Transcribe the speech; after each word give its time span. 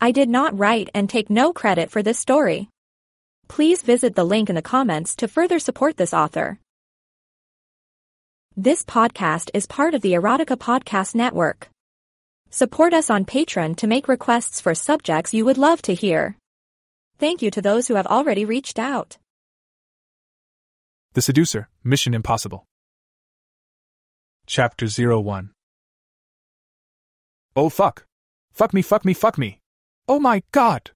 I 0.00 0.12
did 0.12 0.28
not 0.28 0.56
write 0.56 0.90
and 0.94 1.10
take 1.10 1.28
no 1.28 1.52
credit 1.52 1.90
for 1.90 2.04
this 2.04 2.20
story. 2.20 2.68
Please 3.48 3.82
visit 3.82 4.14
the 4.14 4.24
link 4.24 4.48
in 4.48 4.54
the 4.54 4.62
comments 4.62 5.16
to 5.16 5.26
further 5.26 5.58
support 5.58 5.96
this 5.96 6.14
author. 6.14 6.60
This 8.56 8.84
podcast 8.84 9.50
is 9.54 9.66
part 9.66 9.94
of 9.94 10.02
the 10.02 10.12
Erotica 10.12 10.56
Podcast 10.56 11.16
Network. 11.16 11.68
Support 12.50 12.94
us 12.94 13.10
on 13.10 13.24
Patreon 13.24 13.76
to 13.76 13.88
make 13.88 14.06
requests 14.06 14.60
for 14.60 14.74
subjects 14.74 15.34
you 15.34 15.44
would 15.44 15.58
love 15.58 15.82
to 15.82 15.94
hear. 15.94 16.36
Thank 17.18 17.42
you 17.42 17.50
to 17.50 17.60
those 17.60 17.88
who 17.88 17.94
have 17.94 18.06
already 18.06 18.44
reached 18.44 18.78
out. 18.78 19.18
The 21.14 21.22
Seducer, 21.22 21.68
Mission 21.82 22.14
Impossible. 22.14 22.64
Chapter 24.46 24.86
01 24.86 25.50
Oh 27.56 27.68
fuck! 27.68 28.06
Fuck 28.52 28.72
me, 28.72 28.82
fuck 28.82 29.04
me, 29.04 29.12
fuck 29.12 29.36
me! 29.36 29.58
Oh 30.10 30.18
my 30.18 30.42
god! 30.52 30.92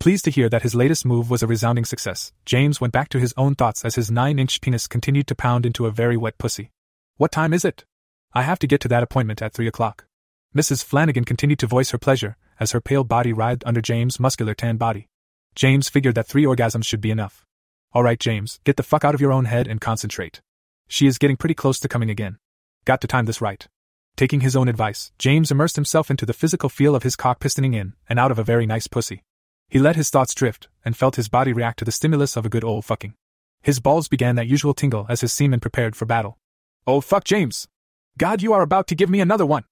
Pleased 0.00 0.24
to 0.24 0.30
hear 0.32 0.48
that 0.48 0.62
his 0.62 0.74
latest 0.74 1.06
move 1.06 1.30
was 1.30 1.40
a 1.40 1.46
resounding 1.46 1.84
success, 1.84 2.32
James 2.44 2.80
went 2.80 2.92
back 2.92 3.08
to 3.10 3.20
his 3.20 3.32
own 3.36 3.54
thoughts 3.54 3.84
as 3.84 3.94
his 3.94 4.10
9 4.10 4.40
inch 4.40 4.60
penis 4.60 4.88
continued 4.88 5.28
to 5.28 5.36
pound 5.36 5.64
into 5.64 5.86
a 5.86 5.92
very 5.92 6.16
wet 6.16 6.36
pussy. 6.36 6.72
What 7.16 7.30
time 7.30 7.52
is 7.52 7.64
it? 7.64 7.84
I 8.32 8.42
have 8.42 8.58
to 8.58 8.66
get 8.66 8.80
to 8.80 8.88
that 8.88 9.04
appointment 9.04 9.40
at 9.40 9.52
3 9.52 9.68
o'clock. 9.68 10.06
Mrs. 10.52 10.82
Flanagan 10.82 11.24
continued 11.24 11.60
to 11.60 11.68
voice 11.68 11.90
her 11.90 11.98
pleasure 11.98 12.36
as 12.58 12.72
her 12.72 12.80
pale 12.80 13.04
body 13.04 13.32
writhed 13.32 13.62
under 13.64 13.80
James' 13.80 14.18
muscular 14.18 14.54
tan 14.54 14.78
body. 14.78 15.06
James 15.54 15.88
figured 15.88 16.16
that 16.16 16.26
three 16.26 16.44
orgasms 16.44 16.86
should 16.86 17.00
be 17.00 17.12
enough. 17.12 17.46
Alright, 17.94 18.18
James, 18.18 18.58
get 18.64 18.76
the 18.76 18.82
fuck 18.82 19.04
out 19.04 19.14
of 19.14 19.20
your 19.20 19.32
own 19.32 19.44
head 19.44 19.68
and 19.68 19.80
concentrate. 19.80 20.40
She 20.88 21.06
is 21.06 21.18
getting 21.18 21.36
pretty 21.36 21.54
close 21.54 21.78
to 21.80 21.88
coming 21.88 22.10
again. 22.10 22.38
Got 22.84 23.00
to 23.02 23.06
time 23.06 23.26
this 23.26 23.40
right. 23.40 23.68
Taking 24.16 24.40
his 24.40 24.56
own 24.56 24.66
advice, 24.66 25.12
James 25.18 25.50
immersed 25.50 25.76
himself 25.76 26.10
into 26.10 26.24
the 26.24 26.32
physical 26.32 26.70
feel 26.70 26.94
of 26.94 27.02
his 27.02 27.16
cock 27.16 27.38
pistoning 27.38 27.74
in 27.74 27.92
and 28.08 28.18
out 28.18 28.30
of 28.30 28.38
a 28.38 28.44
very 28.44 28.64
nice 28.64 28.86
pussy. 28.86 29.22
He 29.68 29.78
let 29.78 29.96
his 29.96 30.08
thoughts 30.08 30.34
drift 30.34 30.68
and 30.84 30.96
felt 30.96 31.16
his 31.16 31.28
body 31.28 31.52
react 31.52 31.78
to 31.80 31.84
the 31.84 31.92
stimulus 31.92 32.34
of 32.34 32.46
a 32.46 32.48
good 32.48 32.64
old 32.64 32.86
fucking. 32.86 33.14
His 33.62 33.78
balls 33.78 34.08
began 34.08 34.36
that 34.36 34.46
usual 34.46 34.72
tingle 34.72 35.04
as 35.10 35.20
his 35.20 35.34
semen 35.34 35.60
prepared 35.60 35.94
for 35.94 36.06
battle. 36.06 36.38
Oh 36.86 37.02
fuck, 37.02 37.24
James! 37.24 37.68
God, 38.16 38.40
you 38.40 38.54
are 38.54 38.62
about 38.62 38.86
to 38.88 38.94
give 38.94 39.10
me 39.10 39.20
another 39.20 39.44
one! 39.44 39.64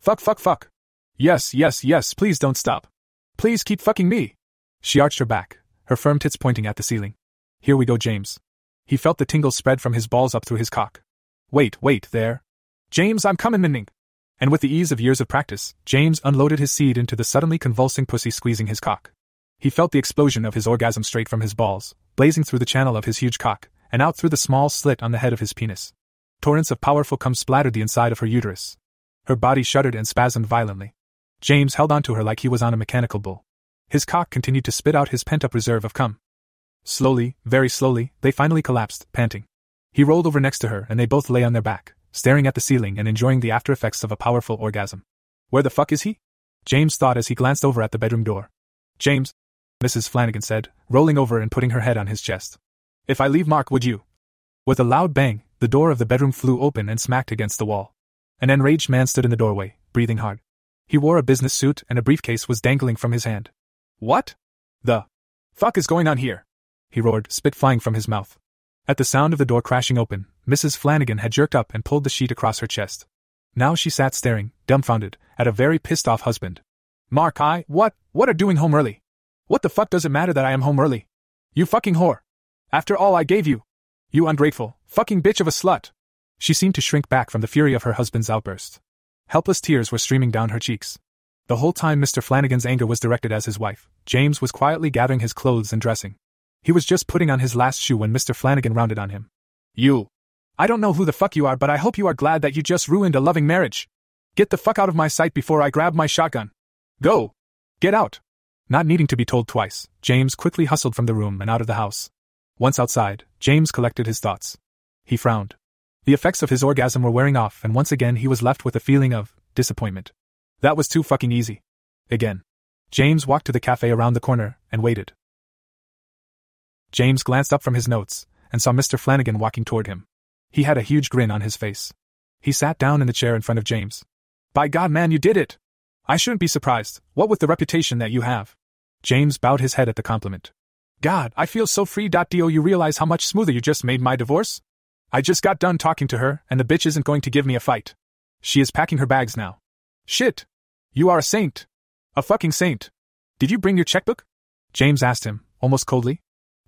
Fuck, 0.00 0.18
fuck, 0.18 0.40
fuck! 0.40 0.68
Yes, 1.16 1.54
yes, 1.54 1.84
yes, 1.84 2.12
please 2.12 2.40
don't 2.40 2.56
stop. 2.56 2.88
Please 3.36 3.62
keep 3.62 3.80
fucking 3.80 4.08
me! 4.08 4.34
She 4.80 4.98
arched 4.98 5.20
her 5.20 5.24
back, 5.24 5.58
her 5.84 5.96
firm 5.96 6.18
tits 6.18 6.36
pointing 6.36 6.66
at 6.66 6.74
the 6.74 6.82
ceiling. 6.82 7.14
Here 7.60 7.76
we 7.76 7.84
go, 7.84 7.96
James. 7.96 8.40
He 8.84 8.96
felt 8.96 9.18
the 9.18 9.26
tingle 9.26 9.52
spread 9.52 9.80
from 9.80 9.92
his 9.92 10.08
balls 10.08 10.34
up 10.34 10.44
through 10.44 10.58
his 10.58 10.70
cock. 10.70 11.02
Wait, 11.52 11.80
wait, 11.80 12.08
there. 12.10 12.42
James, 12.92 13.24
I'm 13.24 13.38
coming, 13.38 13.62
Minning. 13.62 13.88
And 14.38 14.52
with 14.52 14.60
the 14.60 14.70
ease 14.70 14.92
of 14.92 15.00
years 15.00 15.18
of 15.18 15.26
practice, 15.26 15.74
James 15.86 16.20
unloaded 16.24 16.58
his 16.58 16.70
seed 16.70 16.98
into 16.98 17.16
the 17.16 17.24
suddenly 17.24 17.58
convulsing 17.58 18.04
pussy 18.04 18.30
squeezing 18.30 18.66
his 18.66 18.80
cock. 18.80 19.12
He 19.58 19.70
felt 19.70 19.92
the 19.92 19.98
explosion 19.98 20.44
of 20.44 20.52
his 20.52 20.66
orgasm 20.66 21.02
straight 21.02 21.26
from 21.26 21.40
his 21.40 21.54
balls, 21.54 21.94
blazing 22.16 22.44
through 22.44 22.58
the 22.58 22.66
channel 22.66 22.94
of 22.94 23.06
his 23.06 23.16
huge 23.16 23.38
cock, 23.38 23.70
and 23.90 24.02
out 24.02 24.18
through 24.18 24.28
the 24.28 24.36
small 24.36 24.68
slit 24.68 25.02
on 25.02 25.10
the 25.10 25.16
head 25.16 25.32
of 25.32 25.40
his 25.40 25.54
penis. 25.54 25.94
Torrents 26.42 26.70
of 26.70 26.82
powerful 26.82 27.16
cum 27.16 27.34
splattered 27.34 27.72
the 27.72 27.80
inside 27.80 28.12
of 28.12 28.18
her 28.18 28.26
uterus. 28.26 28.76
Her 29.24 29.36
body 29.36 29.62
shuddered 29.62 29.94
and 29.94 30.06
spasmed 30.06 30.44
violently. 30.44 30.92
James 31.40 31.76
held 31.76 31.92
onto 31.92 32.12
her 32.12 32.22
like 32.22 32.40
he 32.40 32.48
was 32.48 32.60
on 32.60 32.74
a 32.74 32.76
mechanical 32.76 33.20
bull. 33.20 33.42
His 33.88 34.04
cock 34.04 34.28
continued 34.28 34.66
to 34.66 34.72
spit 34.72 34.94
out 34.94 35.08
his 35.08 35.24
pent 35.24 35.46
up 35.46 35.54
reserve 35.54 35.86
of 35.86 35.94
cum. 35.94 36.18
Slowly, 36.84 37.36
very 37.46 37.70
slowly, 37.70 38.12
they 38.20 38.32
finally 38.32 38.60
collapsed, 38.60 39.06
panting. 39.14 39.46
He 39.92 40.04
rolled 40.04 40.26
over 40.26 40.40
next 40.40 40.58
to 40.58 40.68
her 40.68 40.86
and 40.90 41.00
they 41.00 41.06
both 41.06 41.30
lay 41.30 41.42
on 41.42 41.54
their 41.54 41.62
back, 41.62 41.94
staring 42.12 42.46
at 42.46 42.54
the 42.54 42.60
ceiling 42.60 42.98
and 42.98 43.08
enjoying 43.08 43.40
the 43.40 43.50
after 43.50 43.72
effects 43.72 44.04
of 44.04 44.12
a 44.12 44.16
powerful 44.16 44.56
orgasm. 44.56 45.02
Where 45.50 45.62
the 45.62 45.70
fuck 45.70 45.90
is 45.90 46.02
he? 46.02 46.18
James 46.64 46.96
thought 46.96 47.16
as 47.16 47.28
he 47.28 47.34
glanced 47.34 47.64
over 47.64 47.82
at 47.82 47.90
the 47.90 47.98
bedroom 47.98 48.22
door. 48.22 48.50
James, 48.98 49.32
Mrs. 49.82 50.08
Flanagan 50.08 50.42
said, 50.42 50.68
rolling 50.88 51.18
over 51.18 51.40
and 51.40 51.50
putting 51.50 51.70
her 51.70 51.80
head 51.80 51.96
on 51.96 52.06
his 52.06 52.22
chest. 52.22 52.58
If 53.08 53.20
I 53.20 53.26
leave 53.26 53.48
Mark, 53.48 53.70
would 53.70 53.84
you? 53.84 54.02
With 54.64 54.78
a 54.78 54.84
loud 54.84 55.12
bang, 55.12 55.42
the 55.58 55.66
door 55.66 55.90
of 55.90 55.98
the 55.98 56.06
bedroom 56.06 56.30
flew 56.30 56.60
open 56.60 56.88
and 56.88 57.00
smacked 57.00 57.32
against 57.32 57.58
the 57.58 57.66
wall. 57.66 57.94
An 58.40 58.50
enraged 58.50 58.88
man 58.88 59.06
stood 59.06 59.24
in 59.24 59.30
the 59.30 59.36
doorway, 59.36 59.76
breathing 59.92 60.18
hard. 60.18 60.40
He 60.86 60.98
wore 60.98 61.16
a 61.16 61.22
business 61.22 61.54
suit 61.54 61.82
and 61.88 61.98
a 61.98 62.02
briefcase 62.02 62.48
was 62.48 62.60
dangling 62.60 62.96
from 62.96 63.12
his 63.12 63.24
hand. 63.24 63.50
What? 63.98 64.34
The 64.84 65.06
fuck 65.52 65.78
is 65.78 65.86
going 65.86 66.06
on 66.06 66.18
here? 66.18 66.44
he 66.90 67.00
roared, 67.00 67.32
spit 67.32 67.54
flying 67.54 67.80
from 67.80 67.94
his 67.94 68.06
mouth. 68.06 68.38
At 68.88 68.96
the 68.96 69.04
sound 69.04 69.32
of 69.32 69.38
the 69.38 69.44
door 69.44 69.62
crashing 69.62 69.96
open, 69.96 70.26
Mrs. 70.46 70.76
Flanagan 70.76 71.18
had 71.18 71.30
jerked 71.30 71.54
up 71.54 71.72
and 71.72 71.84
pulled 71.84 72.02
the 72.02 72.10
sheet 72.10 72.32
across 72.32 72.58
her 72.58 72.66
chest. 72.66 73.06
Now 73.54 73.76
she 73.76 73.90
sat 73.90 74.12
staring, 74.12 74.50
dumbfounded, 74.66 75.18
at 75.38 75.46
a 75.46 75.52
very 75.52 75.78
pissed 75.78 76.08
off 76.08 76.22
husband. 76.22 76.62
Mark, 77.08 77.40
I, 77.40 77.64
what, 77.68 77.94
what 78.10 78.28
are 78.28 78.34
doing 78.34 78.56
home 78.56 78.74
early? 78.74 79.00
What 79.46 79.62
the 79.62 79.68
fuck 79.68 79.90
does 79.90 80.04
it 80.04 80.08
matter 80.08 80.32
that 80.32 80.44
I 80.44 80.50
am 80.50 80.62
home 80.62 80.80
early? 80.80 81.06
You 81.54 81.64
fucking 81.64 81.94
whore. 81.94 82.18
After 82.72 82.96
all 82.96 83.14
I 83.14 83.22
gave 83.22 83.46
you. 83.46 83.62
You 84.10 84.26
ungrateful, 84.26 84.76
fucking 84.86 85.22
bitch 85.22 85.40
of 85.40 85.46
a 85.46 85.50
slut. 85.50 85.92
She 86.38 86.52
seemed 86.52 86.74
to 86.74 86.80
shrink 86.80 87.08
back 87.08 87.30
from 87.30 87.40
the 87.40 87.46
fury 87.46 87.74
of 87.74 87.84
her 87.84 87.92
husband's 87.92 88.28
outburst. 88.28 88.80
Helpless 89.28 89.60
tears 89.60 89.92
were 89.92 89.98
streaming 89.98 90.32
down 90.32 90.48
her 90.48 90.58
cheeks. 90.58 90.98
The 91.46 91.56
whole 91.56 91.72
time 91.72 92.00
Mr. 92.00 92.20
Flanagan's 92.20 92.66
anger 92.66 92.86
was 92.86 92.98
directed 92.98 93.30
as 93.30 93.44
his 93.44 93.60
wife, 93.60 93.88
James 94.06 94.40
was 94.40 94.50
quietly 94.50 94.90
gathering 94.90 95.20
his 95.20 95.32
clothes 95.32 95.72
and 95.72 95.80
dressing. 95.80 96.16
He 96.62 96.72
was 96.72 96.84
just 96.84 97.08
putting 97.08 97.30
on 97.30 97.40
his 97.40 97.56
last 97.56 97.80
shoe 97.80 97.96
when 97.96 98.12
Mr. 98.12 98.34
Flanagan 98.34 98.74
rounded 98.74 98.98
on 98.98 99.10
him. 99.10 99.28
You. 99.74 100.08
I 100.58 100.66
don't 100.66 100.80
know 100.80 100.92
who 100.92 101.04
the 101.04 101.12
fuck 101.12 101.34
you 101.34 101.46
are, 101.46 101.56
but 101.56 101.70
I 101.70 101.76
hope 101.76 101.98
you 101.98 102.06
are 102.06 102.14
glad 102.14 102.42
that 102.42 102.54
you 102.54 102.62
just 102.62 102.88
ruined 102.88 103.16
a 103.16 103.20
loving 103.20 103.46
marriage. 103.46 103.88
Get 104.36 104.50
the 104.50 104.56
fuck 104.56 104.78
out 104.78 104.88
of 104.88 104.94
my 104.94 105.08
sight 105.08 105.34
before 105.34 105.60
I 105.60 105.70
grab 105.70 105.94
my 105.94 106.06
shotgun. 106.06 106.52
Go. 107.02 107.32
Get 107.80 107.94
out. 107.94 108.20
Not 108.68 108.86
needing 108.86 109.08
to 109.08 109.16
be 109.16 109.24
told 109.24 109.48
twice, 109.48 109.88
James 110.02 110.34
quickly 110.34 110.66
hustled 110.66 110.94
from 110.94 111.06
the 111.06 111.14
room 111.14 111.40
and 111.40 111.50
out 111.50 111.60
of 111.60 111.66
the 111.66 111.74
house. 111.74 112.10
Once 112.58 112.78
outside, 112.78 113.24
James 113.40 113.72
collected 113.72 114.06
his 114.06 114.20
thoughts. 114.20 114.56
He 115.04 115.16
frowned. 115.16 115.56
The 116.04 116.14
effects 116.14 116.42
of 116.42 116.50
his 116.50 116.62
orgasm 116.62 117.02
were 117.02 117.10
wearing 117.10 117.36
off, 117.36 117.64
and 117.64 117.74
once 117.74 117.90
again 117.92 118.16
he 118.16 118.28
was 118.28 118.42
left 118.42 118.64
with 118.64 118.76
a 118.76 118.80
feeling 118.80 119.12
of 119.12 119.34
disappointment. 119.54 120.12
That 120.60 120.76
was 120.76 120.88
too 120.88 121.02
fucking 121.02 121.32
easy. 121.32 121.60
Again. 122.10 122.42
James 122.90 123.26
walked 123.26 123.46
to 123.46 123.52
the 123.52 123.60
cafe 123.60 123.90
around 123.90 124.12
the 124.12 124.20
corner 124.20 124.58
and 124.70 124.82
waited. 124.82 125.12
James 126.92 127.22
glanced 127.22 127.52
up 127.52 127.62
from 127.62 127.74
his 127.74 127.88
notes 127.88 128.26
and 128.52 128.60
saw 128.60 128.70
Mr. 128.70 128.98
Flanagan 128.98 129.38
walking 129.38 129.64
toward 129.64 129.86
him. 129.86 130.06
He 130.50 130.64
had 130.64 130.76
a 130.76 130.82
huge 130.82 131.08
grin 131.08 131.30
on 131.30 131.40
his 131.40 131.56
face. 131.56 131.92
He 132.40 132.52
sat 132.52 132.78
down 132.78 133.00
in 133.00 133.06
the 133.06 133.12
chair 133.12 133.34
in 133.34 133.40
front 133.40 133.58
of 133.58 133.64
James. 133.64 134.04
By 134.52 134.68
God, 134.68 134.90
man, 134.90 135.10
you 135.10 135.18
did 135.18 135.36
it! 135.36 135.56
I 136.06 136.16
shouldn't 136.18 136.40
be 136.40 136.46
surprised, 136.46 137.00
what 137.14 137.30
with 137.30 137.38
the 137.38 137.46
reputation 137.46 137.98
that 137.98 138.10
you 138.10 138.20
have. 138.20 138.54
James 139.02 139.38
bowed 139.38 139.60
his 139.60 139.74
head 139.74 139.88
at 139.88 139.96
the 139.96 140.02
compliment. 140.02 140.52
God, 141.00 141.32
I 141.36 141.46
feel 141.46 141.66
so 141.66 141.84
free. 141.84 142.08
Do 142.08 142.48
you 142.48 142.60
realize 142.60 142.98
how 142.98 143.06
much 143.06 143.26
smoother 143.26 143.52
you 143.52 143.60
just 143.60 143.84
made 143.84 144.00
my 144.00 144.14
divorce? 144.14 144.60
I 145.12 145.20
just 145.20 145.42
got 145.42 145.58
done 145.58 145.78
talking 145.78 146.08
to 146.08 146.18
her, 146.18 146.42
and 146.50 146.60
the 146.60 146.64
bitch 146.64 146.86
isn't 146.86 147.06
going 147.06 147.22
to 147.22 147.30
give 147.30 147.46
me 147.46 147.54
a 147.54 147.60
fight. 147.60 147.94
She 148.40 148.60
is 148.60 148.70
packing 148.70 148.98
her 148.98 149.06
bags 149.06 149.36
now. 149.36 149.58
Shit! 150.04 150.44
You 150.92 151.08
are 151.08 151.18
a 151.18 151.22
saint! 151.22 151.66
A 152.14 152.22
fucking 152.22 152.52
saint! 152.52 152.90
Did 153.38 153.50
you 153.50 153.58
bring 153.58 153.76
your 153.76 153.84
checkbook? 153.84 154.24
James 154.72 155.02
asked 155.02 155.24
him, 155.24 155.44
almost 155.60 155.86
coldly. 155.86 156.20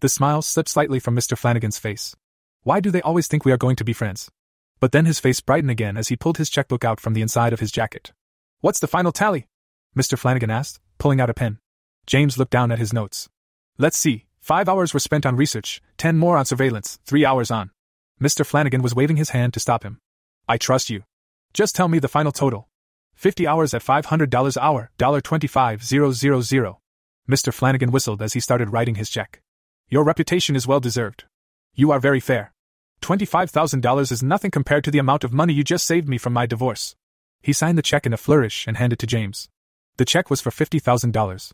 The 0.04 0.10
smile 0.10 0.42
slipped 0.42 0.68
slightly 0.68 1.00
from 1.00 1.16
Mr. 1.16 1.34
Flanagan's 1.34 1.78
face. 1.78 2.14
Why 2.62 2.78
do 2.78 2.90
they 2.90 3.00
always 3.00 3.26
think 3.26 3.46
we 3.46 3.52
are 3.52 3.56
going 3.56 3.76
to 3.76 3.84
be 3.84 3.94
friends? 3.94 4.30
But 4.78 4.92
then 4.92 5.06
his 5.06 5.18
face 5.18 5.40
brightened 5.40 5.70
again 5.70 5.96
as 5.96 6.08
he 6.08 6.14
pulled 6.14 6.36
his 6.36 6.50
checkbook 6.50 6.84
out 6.84 7.00
from 7.00 7.14
the 7.14 7.22
inside 7.22 7.54
of 7.54 7.60
his 7.60 7.72
jacket. 7.72 8.12
What's 8.60 8.80
the 8.80 8.86
final 8.86 9.12
tally? 9.12 9.46
Mr. 9.96 10.18
Flanagan 10.18 10.50
asked, 10.50 10.78
pulling 10.98 11.22
out 11.22 11.30
a 11.30 11.32
pen. 11.32 11.56
James 12.06 12.36
looked 12.36 12.50
down 12.50 12.70
at 12.70 12.78
his 12.78 12.92
notes. 12.92 13.30
Let's 13.78 13.96
see, 13.96 14.26
five 14.40 14.68
hours 14.68 14.92
were 14.92 15.00
spent 15.00 15.24
on 15.24 15.36
research, 15.36 15.80
ten 15.96 16.18
more 16.18 16.36
on 16.36 16.44
surveillance, 16.44 16.98
three 17.06 17.24
hours 17.24 17.50
on. 17.50 17.70
Mr. 18.20 18.44
Flanagan 18.44 18.82
was 18.82 18.94
waving 18.94 19.16
his 19.16 19.30
hand 19.30 19.54
to 19.54 19.58
stop 19.58 19.84
him. 19.84 20.00
I 20.46 20.58
trust 20.58 20.90
you. 20.90 21.04
Just 21.54 21.74
tell 21.74 21.88
me 21.88 21.98
the 21.98 22.08
final 22.08 22.30
total. 22.30 22.68
50 23.14 23.46
hours 23.46 23.72
at 23.72 23.82
$500 23.82 24.56
hour, 24.58 24.90
dollar 24.98 25.22
$25,000. 25.22 26.76
Mr. 27.26 27.54
Flanagan 27.54 27.90
whistled 27.90 28.20
as 28.20 28.34
he 28.34 28.40
started 28.40 28.70
writing 28.70 28.96
his 28.96 29.08
check. 29.08 29.40
Your 29.88 30.04
reputation 30.04 30.56
is 30.56 30.66
well 30.66 30.80
deserved. 30.80 31.24
You 31.74 31.90
are 31.90 32.00
very 32.00 32.20
fair. 32.20 32.52
$25,000 33.02 34.12
is 34.12 34.22
nothing 34.22 34.50
compared 34.50 34.82
to 34.84 34.90
the 34.90 34.98
amount 34.98 35.24
of 35.24 35.32
money 35.32 35.52
you 35.52 35.62
just 35.62 35.86
saved 35.86 36.08
me 36.08 36.16
from 36.16 36.32
my 36.32 36.46
divorce. 36.46 36.96
He 37.42 37.52
signed 37.52 37.76
the 37.76 37.82
check 37.82 38.06
in 38.06 38.14
a 38.14 38.16
flourish 38.16 38.66
and 38.66 38.78
handed 38.78 38.94
it 38.94 39.00
to 39.00 39.06
James. 39.06 39.50
The 39.98 40.06
check 40.06 40.30
was 40.30 40.40
for 40.40 40.50
$50,000. 40.50 41.52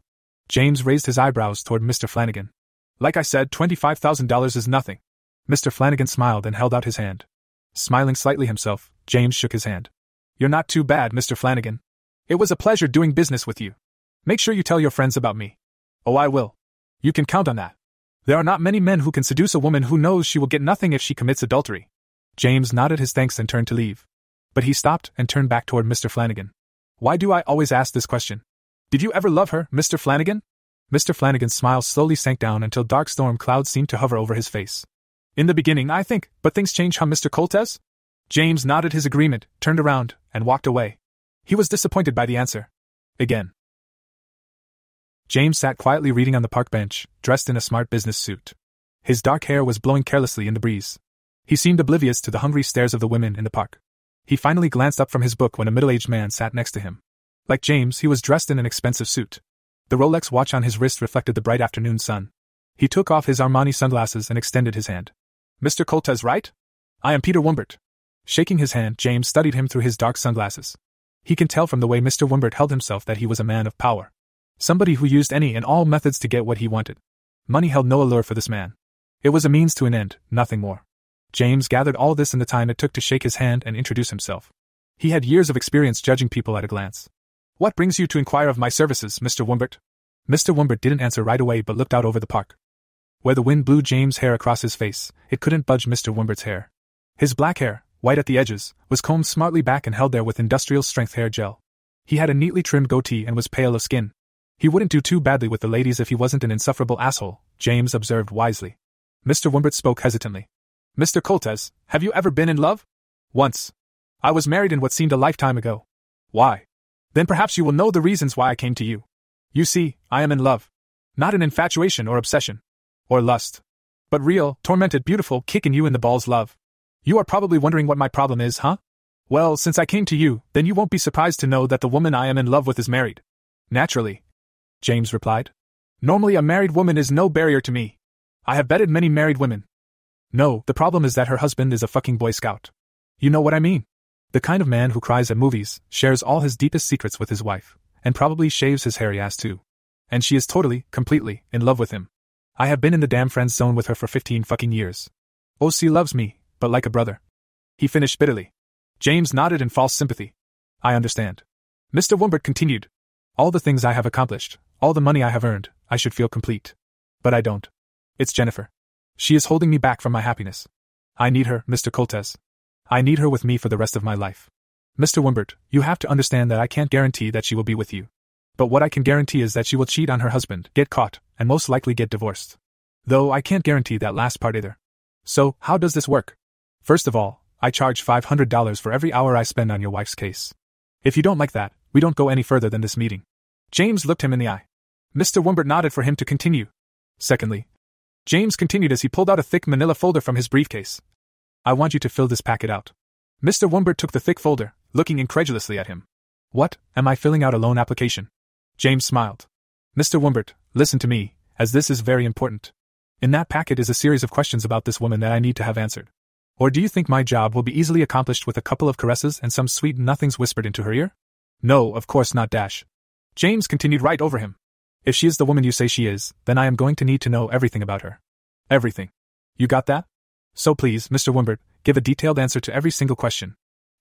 James 0.49 0.87
raised 0.87 1.07
his 1.07 1.19
eyebrows 1.19 1.63
toward 1.63 1.83
Mr. 1.83 2.09
Flanagan. 2.09 2.51
Like 3.01 3.17
I 3.17 3.23
said, 3.23 3.51
$25,000 3.51 4.57
is 4.57 4.69
nothing. 4.69 4.99
Mr. 5.51 5.73
Flanagan 5.73 6.07
smiled 6.07 6.47
and 6.47 6.55
held 6.55 6.73
out 6.73 6.85
his 6.85 6.99
hand. 6.99 7.25
Smiling 7.75 8.15
slightly 8.15 8.47
himself, 8.47 8.93
James 9.07 9.35
shook 9.35 9.53
his 9.53 9.65
hand. 9.65 9.91
You're 10.39 10.49
not 10.49 10.69
too 10.69 10.85
bad, 10.85 11.13
Mr. 11.13 11.37
Flanagan. 11.37 11.81
It 12.29 12.37
was 12.37 12.53
a 12.53 12.57
pleasure 12.57 12.87
doing 12.87 13.13
business 13.13 13.47
with 13.47 13.61
you. 13.61 13.75
Make 14.25 14.39
sure 14.39 14.55
you 14.55 14.63
tell 14.63 14.79
your 14.79 14.91
friends 14.91 15.17
about 15.17 15.37
me. 15.37 15.59
Oh, 16.07 16.17
I 16.17 16.29
will. 16.29 16.55
You 17.01 17.13
can 17.13 17.25
count 17.25 17.49
on 17.49 17.57
that. 17.57 17.75
There 18.27 18.37
are 18.37 18.45
not 18.45 18.61
many 18.61 18.81
men 18.81 19.01
who 19.01 19.13
can 19.13 19.23
seduce 19.23 19.55
a 19.55 19.59
woman 19.59 19.85
who 19.85 19.97
knows 19.97 20.27
she 20.27 20.39
will 20.39 20.47
get 20.47 20.63
nothing 20.63 20.93
if 20.93 21.01
she 21.01 21.15
commits 21.15 21.43
adultery. 21.43 21.89
James 22.37 22.73
nodded 22.73 22.99
his 22.99 23.13
thanks 23.13 23.39
and 23.39 23.49
turned 23.49 23.67
to 23.69 23.75
leave. 23.75 24.07
But 24.55 24.65
he 24.65 24.73
stopped 24.73 25.11
and 25.17 25.29
turned 25.29 25.49
back 25.49 25.67
toward 25.67 25.87
Mr. 25.87 26.11
Flanagan. 26.11 26.51
Why 26.99 27.17
do 27.17 27.33
I 27.33 27.41
always 27.43 27.73
ask 27.73 27.95
this 27.95 28.07
question? 28.07 28.43
Did 28.91 29.03
you 29.03 29.13
ever 29.13 29.31
love 29.31 29.51
her, 29.51 29.69
Mr. 29.73 29.99
Flanagan? 29.99 30.43
Mr. 30.93 31.15
Flanagan's 31.15 31.55
smile 31.55 31.83
slowly 31.83 32.15
sank 32.15 32.39
down 32.39 32.63
until 32.63 32.83
dark 32.83 33.09
storm 33.09 33.39
clouds 33.39 33.71
seemed 33.71 33.89
to 33.91 33.99
hover 33.99 34.17
over 34.17 34.35
his 34.35 34.49
face. 34.49 34.85
In 35.37 35.47
the 35.47 35.55
beginning, 35.55 35.89
I 35.91 36.03
think, 36.03 36.31
but 36.43 36.55
things 36.55 36.73
change, 36.73 36.99
huh, 36.99 37.07
Mr. 37.07 37.31
Coltes? 37.31 37.79
James 38.29 38.67
nodded 38.67 38.93
his 38.93 39.07
agreement, 39.07 39.47
turned 39.61 39.81
around, 39.81 40.15
and 40.35 40.45
walked 40.45 40.67
away. 40.67 40.99
He 41.45 41.55
was 41.55 41.69
disappointed 41.69 42.15
by 42.15 42.27
the 42.27 42.37
answer. 42.37 42.69
Again. 43.19 43.53
James 45.31 45.59
sat 45.59 45.79
quietly 45.79 46.11
reading 46.11 46.35
on 46.35 46.43
the 46.43 46.49
park 46.49 46.73
bench, 46.73 47.07
dressed 47.23 47.49
in 47.49 47.57
a 47.57 47.61
smart 47.61 47.89
business 47.89 48.19
suit. 48.19 48.53
His 49.05 49.23
dark 49.23 49.45
hair 49.45 49.65
was 49.65 49.79
blowing 49.79 50.03
carelessly 50.03 50.49
in 50.49 50.55
the 50.55 50.59
breeze. 50.59 50.99
He 51.47 51.55
seemed 51.55 51.79
oblivious 51.79 52.21
to 52.23 52.33
the 52.33 52.41
hungry 52.41 52.65
stares 52.65 52.95
of 52.95 52.99
the 52.99 53.07
women 53.07 53.37
in 53.37 53.45
the 53.45 53.49
park. 53.49 53.81
He 54.27 54.35
finally 54.35 54.69
glanced 54.69 55.01
up 55.01 55.09
from 55.09 55.23
his 55.23 55.37
book 55.37 55.57
when 55.57 55.69
a 55.69 55.71
middle 55.71 55.89
aged 55.89 56.09
man 56.09 56.31
sat 56.33 56.53
next 56.53 56.73
to 56.73 56.81
him. 56.81 56.99
Like 57.47 57.61
James, 57.61 58.01
he 58.01 58.09
was 58.09 58.21
dressed 58.21 58.51
in 58.51 58.59
an 58.59 58.67
expensive 58.67 59.07
suit. 59.07 59.41
The 59.89 59.95
Rolex 59.95 60.33
watch 60.33 60.53
on 60.53 60.65
his 60.65 60.79
wrist 60.79 61.01
reflected 61.01 61.37
the 61.37 61.41
bright 61.41 61.61
afternoon 61.61 62.01
sun. 62.01 62.33
He 62.77 62.89
took 62.89 63.09
off 63.09 63.27
his 63.27 63.39
Armani 63.39 63.73
sunglasses 63.73 64.31
and 64.31 64.37
extended 64.37 64.75
his 64.75 64.89
hand. 64.89 65.13
Mr. 65.63 65.87
Coltes, 65.87 66.25
right? 66.25 66.51
I 67.05 67.13
am 67.13 67.21
Peter 67.21 67.41
Wimbert. 67.41 67.77
Shaking 68.25 68.59
his 68.59 68.73
hand, 68.73 68.99
James 68.99 69.29
studied 69.29 69.55
him 69.55 69.69
through 69.69 69.83
his 69.83 69.97
dark 69.97 70.17
sunglasses. 70.17 70.77
He 71.23 71.37
can 71.37 71.47
tell 71.47 71.69
from 71.69 71.79
the 71.79 71.87
way 71.87 72.01
Mr. 72.01 72.29
Wimbert 72.29 72.55
held 72.55 72.71
himself 72.71 73.05
that 73.05 73.19
he 73.19 73.27
was 73.27 73.39
a 73.39 73.45
man 73.45 73.69
of 73.69 73.79
power. 73.79 74.11
Somebody 74.63 74.95
who 74.95 75.07
used 75.07 75.33
any 75.33 75.55
and 75.55 75.65
all 75.65 75.87
methods 75.87 76.19
to 76.19 76.29
get 76.29 76.45
what 76.45 76.59
he 76.59 76.69
wanted. 76.69 76.99
Money 77.49 77.69
held 77.69 77.87
no 77.87 78.03
allure 78.03 78.23
for 78.23 78.35
this 78.35 78.49
man. 78.49 78.75
It 79.23 79.31
was 79.31 79.47
a 79.47 79.49
means 79.49 79.75
to 79.77 79.87
an 79.87 79.95
end, 79.95 80.19
nothing 80.31 80.61
more. 80.61 80.85
James 81.33 81.67
gathered 81.67 81.97
all 81.97 82.15
this 82.15 82.35
in 82.35 82.41
the 82.41 82.45
time 82.45 82.69
it 82.69 82.77
took 82.77 82.93
to 82.93 83.01
shake 83.01 83.23
his 83.23 83.37
hand 83.37 83.63
and 83.65 83.75
introduce 83.75 84.11
himself. 84.11 84.53
He 84.99 85.11
had 85.11 85.25
years 85.25 85.49
of 85.49 85.57
experience 85.57 86.03
judging 86.03 86.29
people 86.29 86.59
at 86.59 86.65
a 86.65 86.67
glance. 86.69 87.09
What 87.57 87.75
brings 87.75 87.99
you 87.99 88.07
to 88.09 88.19
inquire 88.19 88.51
of 88.51 88.59
my 88.59 88.69
services, 88.69 89.19
Mr. 89.21 89.47
Wimbert? 89.47 89.79
Mr. 90.29 90.55
Wimbert 90.55 90.83
didn't 90.83 91.01
answer 91.01 91.23
right 91.23 91.41
away 91.41 91.63
but 91.63 91.79
looked 91.79 91.95
out 91.95 92.05
over 92.05 92.21
the 92.21 92.27
park. 92.27 92.59
Where 93.23 93.35
the 93.35 93.41
wind 93.41 93.65
blew 93.65 93.81
James' 93.81 94.19
hair 94.19 94.35
across 94.35 94.61
his 94.61 94.77
face, 94.77 95.11
it 95.31 95.41
couldn't 95.41 95.65
budge 95.65 95.87
Mr. 95.87 96.15
Wimbert's 96.15 96.43
hair. 96.43 96.71
His 97.17 97.33
black 97.33 97.61
hair, 97.61 97.85
white 98.03 98.19
at 98.19 98.27
the 98.27 98.37
edges, 98.37 98.75
was 98.91 99.01
combed 99.01 99.27
smartly 99.27 99.63
back 99.63 99.87
and 99.87 99.97
held 99.97 100.13
there 100.13 100.25
with 100.25 100.39
industrial 100.39 100.83
strength 100.83 101.15
hair 101.15 101.31
gel. 101.31 101.63
He 102.05 102.19
had 102.19 102.29
a 102.29 102.35
neatly 102.35 102.63
trimmed 102.63 102.91
goatee 102.91 103.25
and 103.25 103.35
was 103.35 103.49
pale 103.49 103.75
of 103.75 103.81
skin, 103.81 104.13
he 104.61 104.69
wouldn't 104.69 104.91
do 104.91 105.01
too 105.01 105.23
badly 105.23 105.49
with 105.49 105.63
the 105.63 105.69
ladies 105.69 106.01
if 106.01 106.11
he 106.11 106.15
wasn't 106.15 106.45
an 106.45 106.51
insufferable 106.51 107.01
asshole, 107.01 107.41
James 107.59 107.95
observed 107.95 108.31
wisely. 108.31 108.77
Mr. 109.27 109.51
Wimbert 109.51 109.73
spoke 109.73 110.03
hesitantly. 110.03 110.51
Mr. 110.99 111.23
Coltes, 111.23 111.73
have 111.87 112.03
you 112.03 112.13
ever 112.13 112.31
been 112.31 112.51
in 112.51 112.59
love? 112.59 112.85
Once. 113.33 113.73
I 114.23 114.33
was 114.33 114.47
married 114.47 114.71
in 114.71 114.83
what 114.83 114.93
seemed 114.93 115.13
a 115.13 115.17
lifetime 115.17 115.57
ago. 115.57 115.87
Why? 116.31 116.65
Then 117.15 117.25
perhaps 117.25 117.57
you 117.57 117.65
will 117.65 117.73
know 117.73 117.91
the 117.91 118.03
reasons 118.03 118.37
why 118.37 118.51
I 118.51 118.55
came 118.55 118.75
to 118.75 118.85
you. 118.85 119.05
You 119.51 119.65
see, 119.65 119.97
I 120.11 120.23
am 120.23 120.31
in 120.31 120.41
love. 120.41 120.71
Not 121.17 121.35
an 121.35 121.41
infatuation 121.41 122.07
or 122.07 122.19
obsession. 122.19 122.61
Or 123.09 123.23
lust. 123.23 123.63
But 124.11 124.21
real, 124.21 124.59
tormented, 124.63 125.07
beautiful, 125.07 125.41
kicking 125.41 125.73
you 125.73 125.87
in 125.87 125.95
the 125.95 125.99
balls 125.99 126.29
love. 126.29 126.55
You 127.03 127.17
are 127.17 127.25
probably 127.25 127.57
wondering 127.57 127.87
what 127.87 127.97
my 127.97 128.09
problem 128.09 128.43
is, 128.43 128.59
huh? 128.59 128.77
Well, 129.27 129.57
since 129.57 129.79
I 129.79 129.87
came 129.87 130.05
to 130.05 130.17
you, 130.17 130.43
then 130.53 130.67
you 130.67 130.75
won't 130.75 130.91
be 130.91 130.99
surprised 130.99 131.41
to 131.41 131.47
know 131.47 131.67
that 131.67 131.81
the 131.81 131.89
woman 131.89 132.15
I 132.15 132.27
am 132.27 132.37
in 132.37 132.45
love 132.45 132.67
with 132.67 132.79
is 132.79 132.91
married. 132.91 133.23
Naturally, 133.71 134.23
James 134.81 135.13
replied. 135.13 135.51
Normally, 136.01 136.35
a 136.35 136.43
married 136.43 136.73
woman 136.73 136.97
is 136.97 137.11
no 137.11 137.29
barrier 137.29 137.61
to 137.61 137.73
me. 137.73 137.99
I 138.47 138.57
have 138.57 138.69
betted 138.69 138.89
many 138.89 139.09
married 139.09 139.39
women. 139.39 139.65
No, 140.33 140.63
the 140.67 140.75
problem 140.75 141.05
is 141.05 141.15
that 141.15 141.29
her 141.29 141.39
husband 141.39 141.73
is 141.73 141.83
a 141.83 141.89
fucking 141.89 142.17
Boy 142.17 142.31
Scout. 142.31 142.71
You 143.19 143.31
know 143.31 143.41
what 143.41 143.55
I 143.55 143.59
mean? 143.59 143.85
The 144.33 144.41
kind 144.41 144.63
of 144.63 144.69
man 144.69 144.91
who 144.91 145.01
cries 145.01 145.31
at 145.31 145.37
movies, 145.37 145.81
shares 145.89 146.23
all 146.23 146.41
his 146.41 146.57
deepest 146.57 146.87
secrets 146.87 147.19
with 147.19 147.29
his 147.29 147.43
wife, 147.43 147.77
and 148.05 148.15
probably 148.15 148.49
shaves 148.49 148.85
his 148.85 148.97
hairy 148.99 149.21
ass 149.21 149.37
too. 149.37 149.61
And 150.11 150.25
she 150.25 150.37
is 150.37 150.47
totally, 150.47 150.87
completely, 150.91 151.43
in 151.53 151.65
love 151.65 151.79
with 151.79 151.91
him. 151.91 152.09
I 152.57 152.69
have 152.69 152.81
been 152.81 152.95
in 152.95 153.01
the 153.01 153.07
damn 153.07 153.29
friend 153.29 153.51
zone 153.51 153.75
with 153.75 153.89
her 153.89 153.95
for 153.95 154.07
15 154.07 154.45
fucking 154.45 154.73
years. 154.73 155.11
Oh, 155.61 155.67
OC 155.67 155.83
loves 155.85 156.15
me, 156.15 156.39
but 156.59 156.71
like 156.71 156.87
a 156.87 156.91
brother. 156.91 157.21
He 157.77 157.87
finished 157.87 158.19
bitterly. 158.19 158.53
James 158.99 159.35
nodded 159.35 159.61
in 159.61 159.69
false 159.69 159.95
sympathy. 159.95 160.33
I 160.83 160.95
understand. 160.95 161.43
Mr. 161.95 162.19
Wimbert 162.19 162.43
continued. 162.43 162.89
All 163.37 163.51
the 163.51 163.61
things 163.61 163.85
I 163.85 163.93
have 163.93 164.07
accomplished, 164.07 164.59
all 164.83 164.95
the 164.95 165.01
money 165.01 165.23
I 165.23 165.29
have 165.29 165.45
earned, 165.45 165.69
I 165.91 165.97
should 165.97 166.15
feel 166.15 166.29
complete. 166.29 166.75
But 167.23 167.35
I 167.35 167.41
don't. 167.41 167.69
It's 168.19 168.33
Jennifer. 168.33 168.71
She 169.17 169.35
is 169.35 169.47
holding 169.47 169.69
me 169.69 169.77
back 169.77 170.01
from 170.01 170.13
my 170.13 170.23
happiness. 170.23 170.67
I 171.19 171.29
need 171.29 171.47
her, 171.47 171.65
Mr. 171.69 171.93
Coltes. 171.93 172.39
I 172.89 173.03
need 173.03 173.19
her 173.19 173.29
with 173.29 173.45
me 173.45 173.59
for 173.59 173.69
the 173.69 173.77
rest 173.77 173.95
of 173.95 174.03
my 174.03 174.15
life. 174.15 174.49
Mr. 174.99 175.23
Wimbert, 175.23 175.55
you 175.69 175.83
have 175.83 175.99
to 175.99 176.09
understand 176.11 176.51
that 176.51 176.61
I 176.61 176.67
can't 176.67 176.91
guarantee 176.91 177.31
that 177.31 177.45
she 177.45 177.55
will 177.55 177.65
be 177.65 177.75
with 177.75 177.93
you. 177.93 178.09
But 178.57 178.67
what 178.67 178.83
I 178.83 178.89
can 178.89 179.03
guarantee 179.03 179.43
is 179.43 179.53
that 179.53 179.67
she 179.67 179.77
will 179.77 179.87
cheat 179.87 180.09
on 180.09 180.21
her 180.21 180.31
husband, 180.31 180.71
get 180.75 180.91
caught, 180.91 181.19
and 181.39 181.47
most 181.47 181.69
likely 181.69 181.93
get 181.93 182.11
divorced. 182.11 182.57
Though 183.05 183.31
I 183.33 183.43
can't 183.43 183.65
guarantee 183.65 183.99
that 183.99 184.15
last 184.15 184.41
part 184.41 184.57
either. 184.57 184.79
So, 185.25 185.57
how 185.61 185.77
does 185.77 185.93
this 185.95 186.09
work? 186.09 186.37
First 186.83 187.07
of 187.07 187.15
all, 187.15 187.43
I 187.61 187.71
charge 187.71 188.05
$500 188.05 188.81
for 188.81 188.93
every 188.93 189.13
hour 189.13 189.37
I 189.37 189.43
spend 189.43 189.71
on 189.71 189.83
your 189.83 189.91
wife's 189.91 190.15
case. 190.15 190.55
If 191.05 191.17
you 191.17 191.23
don't 191.23 191.39
like 191.39 191.53
that, 191.53 191.73
we 191.93 192.01
don't 192.01 192.17
go 192.17 192.29
any 192.29 192.43
further 192.43 192.71
than 192.71 192.81
this 192.81 192.97
meeting. 192.97 193.23
James 193.71 194.07
looked 194.07 194.23
him 194.23 194.33
in 194.33 194.39
the 194.39 194.49
eye. 194.49 194.65
Mr. 195.15 195.43
Wimbert 195.43 195.67
nodded 195.67 195.93
for 195.93 196.03
him 196.03 196.15
to 196.17 196.25
continue. 196.25 196.67
Secondly, 197.19 197.67
James 198.27 198.55
continued 198.55 198.93
as 198.93 199.03
he 199.03 199.09
pulled 199.09 199.29
out 199.29 199.41
a 199.41 199.43
thick 199.43 199.67
manila 199.67 199.95
folder 199.95 200.21
from 200.21 200.37
his 200.37 200.47
briefcase. 200.47 201.01
I 201.65 201.73
want 201.73 201.95
you 201.95 202.01
to 202.01 202.09
fill 202.09 202.29
this 202.29 202.41
packet 202.41 202.71
out. 202.71 202.93
Mr. 203.43 203.69
Wimbert 203.69 203.97
took 203.97 204.13
the 204.13 204.21
thick 204.21 204.39
folder, 204.39 204.75
looking 204.93 205.19
incredulously 205.19 205.79
at 205.79 205.89
him. 205.89 206.05
What, 206.53 206.77
am 206.95 207.09
I 207.09 207.17
filling 207.17 207.43
out 207.43 207.55
a 207.55 207.59
loan 207.59 207.77
application? 207.77 208.29
James 208.77 209.05
smiled. 209.05 209.47
Mr. 209.99 210.21
Wimbert, 210.21 210.55
listen 210.75 210.99
to 211.01 211.09
me, 211.09 211.35
as 211.59 211.73
this 211.73 211.91
is 211.91 212.03
very 212.03 212.25
important. 212.25 212.71
In 213.21 213.33
that 213.33 213.49
packet 213.49 213.79
is 213.79 213.91
a 213.91 213.95
series 213.95 214.23
of 214.23 214.31
questions 214.31 214.65
about 214.65 214.85
this 214.85 215.01
woman 215.01 215.21
that 215.21 215.33
I 215.33 215.41
need 215.41 215.57
to 215.57 215.65
have 215.65 215.77
answered. 215.77 216.09
Or 216.57 216.71
do 216.71 216.81
you 216.81 216.89
think 216.89 217.09
my 217.09 217.23
job 217.23 217.55
will 217.55 217.63
be 217.63 217.79
easily 217.79 218.01
accomplished 218.01 218.47
with 218.47 218.57
a 218.57 218.63
couple 218.63 218.89
of 218.89 218.97
caresses 218.97 219.41
and 219.43 219.53
some 219.53 219.67
sweet 219.67 219.99
nothings 219.99 220.39
whispered 220.39 220.67
into 220.67 220.85
her 220.85 220.93
ear? 220.93 221.15
No, 221.63 221.95
of 221.95 222.07
course 222.07 222.33
not, 222.33 222.51
Dash. 222.51 222.85
James 223.35 223.67
continued 223.67 224.03
right 224.03 224.21
over 224.21 224.39
him. 224.39 224.57
If 225.05 225.17
she 225.17 225.27
is 225.27 225.39
the 225.39 225.47
woman 225.47 225.65
you 225.65 225.73
say 225.73 225.87
she 225.87 226.07
is, 226.07 226.35
then 226.45 226.59
I 226.59 226.67
am 226.67 226.77
going 226.77 226.95
to 226.97 227.05
need 227.05 227.23
to 227.23 227.31
know 227.31 227.49
everything 227.49 227.83
about 227.83 228.03
her. 228.03 228.21
Everything. 228.69 229.11
You 229.57 229.67
got 229.67 229.87
that? 229.87 230.05
So 230.55 230.75
please, 230.75 231.09
Mr. 231.09 231.33
Wimbert, 231.33 231.59
give 231.85 231.97
a 231.97 232.03
detailed 232.03 232.39
answer 232.39 232.61
to 232.61 232.75
every 232.75 232.91
single 232.91 233.17
question. 233.17 233.55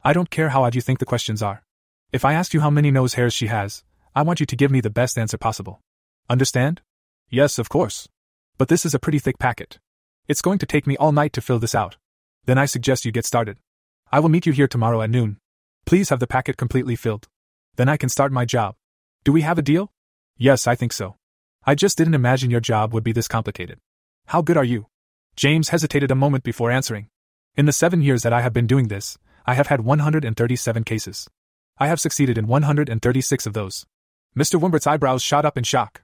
I 0.04 0.12
don't 0.12 0.30
care 0.30 0.50
how 0.50 0.64
odd 0.64 0.76
you 0.76 0.82
think 0.82 1.00
the 1.00 1.06
questions 1.06 1.42
are. 1.42 1.64
If 2.12 2.26
I 2.26 2.34
ask 2.34 2.54
you 2.54 2.60
how 2.60 2.70
many 2.70 2.92
nose 2.92 3.14
hairs 3.14 3.34
she 3.34 3.48
has, 3.48 3.84
I 4.14 4.24
want 4.24 4.40
you 4.40 4.46
to 4.46 4.56
give 4.56 4.72
me 4.72 4.82
the 4.82 4.90
best 4.90 5.18
answer 5.18 5.38
possible. 5.38 5.80
Understand? 6.30 6.82
Yes, 7.30 7.60
of 7.60 7.70
course. 7.70 8.08
But 8.58 8.68
this 8.68 8.86
is 8.86 8.94
a 8.94 9.00
pretty 9.00 9.20
thick 9.20 9.40
packet. 9.40 9.80
It's 10.28 10.42
going 10.42 10.60
to 10.60 10.66
take 10.66 10.86
me 10.86 10.98
all 10.98 11.12
night 11.12 11.32
to 11.34 11.42
fill 11.42 11.60
this 11.60 11.76
out. 11.76 11.96
Then 12.46 12.58
I 12.58 12.66
suggest 12.66 13.06
you 13.06 13.12
get 13.12 13.26
started. 13.26 13.58
I 14.12 14.20
will 14.20 14.30
meet 14.30 14.46
you 14.46 14.54
here 14.54 14.68
tomorrow 14.68 15.02
at 15.02 15.10
noon. 15.10 15.38
Please 15.86 16.10
have 16.10 16.20
the 16.20 16.28
packet 16.28 16.58
completely 16.58 16.96
filled. 16.96 17.28
Then 17.76 17.88
I 17.88 17.98
can 17.98 18.10
start 18.10 18.32
my 18.32 18.44
job. 18.44 18.76
Do 19.24 19.32
we 19.32 19.42
have 19.42 19.58
a 19.58 19.62
deal? 19.62 19.92
Yes, 20.42 20.68
I 20.68 20.76
think 20.76 20.94
so. 20.94 21.18
I 21.66 21.76
just 21.76 21.98
didn't 21.98 22.14
imagine 22.14 22.50
your 22.50 22.62
job 22.62 22.94
would 22.94 23.04
be 23.04 23.12
this 23.12 23.28
complicated. 23.28 23.78
How 24.28 24.42
good 24.42 24.56
are 24.56 24.64
you? 24.64 24.88
James 25.36 25.68
hesitated 25.68 26.12
a 26.12 26.16
moment 26.16 26.46
before 26.46 26.72
answering. 26.72 27.10
In 27.58 27.66
the 27.66 27.74
seven 27.74 28.02
years 28.02 28.24
that 28.24 28.32
I 28.32 28.40
have 28.40 28.54
been 28.54 28.66
doing 28.66 28.88
this, 28.88 29.18
I 29.46 29.56
have 29.56 29.68
had 29.68 29.82
137 29.82 30.86
cases. 30.86 31.28
I 31.78 31.88
have 31.88 32.00
succeeded 32.00 32.38
in 32.38 32.48
136 32.48 33.46
of 33.46 33.54
those. 33.54 33.86
Mr. 34.34 34.58
Wimbert's 34.58 34.88
eyebrows 34.88 35.22
shot 35.22 35.44
up 35.44 35.58
in 35.58 35.66
shock. 35.66 36.04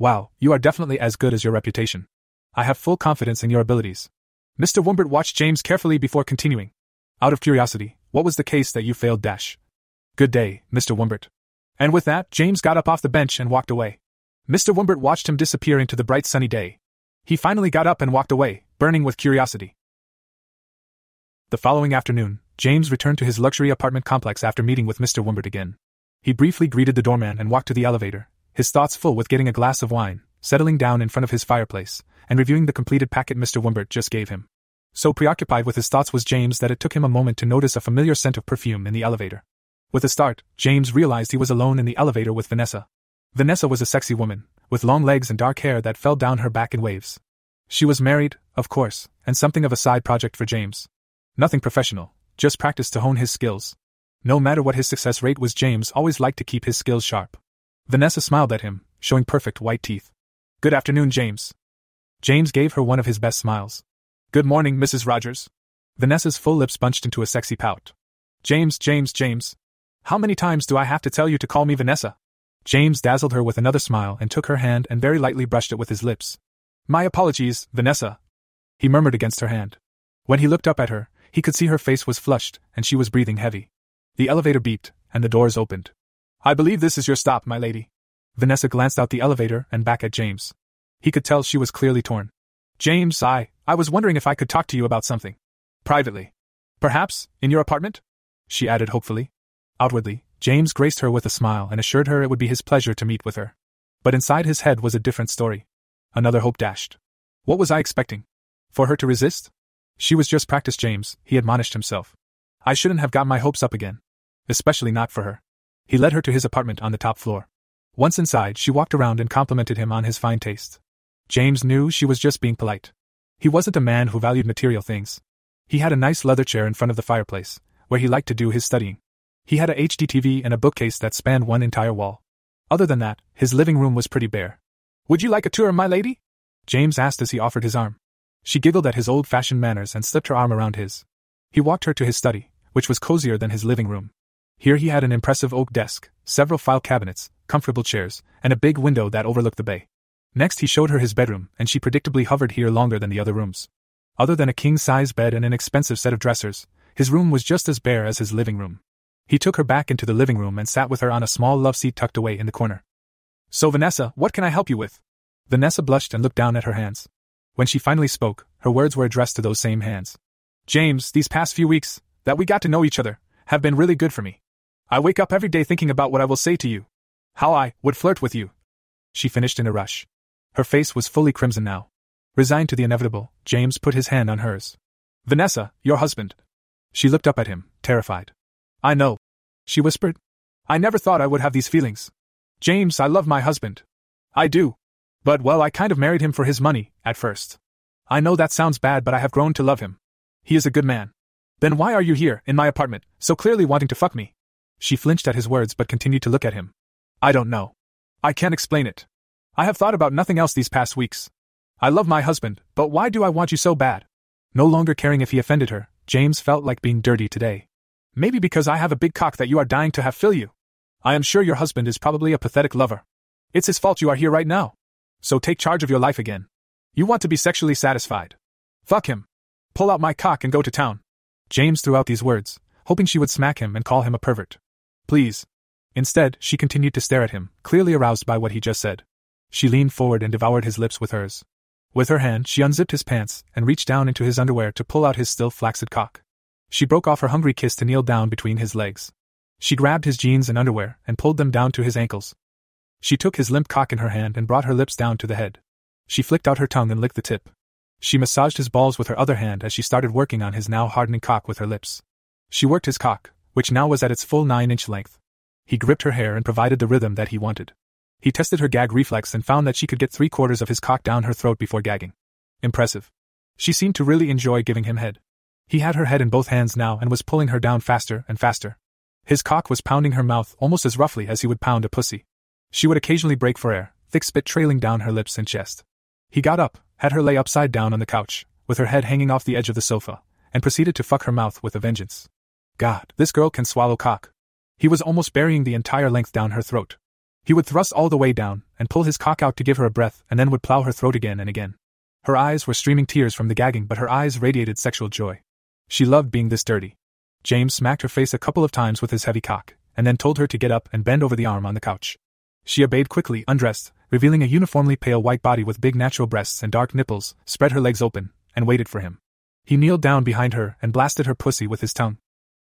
Wow, 0.00 0.30
you 0.40 0.50
are 0.50 0.58
definitely 0.58 0.98
as 0.98 1.14
good 1.14 1.32
as 1.32 1.44
your 1.44 1.52
reputation. 1.52 2.08
I 2.56 2.64
have 2.64 2.76
full 2.76 2.96
confidence 2.96 3.44
in 3.44 3.50
your 3.50 3.60
abilities. 3.60 4.10
Mr. 4.60 4.82
Wimbert 4.82 5.06
watched 5.06 5.36
James 5.36 5.62
carefully 5.62 5.96
before 5.96 6.24
continuing. 6.24 6.72
Out 7.22 7.32
of 7.32 7.40
curiosity, 7.40 7.98
what 8.10 8.24
was 8.24 8.34
the 8.34 8.42
case 8.42 8.72
that 8.72 8.82
you 8.82 8.94
failed 8.94 9.22
Dash? 9.22 9.56
Good 10.16 10.32
day, 10.32 10.62
Mr. 10.74 10.96
Wimbert. 10.96 11.28
And 11.78 11.92
with 11.92 12.04
that, 12.06 12.30
James 12.30 12.60
got 12.60 12.76
up 12.76 12.88
off 12.88 13.02
the 13.02 13.08
bench 13.08 13.38
and 13.38 13.50
walked 13.50 13.70
away. 13.70 13.98
Mr. 14.48 14.74
Wimbert 14.74 14.98
watched 14.98 15.28
him 15.28 15.36
disappear 15.36 15.78
into 15.78 15.96
the 15.96 16.04
bright 16.04 16.24
sunny 16.24 16.48
day. 16.48 16.78
He 17.24 17.36
finally 17.36 17.70
got 17.70 17.86
up 17.86 18.00
and 18.00 18.12
walked 18.12 18.32
away, 18.32 18.64
burning 18.78 19.04
with 19.04 19.16
curiosity. 19.16 19.74
The 21.50 21.58
following 21.58 21.92
afternoon, 21.92 22.40
James 22.56 22.90
returned 22.90 23.18
to 23.18 23.24
his 23.24 23.38
luxury 23.38 23.70
apartment 23.70 24.04
complex 24.04 24.42
after 24.42 24.62
meeting 24.62 24.86
with 24.86 24.98
Mr. 24.98 25.24
Wimbert 25.24 25.46
again. 25.46 25.76
He 26.22 26.32
briefly 26.32 26.66
greeted 26.66 26.94
the 26.94 27.02
doorman 27.02 27.38
and 27.38 27.50
walked 27.50 27.68
to 27.68 27.74
the 27.74 27.84
elevator, 27.84 28.28
his 28.54 28.70
thoughts 28.70 28.96
full 28.96 29.14
with 29.14 29.28
getting 29.28 29.48
a 29.48 29.52
glass 29.52 29.82
of 29.82 29.90
wine, 29.90 30.22
settling 30.40 30.78
down 30.78 31.02
in 31.02 31.08
front 31.08 31.24
of 31.24 31.30
his 31.30 31.44
fireplace, 31.44 32.02
and 32.28 32.38
reviewing 32.38 32.66
the 32.66 32.72
completed 32.72 33.10
packet 33.10 33.36
Mr. 33.36 33.62
Wimbert 33.62 33.90
just 33.90 34.10
gave 34.10 34.28
him. 34.28 34.48
So 34.92 35.12
preoccupied 35.12 35.66
with 35.66 35.76
his 35.76 35.88
thoughts 35.88 36.12
was 36.12 36.24
James 36.24 36.58
that 36.60 36.70
it 36.70 36.80
took 36.80 36.94
him 36.94 37.04
a 37.04 37.08
moment 37.08 37.36
to 37.38 37.46
notice 37.46 37.76
a 37.76 37.80
familiar 37.80 38.14
scent 38.14 38.38
of 38.38 38.46
perfume 38.46 38.86
in 38.86 38.94
the 38.94 39.02
elevator. 39.02 39.44
With 39.96 40.04
a 40.04 40.10
start, 40.10 40.42
James 40.58 40.94
realized 40.94 41.30
he 41.30 41.38
was 41.38 41.48
alone 41.48 41.78
in 41.78 41.86
the 41.86 41.96
elevator 41.96 42.30
with 42.30 42.48
Vanessa. 42.48 42.86
Vanessa 43.32 43.66
was 43.66 43.80
a 43.80 43.86
sexy 43.86 44.12
woman, 44.12 44.44
with 44.68 44.84
long 44.84 45.04
legs 45.04 45.30
and 45.30 45.38
dark 45.38 45.60
hair 45.60 45.80
that 45.80 45.96
fell 45.96 46.16
down 46.16 46.36
her 46.44 46.50
back 46.50 46.74
in 46.74 46.82
waves. 46.82 47.18
She 47.66 47.86
was 47.86 47.98
married, 47.98 48.36
of 48.56 48.68
course, 48.68 49.08
and 49.26 49.34
something 49.34 49.64
of 49.64 49.72
a 49.72 49.82
side 49.84 50.04
project 50.04 50.36
for 50.36 50.44
James. 50.44 50.86
Nothing 51.38 51.60
professional, 51.60 52.12
just 52.36 52.58
practice 52.58 52.90
to 52.90 53.00
hone 53.00 53.16
his 53.16 53.30
skills. 53.30 53.74
No 54.22 54.38
matter 54.38 54.62
what 54.62 54.74
his 54.74 54.86
success 54.86 55.22
rate 55.22 55.38
was, 55.38 55.54
James 55.54 55.92
always 55.92 56.20
liked 56.20 56.36
to 56.36 56.44
keep 56.44 56.66
his 56.66 56.76
skills 56.76 57.02
sharp. 57.02 57.38
Vanessa 57.88 58.20
smiled 58.20 58.52
at 58.52 58.60
him, 58.60 58.84
showing 59.00 59.24
perfect 59.24 59.62
white 59.62 59.82
teeth. 59.82 60.10
Good 60.60 60.74
afternoon, 60.74 61.10
James. 61.10 61.54
James 62.20 62.52
gave 62.52 62.74
her 62.74 62.82
one 62.82 62.98
of 62.98 63.06
his 63.06 63.18
best 63.18 63.38
smiles. 63.38 63.82
Good 64.30 64.44
morning, 64.44 64.76
Mrs. 64.76 65.06
Rogers. 65.06 65.48
Vanessa's 65.96 66.36
full 66.36 66.56
lips 66.56 66.76
bunched 66.76 67.06
into 67.06 67.22
a 67.22 67.26
sexy 67.26 67.56
pout. 67.56 67.94
James, 68.42 68.78
James, 68.78 69.10
James. 69.10 69.56
How 70.06 70.18
many 70.18 70.36
times 70.36 70.66
do 70.66 70.76
I 70.76 70.84
have 70.84 71.02
to 71.02 71.10
tell 71.10 71.28
you 71.28 71.36
to 71.36 71.48
call 71.48 71.64
me 71.64 71.74
Vanessa? 71.74 72.14
James 72.64 73.00
dazzled 73.00 73.32
her 73.32 73.42
with 73.42 73.58
another 73.58 73.80
smile 73.80 74.16
and 74.20 74.30
took 74.30 74.46
her 74.46 74.58
hand 74.58 74.86
and 74.88 75.02
very 75.02 75.18
lightly 75.18 75.46
brushed 75.46 75.72
it 75.72 75.80
with 75.80 75.88
his 75.88 76.04
lips. 76.04 76.38
My 76.86 77.02
apologies, 77.02 77.66
Vanessa. 77.72 78.20
He 78.78 78.88
murmured 78.88 79.16
against 79.16 79.40
her 79.40 79.48
hand. 79.48 79.78
When 80.26 80.38
he 80.38 80.46
looked 80.46 80.68
up 80.68 80.78
at 80.78 80.90
her, 80.90 81.10
he 81.32 81.42
could 81.42 81.56
see 81.56 81.66
her 81.66 81.76
face 81.76 82.06
was 82.06 82.20
flushed 82.20 82.60
and 82.76 82.86
she 82.86 82.94
was 82.94 83.10
breathing 83.10 83.38
heavy. 83.38 83.68
The 84.14 84.28
elevator 84.28 84.60
beeped, 84.60 84.92
and 85.12 85.24
the 85.24 85.28
doors 85.28 85.56
opened. 85.56 85.90
I 86.44 86.54
believe 86.54 86.80
this 86.80 86.96
is 86.96 87.08
your 87.08 87.16
stop, 87.16 87.44
my 87.44 87.58
lady. 87.58 87.90
Vanessa 88.36 88.68
glanced 88.68 89.00
out 89.00 89.10
the 89.10 89.20
elevator 89.20 89.66
and 89.72 89.84
back 89.84 90.04
at 90.04 90.12
James. 90.12 90.54
He 91.00 91.10
could 91.10 91.24
tell 91.24 91.42
she 91.42 91.58
was 91.58 91.72
clearly 91.72 92.00
torn. 92.00 92.30
James, 92.78 93.24
I, 93.24 93.50
I 93.66 93.74
was 93.74 93.90
wondering 93.90 94.14
if 94.14 94.28
I 94.28 94.36
could 94.36 94.48
talk 94.48 94.68
to 94.68 94.76
you 94.76 94.84
about 94.84 95.04
something. 95.04 95.34
Privately. 95.82 96.32
Perhaps, 96.78 97.26
in 97.42 97.50
your 97.50 97.60
apartment? 97.60 98.02
She 98.46 98.68
added 98.68 98.90
hopefully. 98.90 99.32
Outwardly, 99.78 100.24
James 100.40 100.72
graced 100.72 101.00
her 101.00 101.10
with 101.10 101.26
a 101.26 101.30
smile 101.30 101.68
and 101.70 101.78
assured 101.78 102.08
her 102.08 102.22
it 102.22 102.30
would 102.30 102.38
be 102.38 102.48
his 102.48 102.62
pleasure 102.62 102.94
to 102.94 103.04
meet 103.04 103.24
with 103.24 103.36
her. 103.36 103.54
But 104.02 104.14
inside 104.14 104.46
his 104.46 104.62
head 104.62 104.80
was 104.80 104.94
a 104.94 105.00
different 105.00 105.30
story. 105.30 105.66
Another 106.14 106.40
hope 106.40 106.56
dashed. 106.56 106.98
What 107.44 107.58
was 107.58 107.70
I 107.70 107.78
expecting? 107.78 108.24
For 108.70 108.86
her 108.86 108.96
to 108.96 109.06
resist? 109.06 109.50
She 109.98 110.14
was 110.14 110.28
just 110.28 110.48
practice, 110.48 110.76
James, 110.76 111.16
he 111.24 111.36
admonished 111.36 111.72
himself. 111.72 112.16
I 112.64 112.74
shouldn't 112.74 113.00
have 113.00 113.10
got 113.10 113.26
my 113.26 113.38
hopes 113.38 113.62
up 113.62 113.74
again. 113.74 114.00
Especially 114.48 114.92
not 114.92 115.10
for 115.10 115.22
her. 115.22 115.42
He 115.86 115.98
led 115.98 116.12
her 116.12 116.22
to 116.22 116.32
his 116.32 116.44
apartment 116.44 116.80
on 116.82 116.92
the 116.92 116.98
top 116.98 117.18
floor. 117.18 117.48
Once 117.96 118.18
inside, 118.18 118.58
she 118.58 118.70
walked 118.70 118.94
around 118.94 119.20
and 119.20 119.30
complimented 119.30 119.76
him 119.78 119.92
on 119.92 120.04
his 120.04 120.18
fine 120.18 120.38
taste. 120.38 120.80
James 121.28 121.64
knew 121.64 121.90
she 121.90 122.06
was 122.06 122.18
just 122.18 122.40
being 122.40 122.56
polite. 122.56 122.92
He 123.38 123.48
wasn't 123.48 123.76
a 123.76 123.80
man 123.80 124.08
who 124.08 124.20
valued 124.20 124.46
material 124.46 124.82
things. 124.82 125.20
He 125.66 125.78
had 125.78 125.92
a 125.92 125.96
nice 125.96 126.24
leather 126.24 126.44
chair 126.44 126.66
in 126.66 126.74
front 126.74 126.90
of 126.90 126.96
the 126.96 127.02
fireplace, 127.02 127.60
where 127.88 128.00
he 128.00 128.08
liked 128.08 128.28
to 128.28 128.34
do 128.34 128.50
his 128.50 128.64
studying. 128.64 128.98
He 129.46 129.58
had 129.58 129.70
a 129.70 129.74
HD 129.74 130.06
TV 130.08 130.42
and 130.44 130.52
a 130.52 130.58
bookcase 130.58 130.98
that 130.98 131.14
spanned 131.14 131.46
one 131.46 131.62
entire 131.62 131.94
wall. 131.94 132.20
Other 132.68 132.84
than 132.84 132.98
that, 132.98 133.22
his 133.32 133.54
living 133.54 133.78
room 133.78 133.94
was 133.94 134.08
pretty 134.08 134.26
bare. 134.26 134.58
Would 135.06 135.22
you 135.22 135.30
like 135.30 135.46
a 135.46 135.50
tour, 135.50 135.70
my 135.70 135.86
lady? 135.86 136.18
James 136.66 136.98
asked 136.98 137.22
as 137.22 137.30
he 137.30 137.38
offered 137.38 137.62
his 137.62 137.76
arm. 137.76 137.96
She 138.42 138.58
giggled 138.58 138.88
at 138.88 138.96
his 138.96 139.08
old 139.08 139.28
fashioned 139.28 139.60
manners 139.60 139.94
and 139.94 140.04
slipped 140.04 140.26
her 140.26 140.36
arm 140.36 140.52
around 140.52 140.74
his. 140.74 141.04
He 141.52 141.60
walked 141.60 141.84
her 141.84 141.94
to 141.94 142.04
his 142.04 142.16
study, 142.16 142.50
which 142.72 142.88
was 142.88 142.98
cozier 142.98 143.38
than 143.38 143.50
his 143.50 143.64
living 143.64 143.86
room. 143.86 144.10
Here 144.58 144.76
he 144.76 144.88
had 144.88 145.04
an 145.04 145.12
impressive 145.12 145.54
oak 145.54 145.72
desk, 145.72 146.10
several 146.24 146.58
file 146.58 146.80
cabinets, 146.80 147.30
comfortable 147.46 147.84
chairs, 147.84 148.22
and 148.42 148.52
a 148.52 148.56
big 148.56 148.78
window 148.78 149.08
that 149.10 149.26
overlooked 149.26 149.58
the 149.58 149.62
bay. 149.62 149.86
Next, 150.34 150.58
he 150.58 150.66
showed 150.66 150.90
her 150.90 150.98
his 150.98 151.14
bedroom, 151.14 151.50
and 151.56 151.70
she 151.70 151.78
predictably 151.78 152.26
hovered 152.26 152.52
here 152.52 152.68
longer 152.68 152.98
than 152.98 153.10
the 153.10 153.20
other 153.20 153.32
rooms. 153.32 153.68
Other 154.18 154.34
than 154.34 154.48
a 154.48 154.54
king 154.54 154.76
size 154.76 155.12
bed 155.12 155.34
and 155.34 155.44
an 155.44 155.52
expensive 155.52 156.00
set 156.00 156.12
of 156.12 156.18
dressers, 156.18 156.66
his 156.96 157.10
room 157.10 157.30
was 157.30 157.44
just 157.44 157.68
as 157.68 157.78
bare 157.78 158.04
as 158.06 158.18
his 158.18 158.32
living 158.32 158.58
room. 158.58 158.80
He 159.26 159.38
took 159.38 159.56
her 159.56 159.64
back 159.64 159.90
into 159.90 160.06
the 160.06 160.14
living 160.14 160.38
room 160.38 160.58
and 160.58 160.68
sat 160.68 160.88
with 160.88 161.00
her 161.00 161.10
on 161.10 161.22
a 161.22 161.26
small 161.26 161.56
love 161.56 161.76
seat 161.76 161.96
tucked 161.96 162.16
away 162.16 162.38
in 162.38 162.46
the 162.46 162.52
corner. 162.52 162.84
So, 163.50 163.70
Vanessa, 163.70 164.12
what 164.14 164.32
can 164.32 164.44
I 164.44 164.50
help 164.50 164.70
you 164.70 164.76
with? 164.76 165.00
Vanessa 165.48 165.82
blushed 165.82 166.14
and 166.14 166.22
looked 166.22 166.36
down 166.36 166.56
at 166.56 166.64
her 166.64 166.74
hands. 166.74 167.08
When 167.54 167.66
she 167.66 167.78
finally 167.78 168.08
spoke, 168.08 168.46
her 168.58 168.70
words 168.70 168.96
were 168.96 169.04
addressed 169.04 169.36
to 169.36 169.42
those 169.42 169.58
same 169.58 169.80
hands. 169.80 170.16
James, 170.66 171.10
these 171.10 171.28
past 171.28 171.54
few 171.54 171.66
weeks, 171.66 172.00
that 172.24 172.38
we 172.38 172.44
got 172.44 172.62
to 172.62 172.68
know 172.68 172.84
each 172.84 172.98
other, 172.98 173.18
have 173.46 173.62
been 173.62 173.76
really 173.76 173.94
good 173.94 174.12
for 174.12 174.22
me. 174.22 174.42
I 174.90 175.00
wake 175.00 175.18
up 175.18 175.32
every 175.32 175.48
day 175.48 175.64
thinking 175.64 175.90
about 175.90 176.12
what 176.12 176.20
I 176.20 176.24
will 176.24 176.36
say 176.36 176.56
to 176.56 176.68
you. 176.68 176.86
How 177.34 177.52
I 177.52 177.74
would 177.82 177.96
flirt 177.96 178.22
with 178.22 178.34
you. 178.34 178.50
She 179.12 179.28
finished 179.28 179.58
in 179.58 179.66
a 179.66 179.72
rush. 179.72 180.06
Her 180.54 180.64
face 180.64 180.94
was 180.94 181.08
fully 181.08 181.32
crimson 181.32 181.64
now. 181.64 181.88
Resigned 182.36 182.68
to 182.68 182.76
the 182.76 182.84
inevitable, 182.84 183.32
James 183.44 183.78
put 183.78 183.94
his 183.94 184.08
hand 184.08 184.30
on 184.30 184.38
hers. 184.38 184.76
Vanessa, 185.24 185.72
your 185.82 185.96
husband. 185.96 186.34
She 186.92 187.08
looked 187.08 187.26
up 187.26 187.38
at 187.38 187.46
him, 187.46 187.64
terrified. 187.82 188.32
I 188.86 188.94
know. 188.94 189.16
She 189.64 189.80
whispered. 189.80 190.16
I 190.68 190.78
never 190.78 190.96
thought 190.96 191.20
I 191.20 191.26
would 191.26 191.40
have 191.40 191.52
these 191.52 191.66
feelings. 191.66 192.12
James, 192.60 193.00
I 193.00 193.08
love 193.08 193.26
my 193.26 193.40
husband. 193.40 193.82
I 194.32 194.46
do. 194.46 194.76
But 195.24 195.42
well, 195.42 195.60
I 195.60 195.70
kind 195.70 195.90
of 195.90 195.98
married 195.98 196.20
him 196.20 196.30
for 196.30 196.44
his 196.44 196.60
money, 196.60 196.92
at 197.04 197.16
first. 197.16 197.58
I 198.08 198.20
know 198.20 198.36
that 198.36 198.52
sounds 198.52 198.78
bad, 198.78 199.02
but 199.02 199.12
I 199.12 199.18
have 199.18 199.32
grown 199.32 199.54
to 199.54 199.64
love 199.64 199.80
him. 199.80 199.98
He 200.44 200.54
is 200.54 200.66
a 200.66 200.70
good 200.70 200.84
man. 200.84 201.10
Then 201.58 201.76
why 201.76 201.94
are 201.94 202.00
you 202.08 202.14
here, 202.14 202.44
in 202.46 202.54
my 202.54 202.68
apartment, 202.68 203.02
so 203.18 203.34
clearly 203.34 203.64
wanting 203.64 203.88
to 203.88 203.96
fuck 203.96 204.14
me? 204.14 204.34
She 204.78 204.94
flinched 204.94 205.26
at 205.26 205.34
his 205.34 205.48
words 205.48 205.74
but 205.74 205.88
continued 205.88 206.22
to 206.22 206.30
look 206.30 206.44
at 206.44 206.54
him. 206.54 206.70
I 207.20 207.32
don't 207.32 207.50
know. 207.50 207.72
I 208.22 208.32
can't 208.32 208.54
explain 208.54 208.86
it. 208.86 209.04
I 209.56 209.64
have 209.64 209.76
thought 209.76 209.94
about 209.94 210.12
nothing 210.12 210.38
else 210.38 210.54
these 210.54 210.68
past 210.68 210.96
weeks. 210.96 211.28
I 211.80 211.88
love 211.88 212.06
my 212.06 212.22
husband, 212.22 212.60
but 212.76 212.92
why 212.92 213.08
do 213.08 213.24
I 213.24 213.30
want 213.30 213.50
you 213.50 213.58
so 213.58 213.74
bad? 213.74 214.06
No 214.54 214.64
longer 214.64 214.94
caring 214.94 215.22
if 215.22 215.32
he 215.32 215.40
offended 215.40 215.70
her, 215.70 215.88
James 216.06 216.38
felt 216.38 216.62
like 216.62 216.80
being 216.82 217.00
dirty 217.00 217.28
today. 217.28 217.65
Maybe 218.18 218.38
because 218.38 218.66
I 218.66 218.76
have 218.76 218.92
a 218.92 218.96
big 218.96 219.12
cock 219.12 219.36
that 219.36 219.48
you 219.48 219.58
are 219.58 219.66
dying 219.66 219.92
to 219.92 220.02
have 220.02 220.14
fill 220.14 220.32
you. 220.32 220.50
I 221.04 221.14
am 221.14 221.20
sure 221.20 221.42
your 221.42 221.56
husband 221.56 221.86
is 221.86 221.98
probably 221.98 222.32
a 222.32 222.38
pathetic 222.38 222.74
lover. 222.74 223.04
It's 223.52 223.66
his 223.66 223.78
fault 223.78 224.00
you 224.00 224.08
are 224.08 224.16
here 224.16 224.30
right 224.30 224.46
now. 224.46 224.72
So 225.20 225.38
take 225.38 225.58
charge 225.58 225.82
of 225.82 225.90
your 225.90 225.98
life 225.98 226.18
again. 226.18 226.46
You 226.94 227.04
want 227.04 227.20
to 227.22 227.28
be 227.28 227.36
sexually 227.36 227.74
satisfied. 227.74 228.36
Fuck 228.84 229.06
him. 229.06 229.26
Pull 229.74 229.90
out 229.90 230.00
my 230.00 230.14
cock 230.14 230.44
and 230.44 230.52
go 230.52 230.62
to 230.62 230.70
town. 230.70 231.00
James 231.50 231.82
threw 231.82 231.94
out 231.94 232.06
these 232.06 232.22
words, 232.22 232.58
hoping 232.86 233.04
she 233.04 233.18
would 233.18 233.28
smack 233.28 233.58
him 233.58 233.76
and 233.76 233.84
call 233.84 234.00
him 234.00 234.14
a 234.14 234.18
pervert. 234.18 234.56
Please. 235.06 235.46
Instead, 235.94 236.38
she 236.40 236.56
continued 236.56 236.94
to 236.94 237.02
stare 237.02 237.22
at 237.22 237.32
him, 237.32 237.50
clearly 237.62 237.92
aroused 237.92 238.24
by 238.24 238.38
what 238.38 238.52
he 238.52 238.60
just 238.60 238.80
said. 238.80 239.04
She 239.50 239.68
leaned 239.68 239.92
forward 239.92 240.22
and 240.22 240.32
devoured 240.32 240.64
his 240.64 240.78
lips 240.78 241.02
with 241.02 241.10
hers. 241.10 241.44
With 241.92 242.08
her 242.08 242.18
hand, 242.18 242.48
she 242.48 242.62
unzipped 242.62 242.92
his 242.92 243.02
pants 243.02 243.44
and 243.54 243.66
reached 243.66 243.86
down 243.86 244.08
into 244.08 244.24
his 244.24 244.38
underwear 244.38 244.72
to 244.72 244.84
pull 244.84 245.04
out 245.04 245.16
his 245.16 245.28
still 245.28 245.50
flaccid 245.50 245.90
cock. 245.90 246.22
She 246.68 246.84
broke 246.84 247.06
off 247.06 247.20
her 247.20 247.28
hungry 247.28 247.54
kiss 247.54 247.76
to 247.76 247.84
kneel 247.84 248.02
down 248.02 248.28
between 248.28 248.56
his 248.56 248.74
legs. 248.74 249.12
She 249.58 249.76
grabbed 249.76 250.04
his 250.04 250.16
jeans 250.16 250.48
and 250.48 250.58
underwear 250.58 250.98
and 251.06 251.18
pulled 251.18 251.36
them 251.36 251.50
down 251.50 251.72
to 251.72 251.82
his 251.82 251.96
ankles. 251.96 252.34
She 253.00 253.16
took 253.16 253.36
his 253.36 253.50
limp 253.50 253.68
cock 253.68 253.92
in 253.92 253.98
her 253.98 254.10
hand 254.10 254.36
and 254.36 254.46
brought 254.46 254.64
her 254.64 254.74
lips 254.74 254.96
down 254.96 255.18
to 255.18 255.26
the 255.26 255.36
head. 255.36 255.60
She 256.06 256.22
flicked 256.22 256.48
out 256.48 256.58
her 256.58 256.66
tongue 256.66 256.90
and 256.90 257.00
licked 257.00 257.16
the 257.16 257.22
tip. 257.22 257.48
She 258.00 258.18
massaged 258.18 258.56
his 258.56 258.68
balls 258.68 258.98
with 258.98 259.08
her 259.08 259.18
other 259.18 259.36
hand 259.36 259.64
as 259.64 259.72
she 259.72 259.82
started 259.82 260.10
working 260.10 260.42
on 260.42 260.52
his 260.52 260.68
now 260.68 260.86
hardening 260.86 261.20
cock 261.20 261.48
with 261.48 261.58
her 261.58 261.66
lips. 261.66 262.02
She 262.50 262.66
worked 262.66 262.86
his 262.86 262.98
cock, 262.98 263.32
which 263.54 263.72
now 263.72 263.86
was 263.86 264.02
at 264.02 264.10
its 264.10 264.24
full 264.24 264.44
nine 264.44 264.70
inch 264.70 264.88
length. 264.88 265.18
He 265.64 265.78
gripped 265.78 266.02
her 266.02 266.12
hair 266.12 266.36
and 266.36 266.44
provided 266.44 266.78
the 266.78 266.86
rhythm 266.86 267.14
that 267.14 267.28
he 267.28 267.38
wanted. 267.38 267.72
He 268.20 268.32
tested 268.32 268.60
her 268.60 268.68
gag 268.68 268.92
reflex 268.92 269.34
and 269.34 269.44
found 269.44 269.66
that 269.66 269.76
she 269.76 269.86
could 269.86 269.98
get 269.98 270.12
three 270.12 270.28
quarters 270.28 270.62
of 270.62 270.68
his 270.68 270.80
cock 270.80 271.02
down 271.02 271.24
her 271.24 271.32
throat 271.32 271.58
before 271.58 271.82
gagging. 271.82 272.12
Impressive. 272.62 273.10
She 273.56 273.72
seemed 273.72 273.94
to 273.96 274.04
really 274.04 274.30
enjoy 274.30 274.62
giving 274.62 274.84
him 274.84 274.96
head. 274.96 275.20
He 275.68 275.80
had 275.80 275.96
her 275.96 276.04
head 276.04 276.20
in 276.20 276.28
both 276.28 276.48
hands 276.48 276.76
now 276.76 276.98
and 276.98 277.10
was 277.10 277.22
pulling 277.22 277.48
her 277.48 277.58
down 277.58 277.80
faster 277.80 278.24
and 278.28 278.38
faster. 278.38 278.78
His 279.24 279.42
cock 279.42 279.68
was 279.68 279.80
pounding 279.80 280.12
her 280.12 280.22
mouth 280.22 280.54
almost 280.58 280.86
as 280.86 280.96
roughly 280.96 281.26
as 281.26 281.40
he 281.40 281.48
would 281.48 281.60
pound 281.60 281.84
a 281.84 281.88
pussy. 281.88 282.24
She 282.70 282.86
would 282.86 282.96
occasionally 282.96 283.34
break 283.34 283.58
for 283.58 283.72
air, 283.72 283.92
thick 284.08 284.22
spit 284.22 284.44
trailing 284.44 284.78
down 284.78 285.00
her 285.00 285.10
lips 285.10 285.38
and 285.38 285.48
chest. 285.48 285.82
He 286.30 286.40
got 286.40 286.60
up, 286.60 286.78
had 286.98 287.12
her 287.12 287.22
lay 287.22 287.36
upside 287.36 287.72
down 287.72 287.92
on 287.92 287.98
the 287.98 288.06
couch, 288.06 288.46
with 288.68 288.78
her 288.78 288.86
head 288.86 289.04
hanging 289.04 289.30
off 289.30 289.44
the 289.44 289.56
edge 289.56 289.68
of 289.68 289.74
the 289.74 289.80
sofa, 289.80 290.22
and 290.54 290.62
proceeded 290.62 290.94
to 290.94 291.02
fuck 291.02 291.24
her 291.24 291.32
mouth 291.32 291.60
with 291.62 291.74
a 291.74 291.80
vengeance. 291.80 292.28
God, 292.78 293.12
this 293.16 293.32
girl 293.32 293.50
can 293.50 293.64
swallow 293.64 293.96
cock. 293.96 294.30
He 294.78 294.88
was 294.88 295.02
almost 295.02 295.32
burying 295.32 295.64
the 295.64 295.74
entire 295.74 296.10
length 296.10 296.32
down 296.32 296.52
her 296.52 296.62
throat. 296.62 296.96
He 297.44 297.52
would 297.52 297.66
thrust 297.66 297.92
all 297.92 298.08
the 298.08 298.16
way 298.16 298.32
down, 298.32 298.62
and 298.78 298.90
pull 298.90 299.02
his 299.02 299.16
cock 299.16 299.42
out 299.42 299.56
to 299.56 299.64
give 299.64 299.78
her 299.78 299.84
a 299.84 299.90
breath, 299.90 300.22
and 300.30 300.38
then 300.38 300.50
would 300.50 300.62
plow 300.62 300.82
her 300.82 300.92
throat 300.92 301.16
again 301.16 301.40
and 301.40 301.48
again. 301.48 301.74
Her 302.24 302.36
eyes 302.36 302.66
were 302.66 302.74
streaming 302.74 303.06
tears 303.06 303.34
from 303.34 303.48
the 303.48 303.54
gagging, 303.54 303.86
but 303.86 303.98
her 303.98 304.10
eyes 304.10 304.40
radiated 304.40 304.78
sexual 304.78 305.08
joy. 305.08 305.40
She 305.88 306.04
loved 306.04 306.30
being 306.30 306.48
this 306.48 306.64
dirty. 306.64 306.96
James 307.42 307.74
smacked 307.74 308.02
her 308.02 308.08
face 308.08 308.34
a 308.34 308.38
couple 308.38 308.64
of 308.64 308.72
times 308.72 309.00
with 309.00 309.10
his 309.10 309.24
heavy 309.24 309.40
cock, 309.40 309.74
and 309.96 310.06
then 310.06 310.16
told 310.16 310.38
her 310.38 310.46
to 310.46 310.58
get 310.58 310.72
up 310.72 310.88
and 310.92 311.04
bend 311.04 311.22
over 311.22 311.36
the 311.36 311.46
arm 311.46 311.64
on 311.64 311.74
the 311.74 311.80
couch. 311.80 312.18
She 312.64 312.82
obeyed 312.82 313.08
quickly, 313.08 313.44
undressed, 313.46 313.92
revealing 314.10 314.42
a 314.42 314.46
uniformly 314.46 314.96
pale 314.96 315.22
white 315.22 315.42
body 315.42 315.62
with 315.62 315.80
big 315.80 315.94
natural 315.94 316.26
breasts 316.26 316.62
and 316.62 316.72
dark 316.72 316.94
nipples, 316.94 317.34
spread 317.44 317.72
her 317.72 317.80
legs 317.80 318.02
open, 318.02 318.30
and 318.54 318.66
waited 318.66 318.88
for 318.88 319.00
him. 319.00 319.18
He 319.64 319.76
kneeled 319.76 320.02
down 320.02 320.24
behind 320.24 320.54
her 320.54 320.76
and 320.82 320.92
blasted 320.92 321.26
her 321.26 321.34
pussy 321.34 321.66
with 321.66 321.80
his 321.80 321.94
tongue. 321.94 322.18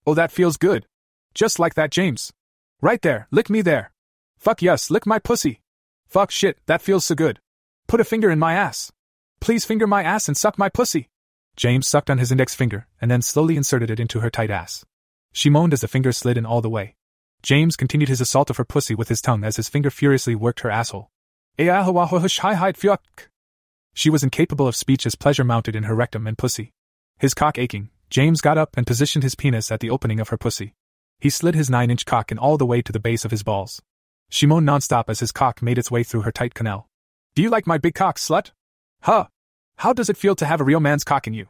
Oh, 0.06 0.14
that 0.14 0.32
feels 0.32 0.56
good. 0.56 0.86
Just 1.34 1.58
like 1.58 1.74
that, 1.74 1.90
James. 1.90 2.32
Right 2.80 3.00
there, 3.00 3.26
lick 3.30 3.48
me 3.48 3.62
there. 3.62 3.92
Fuck 4.38 4.60
yes, 4.60 4.90
lick 4.90 5.06
my 5.06 5.18
pussy. 5.18 5.60
Fuck 6.06 6.30
shit, 6.30 6.58
that 6.66 6.82
feels 6.82 7.04
so 7.04 7.14
good. 7.14 7.40
Put 7.86 8.00
a 8.00 8.04
finger 8.04 8.30
in 8.30 8.38
my 8.38 8.54
ass. 8.54 8.92
Please 9.40 9.64
finger 9.64 9.86
my 9.86 10.02
ass 10.02 10.28
and 10.28 10.36
suck 10.36 10.58
my 10.58 10.68
pussy. 10.68 11.08
James 11.56 11.86
sucked 11.86 12.10
on 12.10 12.18
his 12.18 12.30
index 12.32 12.54
finger 12.54 12.86
and 13.00 13.10
then 13.10 13.22
slowly 13.22 13.56
inserted 13.56 13.90
it 13.90 14.00
into 14.00 14.20
her 14.20 14.30
tight 14.30 14.50
ass. 14.50 14.84
She 15.32 15.50
moaned 15.50 15.72
as 15.72 15.80
the 15.80 15.88
finger 15.88 16.12
slid 16.12 16.36
in 16.36 16.46
all 16.46 16.60
the 16.60 16.70
way. 16.70 16.96
James 17.42 17.76
continued 17.76 18.08
his 18.08 18.20
assault 18.20 18.50
of 18.50 18.56
her 18.56 18.64
pussy 18.64 18.94
with 18.94 19.08
his 19.08 19.20
tongue 19.20 19.44
as 19.44 19.56
his 19.56 19.68
finger 19.68 19.90
furiously 19.90 20.34
worked 20.34 20.60
her 20.60 20.70
asshole. 20.70 21.10
Eh, 21.58 21.68
ah, 21.68 21.84
she 23.94 24.10
was 24.10 24.24
incapable 24.24 24.66
of 24.66 24.74
speech 24.74 25.06
as 25.06 25.14
pleasure 25.14 25.44
mounted 25.44 25.76
in 25.76 25.84
her 25.84 25.94
rectum 25.94 26.26
and 26.26 26.36
pussy. 26.36 26.72
His 27.18 27.32
cock 27.32 27.58
aching, 27.58 27.90
James 28.10 28.40
got 28.40 28.58
up 28.58 28.76
and 28.76 28.86
positioned 28.86 29.22
his 29.22 29.36
penis 29.36 29.70
at 29.70 29.80
the 29.80 29.90
opening 29.90 30.18
of 30.18 30.28
her 30.28 30.36
pussy. 30.36 30.74
He 31.20 31.30
slid 31.30 31.54
his 31.54 31.70
nine 31.70 31.90
inch 31.90 32.04
cock 32.04 32.32
in 32.32 32.38
all 32.38 32.58
the 32.58 32.66
way 32.66 32.82
to 32.82 32.92
the 32.92 32.98
base 32.98 33.24
of 33.24 33.30
his 33.30 33.44
balls. 33.44 33.80
She 34.30 34.46
moaned 34.46 34.68
nonstop 34.68 35.04
as 35.08 35.20
his 35.20 35.30
cock 35.30 35.62
made 35.62 35.78
its 35.78 35.90
way 35.90 36.02
through 36.02 36.22
her 36.22 36.32
tight 36.32 36.54
canal. 36.54 36.88
Do 37.36 37.42
you 37.42 37.50
like 37.50 37.66
my 37.66 37.78
big 37.78 37.94
cock, 37.94 38.18
slut? 38.18 38.50
Huh. 39.02 39.28
How 39.76 39.92
does 39.92 40.08
it 40.08 40.16
feel 40.16 40.34
to 40.36 40.46
have 40.46 40.60
a 40.60 40.64
real 40.64 40.80
man's 40.80 41.04
cock 41.04 41.26
in 41.26 41.34
you? 41.34 41.48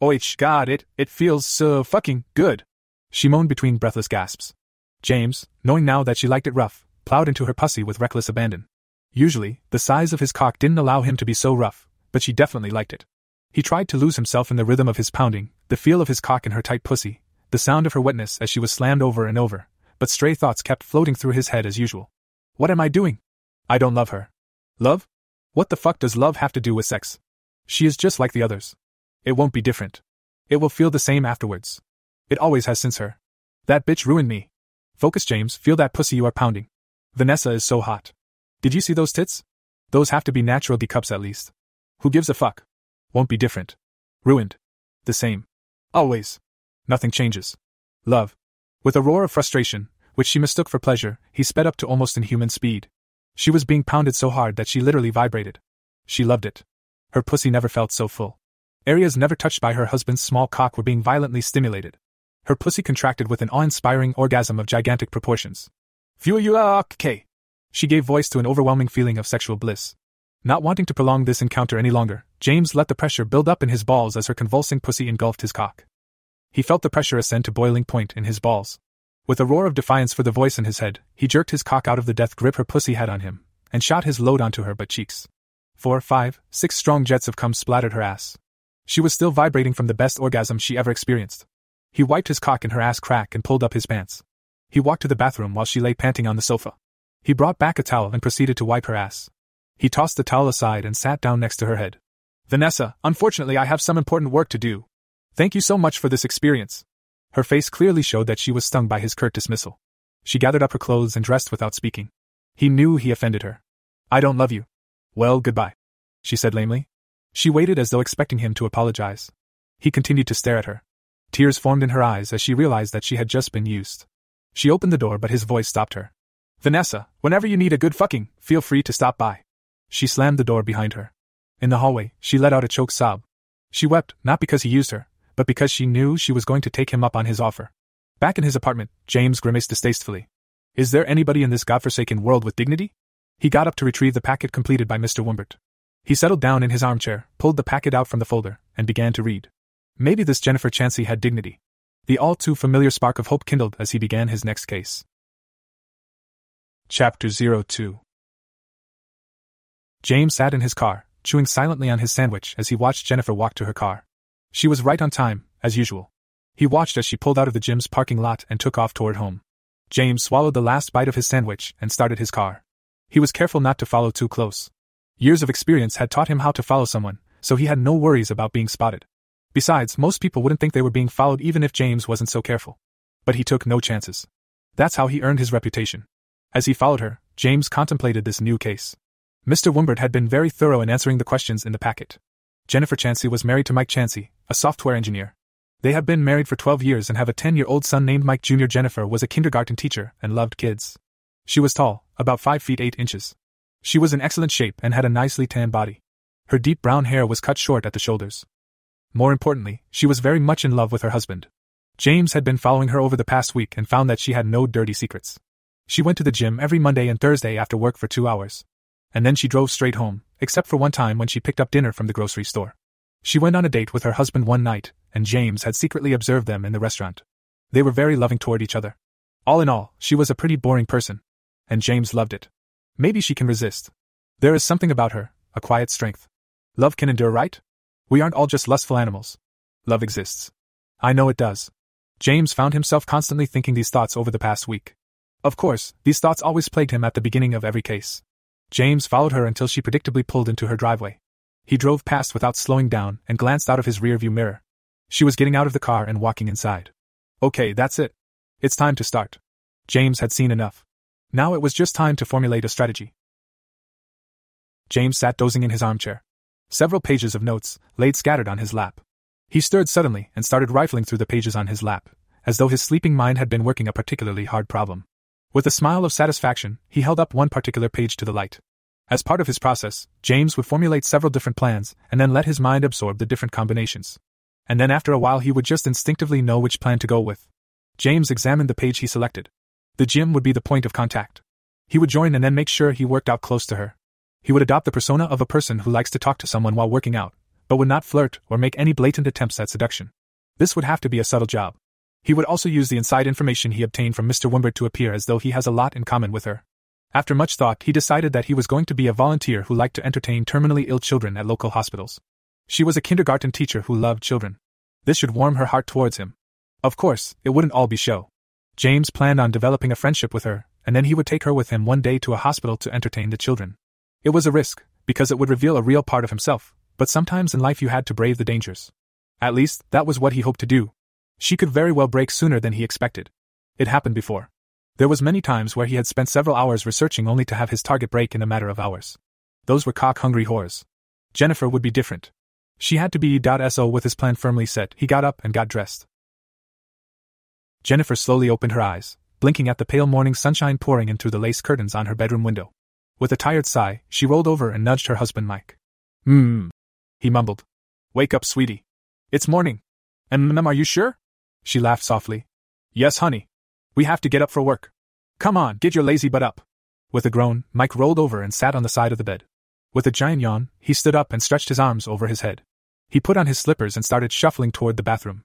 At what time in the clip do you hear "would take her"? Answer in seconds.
321.14-321.54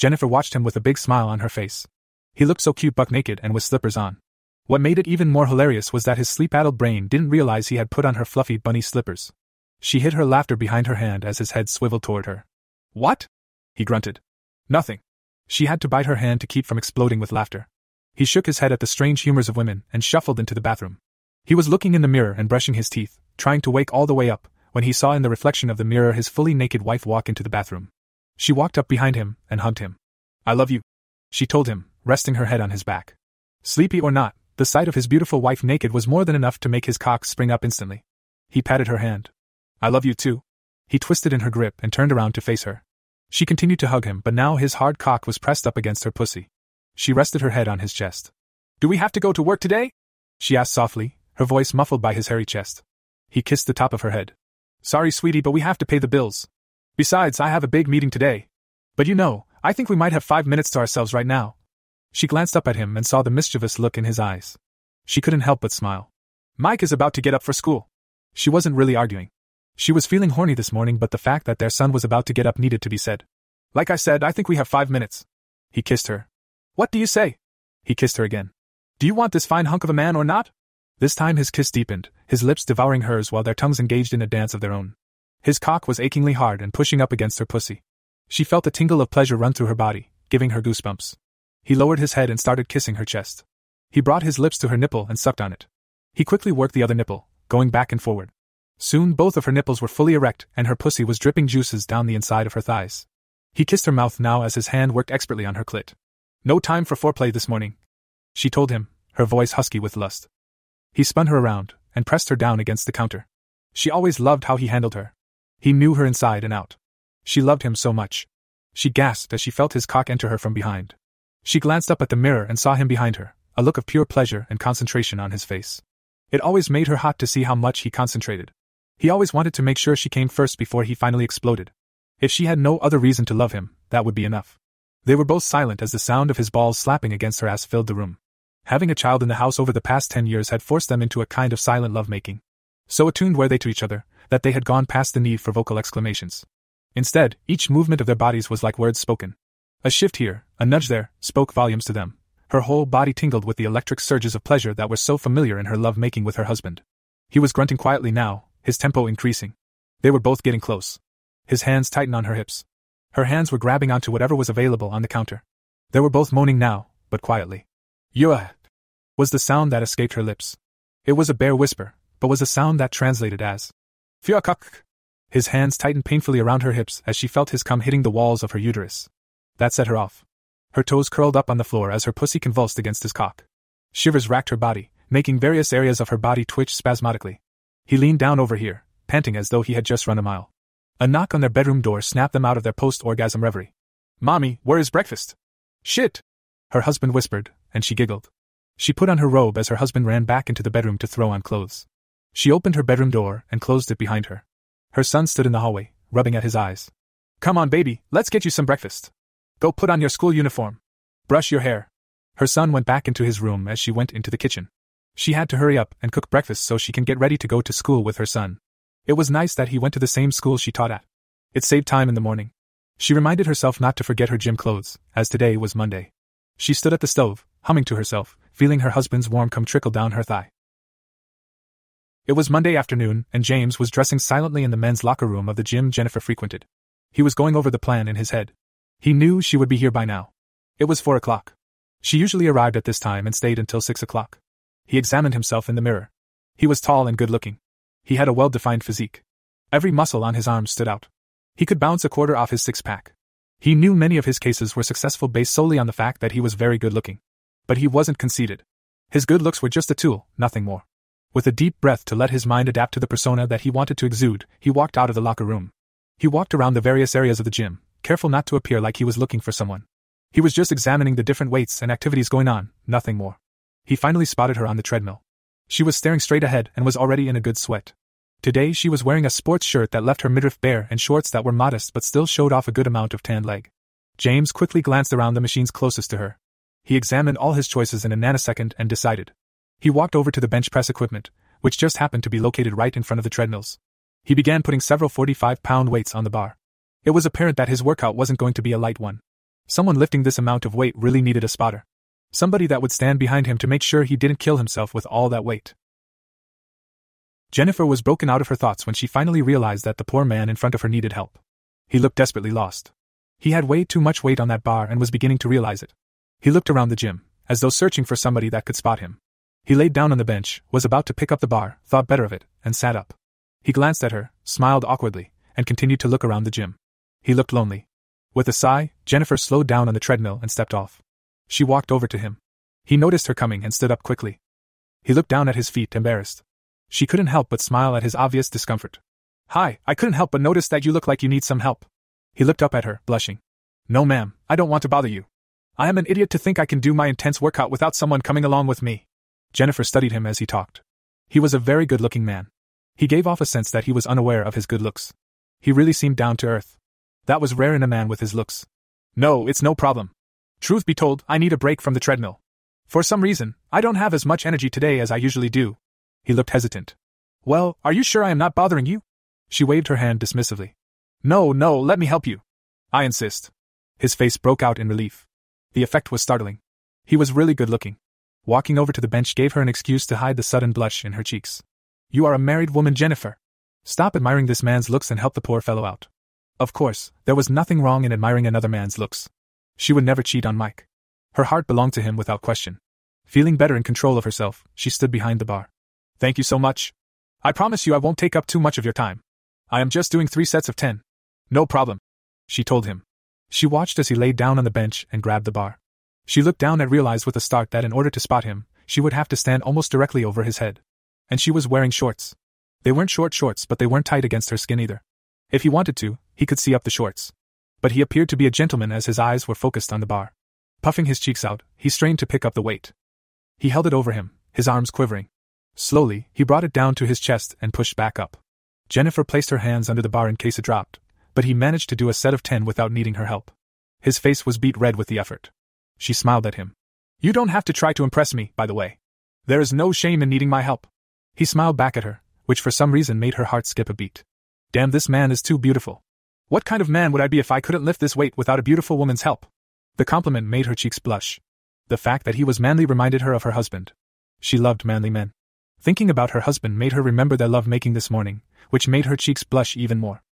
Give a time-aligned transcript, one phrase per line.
[0.00, 1.86] Jennifer watched him with a big smile on her face.
[2.32, 4.16] He looked so cute buck naked and with slippers on.
[4.64, 7.76] What made it even more hilarious was that his sleep addled brain didn't realize he
[7.76, 9.30] had put on her fluffy bunny slippers.
[9.78, 12.46] She hid her laughter behind her hand as his head swiveled toward her.
[12.94, 13.26] What?
[13.74, 14.20] He grunted.
[14.70, 15.00] Nothing.
[15.46, 17.68] She had to bite her hand to keep from exploding with laughter.
[18.14, 20.96] He shook his head at the strange humors of women and shuffled into the bathroom.
[21.44, 24.14] He was looking in the mirror and brushing his teeth, trying to wake all the
[24.14, 27.04] way up, when he saw in the reflection of the mirror his fully naked wife
[27.04, 27.90] walk into the bathroom.
[28.40, 29.96] She walked up behind him and hugged him.
[30.46, 30.80] I love you,
[31.30, 33.14] she told him, resting her head on his back.
[33.62, 36.70] Sleepy or not, the sight of his beautiful wife naked was more than enough to
[36.70, 38.00] make his cock spring up instantly.
[38.48, 39.28] He patted her hand.
[39.82, 40.40] I love you too.
[40.88, 42.82] He twisted in her grip and turned around to face her.
[43.28, 46.10] She continued to hug him, but now his hard cock was pressed up against her
[46.10, 46.48] pussy.
[46.94, 48.32] She rested her head on his chest.
[48.80, 49.90] Do we have to go to work today?
[50.38, 52.82] She asked softly, her voice muffled by his hairy chest.
[53.28, 54.32] He kissed the top of her head.
[54.80, 56.48] Sorry, sweetie, but we have to pay the bills.
[57.00, 58.48] Besides, I have a big meeting today.
[58.94, 61.54] But you know, I think we might have five minutes to ourselves right now.
[62.12, 64.58] She glanced up at him and saw the mischievous look in his eyes.
[65.06, 66.10] She couldn't help but smile.
[66.58, 67.88] Mike is about to get up for school.
[68.34, 69.30] She wasn't really arguing.
[69.76, 72.34] She was feeling horny this morning, but the fact that their son was about to
[72.34, 73.24] get up needed to be said.
[73.72, 75.24] Like I said, I think we have five minutes.
[75.70, 76.28] He kissed her.
[76.74, 77.38] What do you say?
[77.82, 78.50] He kissed her again.
[78.98, 80.50] Do you want this fine hunk of a man or not?
[80.98, 84.26] This time his kiss deepened, his lips devouring hers while their tongues engaged in a
[84.26, 84.96] dance of their own.
[85.42, 87.82] His cock was achingly hard and pushing up against her pussy.
[88.28, 91.16] She felt a tingle of pleasure run through her body, giving her goosebumps.
[91.62, 93.44] He lowered his head and started kissing her chest.
[93.90, 95.66] He brought his lips to her nipple and sucked on it.
[96.12, 98.30] He quickly worked the other nipple, going back and forward.
[98.78, 102.06] Soon both of her nipples were fully erect and her pussy was dripping juices down
[102.06, 103.06] the inside of her thighs.
[103.52, 105.94] He kissed her mouth now as his hand worked expertly on her clit.
[106.44, 107.76] No time for foreplay this morning.
[108.34, 110.28] She told him, her voice husky with lust.
[110.92, 113.26] He spun her around and pressed her down against the counter.
[113.72, 115.14] She always loved how he handled her.
[115.60, 116.76] He knew her inside and out.
[117.22, 118.26] She loved him so much.
[118.72, 120.94] She gasped as she felt his cock enter her from behind.
[121.42, 124.04] She glanced up at the mirror and saw him behind her, a look of pure
[124.04, 125.82] pleasure and concentration on his face.
[126.30, 128.52] It always made her hot to see how much he concentrated.
[128.96, 131.72] He always wanted to make sure she came first before he finally exploded.
[132.20, 134.58] If she had no other reason to love him, that would be enough.
[135.04, 137.86] They were both silent as the sound of his balls slapping against her ass filled
[137.86, 138.18] the room.
[138.64, 141.22] Having a child in the house over the past ten years had forced them into
[141.22, 142.40] a kind of silent lovemaking.
[142.86, 145.52] So attuned were they to each other, that they had gone past the need for
[145.52, 146.44] vocal exclamations.
[146.96, 149.36] Instead, each movement of their bodies was like words spoken.
[149.84, 152.16] A shift here, a nudge there, spoke volumes to them.
[152.48, 155.66] Her whole body tingled with the electric surges of pleasure that were so familiar in
[155.66, 156.82] her love making with her husband.
[157.28, 159.54] He was grunting quietly now, his tempo increasing.
[160.02, 160.98] They were both getting close.
[161.46, 162.64] His hands tightened on her hips.
[163.12, 165.44] Her hands were grabbing onto whatever was available on the counter.
[165.92, 167.66] They were both moaning now, but quietly.
[168.12, 168.50] Yuah!
[169.16, 170.56] was the sound that escaped her lips.
[171.04, 173.70] It was a bare whisper, but was a sound that translated as
[175.30, 178.42] His hands tightened painfully around her hips as she felt his cum hitting the walls
[178.42, 179.08] of her uterus.
[179.56, 180.26] That set her off.
[180.72, 183.44] Her toes curled up on the floor as her pussy convulsed against his cock.
[183.92, 187.40] Shivers racked her body, making various areas of her body twitch spasmodically.
[187.86, 190.50] He leaned down over here, panting as though he had just run a mile.
[191.00, 193.72] A knock on their bedroom door snapped them out of their post orgasm reverie.
[194.20, 195.34] Mommy, where is breakfast?
[195.82, 196.20] Shit!
[196.72, 198.28] Her husband whispered, and she giggled.
[198.76, 201.30] She put on her robe as her husband ran back into the bedroom to throw
[201.30, 201.86] on clothes.
[202.32, 204.44] She opened her bedroom door and closed it behind her.
[204.92, 206.90] Her son stood in the hallway, rubbing at his eyes.
[207.40, 209.10] Come on, baby, let's get you some breakfast.
[209.60, 210.80] Go put on your school uniform.
[211.28, 211.90] Brush your hair.
[212.36, 214.68] Her son went back into his room as she went into the kitchen.
[215.14, 217.60] She had to hurry up and cook breakfast so she can get ready to go
[217.60, 218.58] to school with her son.
[219.06, 221.04] It was nice that he went to the same school she taught at.
[221.52, 222.52] It saved time in the morning.
[222.96, 226.12] She reminded herself not to forget her gym clothes, as today was Monday.
[226.56, 230.12] She stood at the stove, humming to herself, feeling her husband's warm cum trickle down
[230.12, 230.50] her thigh.
[232.30, 235.56] It was Monday afternoon, and James was dressing silently in the men's locker room of
[235.56, 236.64] the gym Jennifer frequented.
[237.10, 238.52] He was going over the plan in his head.
[239.00, 240.30] He knew she would be here by now.
[240.78, 241.54] It was four o'clock.
[242.02, 244.38] She usually arrived at this time and stayed until six o'clock.
[244.86, 246.12] He examined himself in the mirror.
[246.56, 247.58] He was tall and good looking.
[248.04, 249.24] He had a well defined physique.
[249.72, 251.08] Every muscle on his arms stood out.
[251.56, 253.12] He could bounce a quarter off his six pack.
[253.58, 256.40] He knew many of his cases were successful based solely on the fact that he
[256.40, 257.18] was very good looking.
[257.66, 258.62] But he wasn't conceited.
[259.10, 260.84] His good looks were just a tool, nothing more.
[261.32, 263.96] With a deep breath to let his mind adapt to the persona that he wanted
[263.98, 265.70] to exude, he walked out of the locker room.
[266.18, 269.04] He walked around the various areas of the gym, careful not to appear like he
[269.04, 269.84] was looking for someone.
[270.32, 273.38] He was just examining the different weights and activities going on, nothing more.
[273.84, 275.22] He finally spotted her on the treadmill.
[275.68, 277.92] She was staring straight ahead and was already in a good sweat.
[278.42, 281.44] Today she was wearing a sports shirt that left her midriff bare and shorts that
[281.44, 283.70] were modest but still showed off a good amount of tanned leg.
[284.18, 286.38] James quickly glanced around the machines closest to her.
[286.82, 289.30] He examined all his choices in a nanosecond and decided.
[289.80, 291.30] He walked over to the bench press equipment,
[291.62, 293.78] which just happened to be located right in front of the treadmills.
[294.22, 296.58] He began putting several 45 pound weights on the bar.
[297.02, 299.20] It was apparent that his workout wasn't going to be a light one.
[299.66, 301.86] Someone lifting this amount of weight really needed a spotter.
[302.30, 305.30] Somebody that would stand behind him to make sure he didn't kill himself with all
[305.30, 305.74] that weight.
[307.50, 310.48] Jennifer was broken out of her thoughts when she finally realized that the poor man
[310.48, 311.38] in front of her needed help.
[311.88, 312.92] He looked desperately lost.
[313.38, 315.94] He had way too much weight on that bar and was beginning to realize it.
[316.40, 319.18] He looked around the gym, as though searching for somebody that could spot him.
[319.64, 322.24] He laid down on the bench, was about to pick up the bar, thought better
[322.24, 323.14] of it, and sat up.
[323.62, 326.76] He glanced at her, smiled awkwardly, and continued to look around the gym.
[327.22, 327.86] He looked lonely.
[328.34, 331.02] With a sigh, Jennifer slowed down on the treadmill and stepped off.
[331.48, 332.38] She walked over to him.
[332.84, 334.38] He noticed her coming and stood up quickly.
[335.02, 336.42] He looked down at his feet, embarrassed.
[336.88, 338.98] She couldn't help but smile at his obvious discomfort.
[339.48, 341.84] Hi, I couldn't help but notice that you look like you need some help.
[342.34, 343.38] He looked up at her, blushing.
[343.88, 345.24] No, ma'am, I don't want to bother you.
[345.76, 348.44] I am an idiot to think I can do my intense workout without someone coming
[348.44, 349.06] along with me.
[349.52, 350.82] Jennifer studied him as he talked.
[351.28, 352.48] He was a very good looking man.
[352.96, 355.12] He gave off a sense that he was unaware of his good looks.
[355.60, 356.76] He really seemed down to earth.
[357.26, 358.66] That was rare in a man with his looks.
[359.16, 360.10] No, it's no problem.
[360.60, 362.40] Truth be told, I need a break from the treadmill.
[362.86, 365.76] For some reason, I don't have as much energy today as I usually do.
[366.24, 366.96] He looked hesitant.
[367.44, 369.02] Well, are you sure I am not bothering you?
[369.48, 370.74] She waved her hand dismissively.
[371.22, 372.42] No, no, let me help you.
[372.92, 373.50] I insist.
[373.98, 375.26] His face broke out in relief.
[375.72, 376.60] The effect was startling.
[377.04, 377.96] He was really good looking.
[378.46, 381.12] Walking over to the bench gave her an excuse to hide the sudden blush in
[381.12, 381.62] her cheeks.
[382.10, 383.36] You are a married woman, Jennifer.
[383.84, 386.08] Stop admiring this man's looks and help the poor fellow out.
[386.58, 389.28] Of course, there was nothing wrong in admiring another man's looks.
[389.76, 390.86] She would never cheat on Mike.
[391.34, 392.78] Her heart belonged to him without question.
[393.24, 395.70] Feeling better in control of herself, she stood behind the bar.
[396.18, 396.92] Thank you so much.
[397.42, 399.22] I promise you I won't take up too much of your time.
[399.70, 401.02] I am just doing three sets of ten.
[401.50, 401.98] No problem.
[402.46, 403.04] She told him.
[403.48, 405.78] She watched as he lay down on the bench and grabbed the bar.
[406.26, 409.00] She looked down and realized with a start that in order to spot him, she
[409.00, 410.80] would have to stand almost directly over his head.
[411.28, 412.34] And she was wearing shorts.
[412.82, 415.02] They weren't short shorts, but they weren't tight against her skin either.
[415.50, 417.32] If he wanted to, he could see up the shorts.
[417.80, 420.32] But he appeared to be a gentleman as his eyes were focused on the bar.
[420.82, 422.92] Puffing his cheeks out, he strained to pick up the weight.
[423.58, 425.28] He held it over him, his arms quivering.
[425.74, 428.36] Slowly, he brought it down to his chest and pushed back up.
[428.88, 430.98] Jennifer placed her hands under the bar in case it dropped,
[431.34, 433.50] but he managed to do a set of ten without needing her help.
[434.00, 435.50] His face was beat red with the effort.
[436.00, 436.72] She smiled at him.
[437.20, 438.98] You don't have to try to impress me, by the way.
[439.44, 440.86] There is no shame in needing my help.
[441.36, 444.24] He smiled back at her, which for some reason made her heart skip a beat.
[444.72, 446.02] Damn, this man is too beautiful.
[446.48, 448.62] What kind of man would I be if I couldn't lift this weight without a
[448.62, 449.44] beautiful woman's help?
[449.98, 451.38] The compliment made her cheeks blush.
[451.88, 453.92] The fact that he was manly reminded her of her husband.
[454.40, 455.32] She loved manly men.
[455.82, 459.16] Thinking about her husband made her remember their love making this morning, which made her
[459.16, 460.22] cheeks blush even more.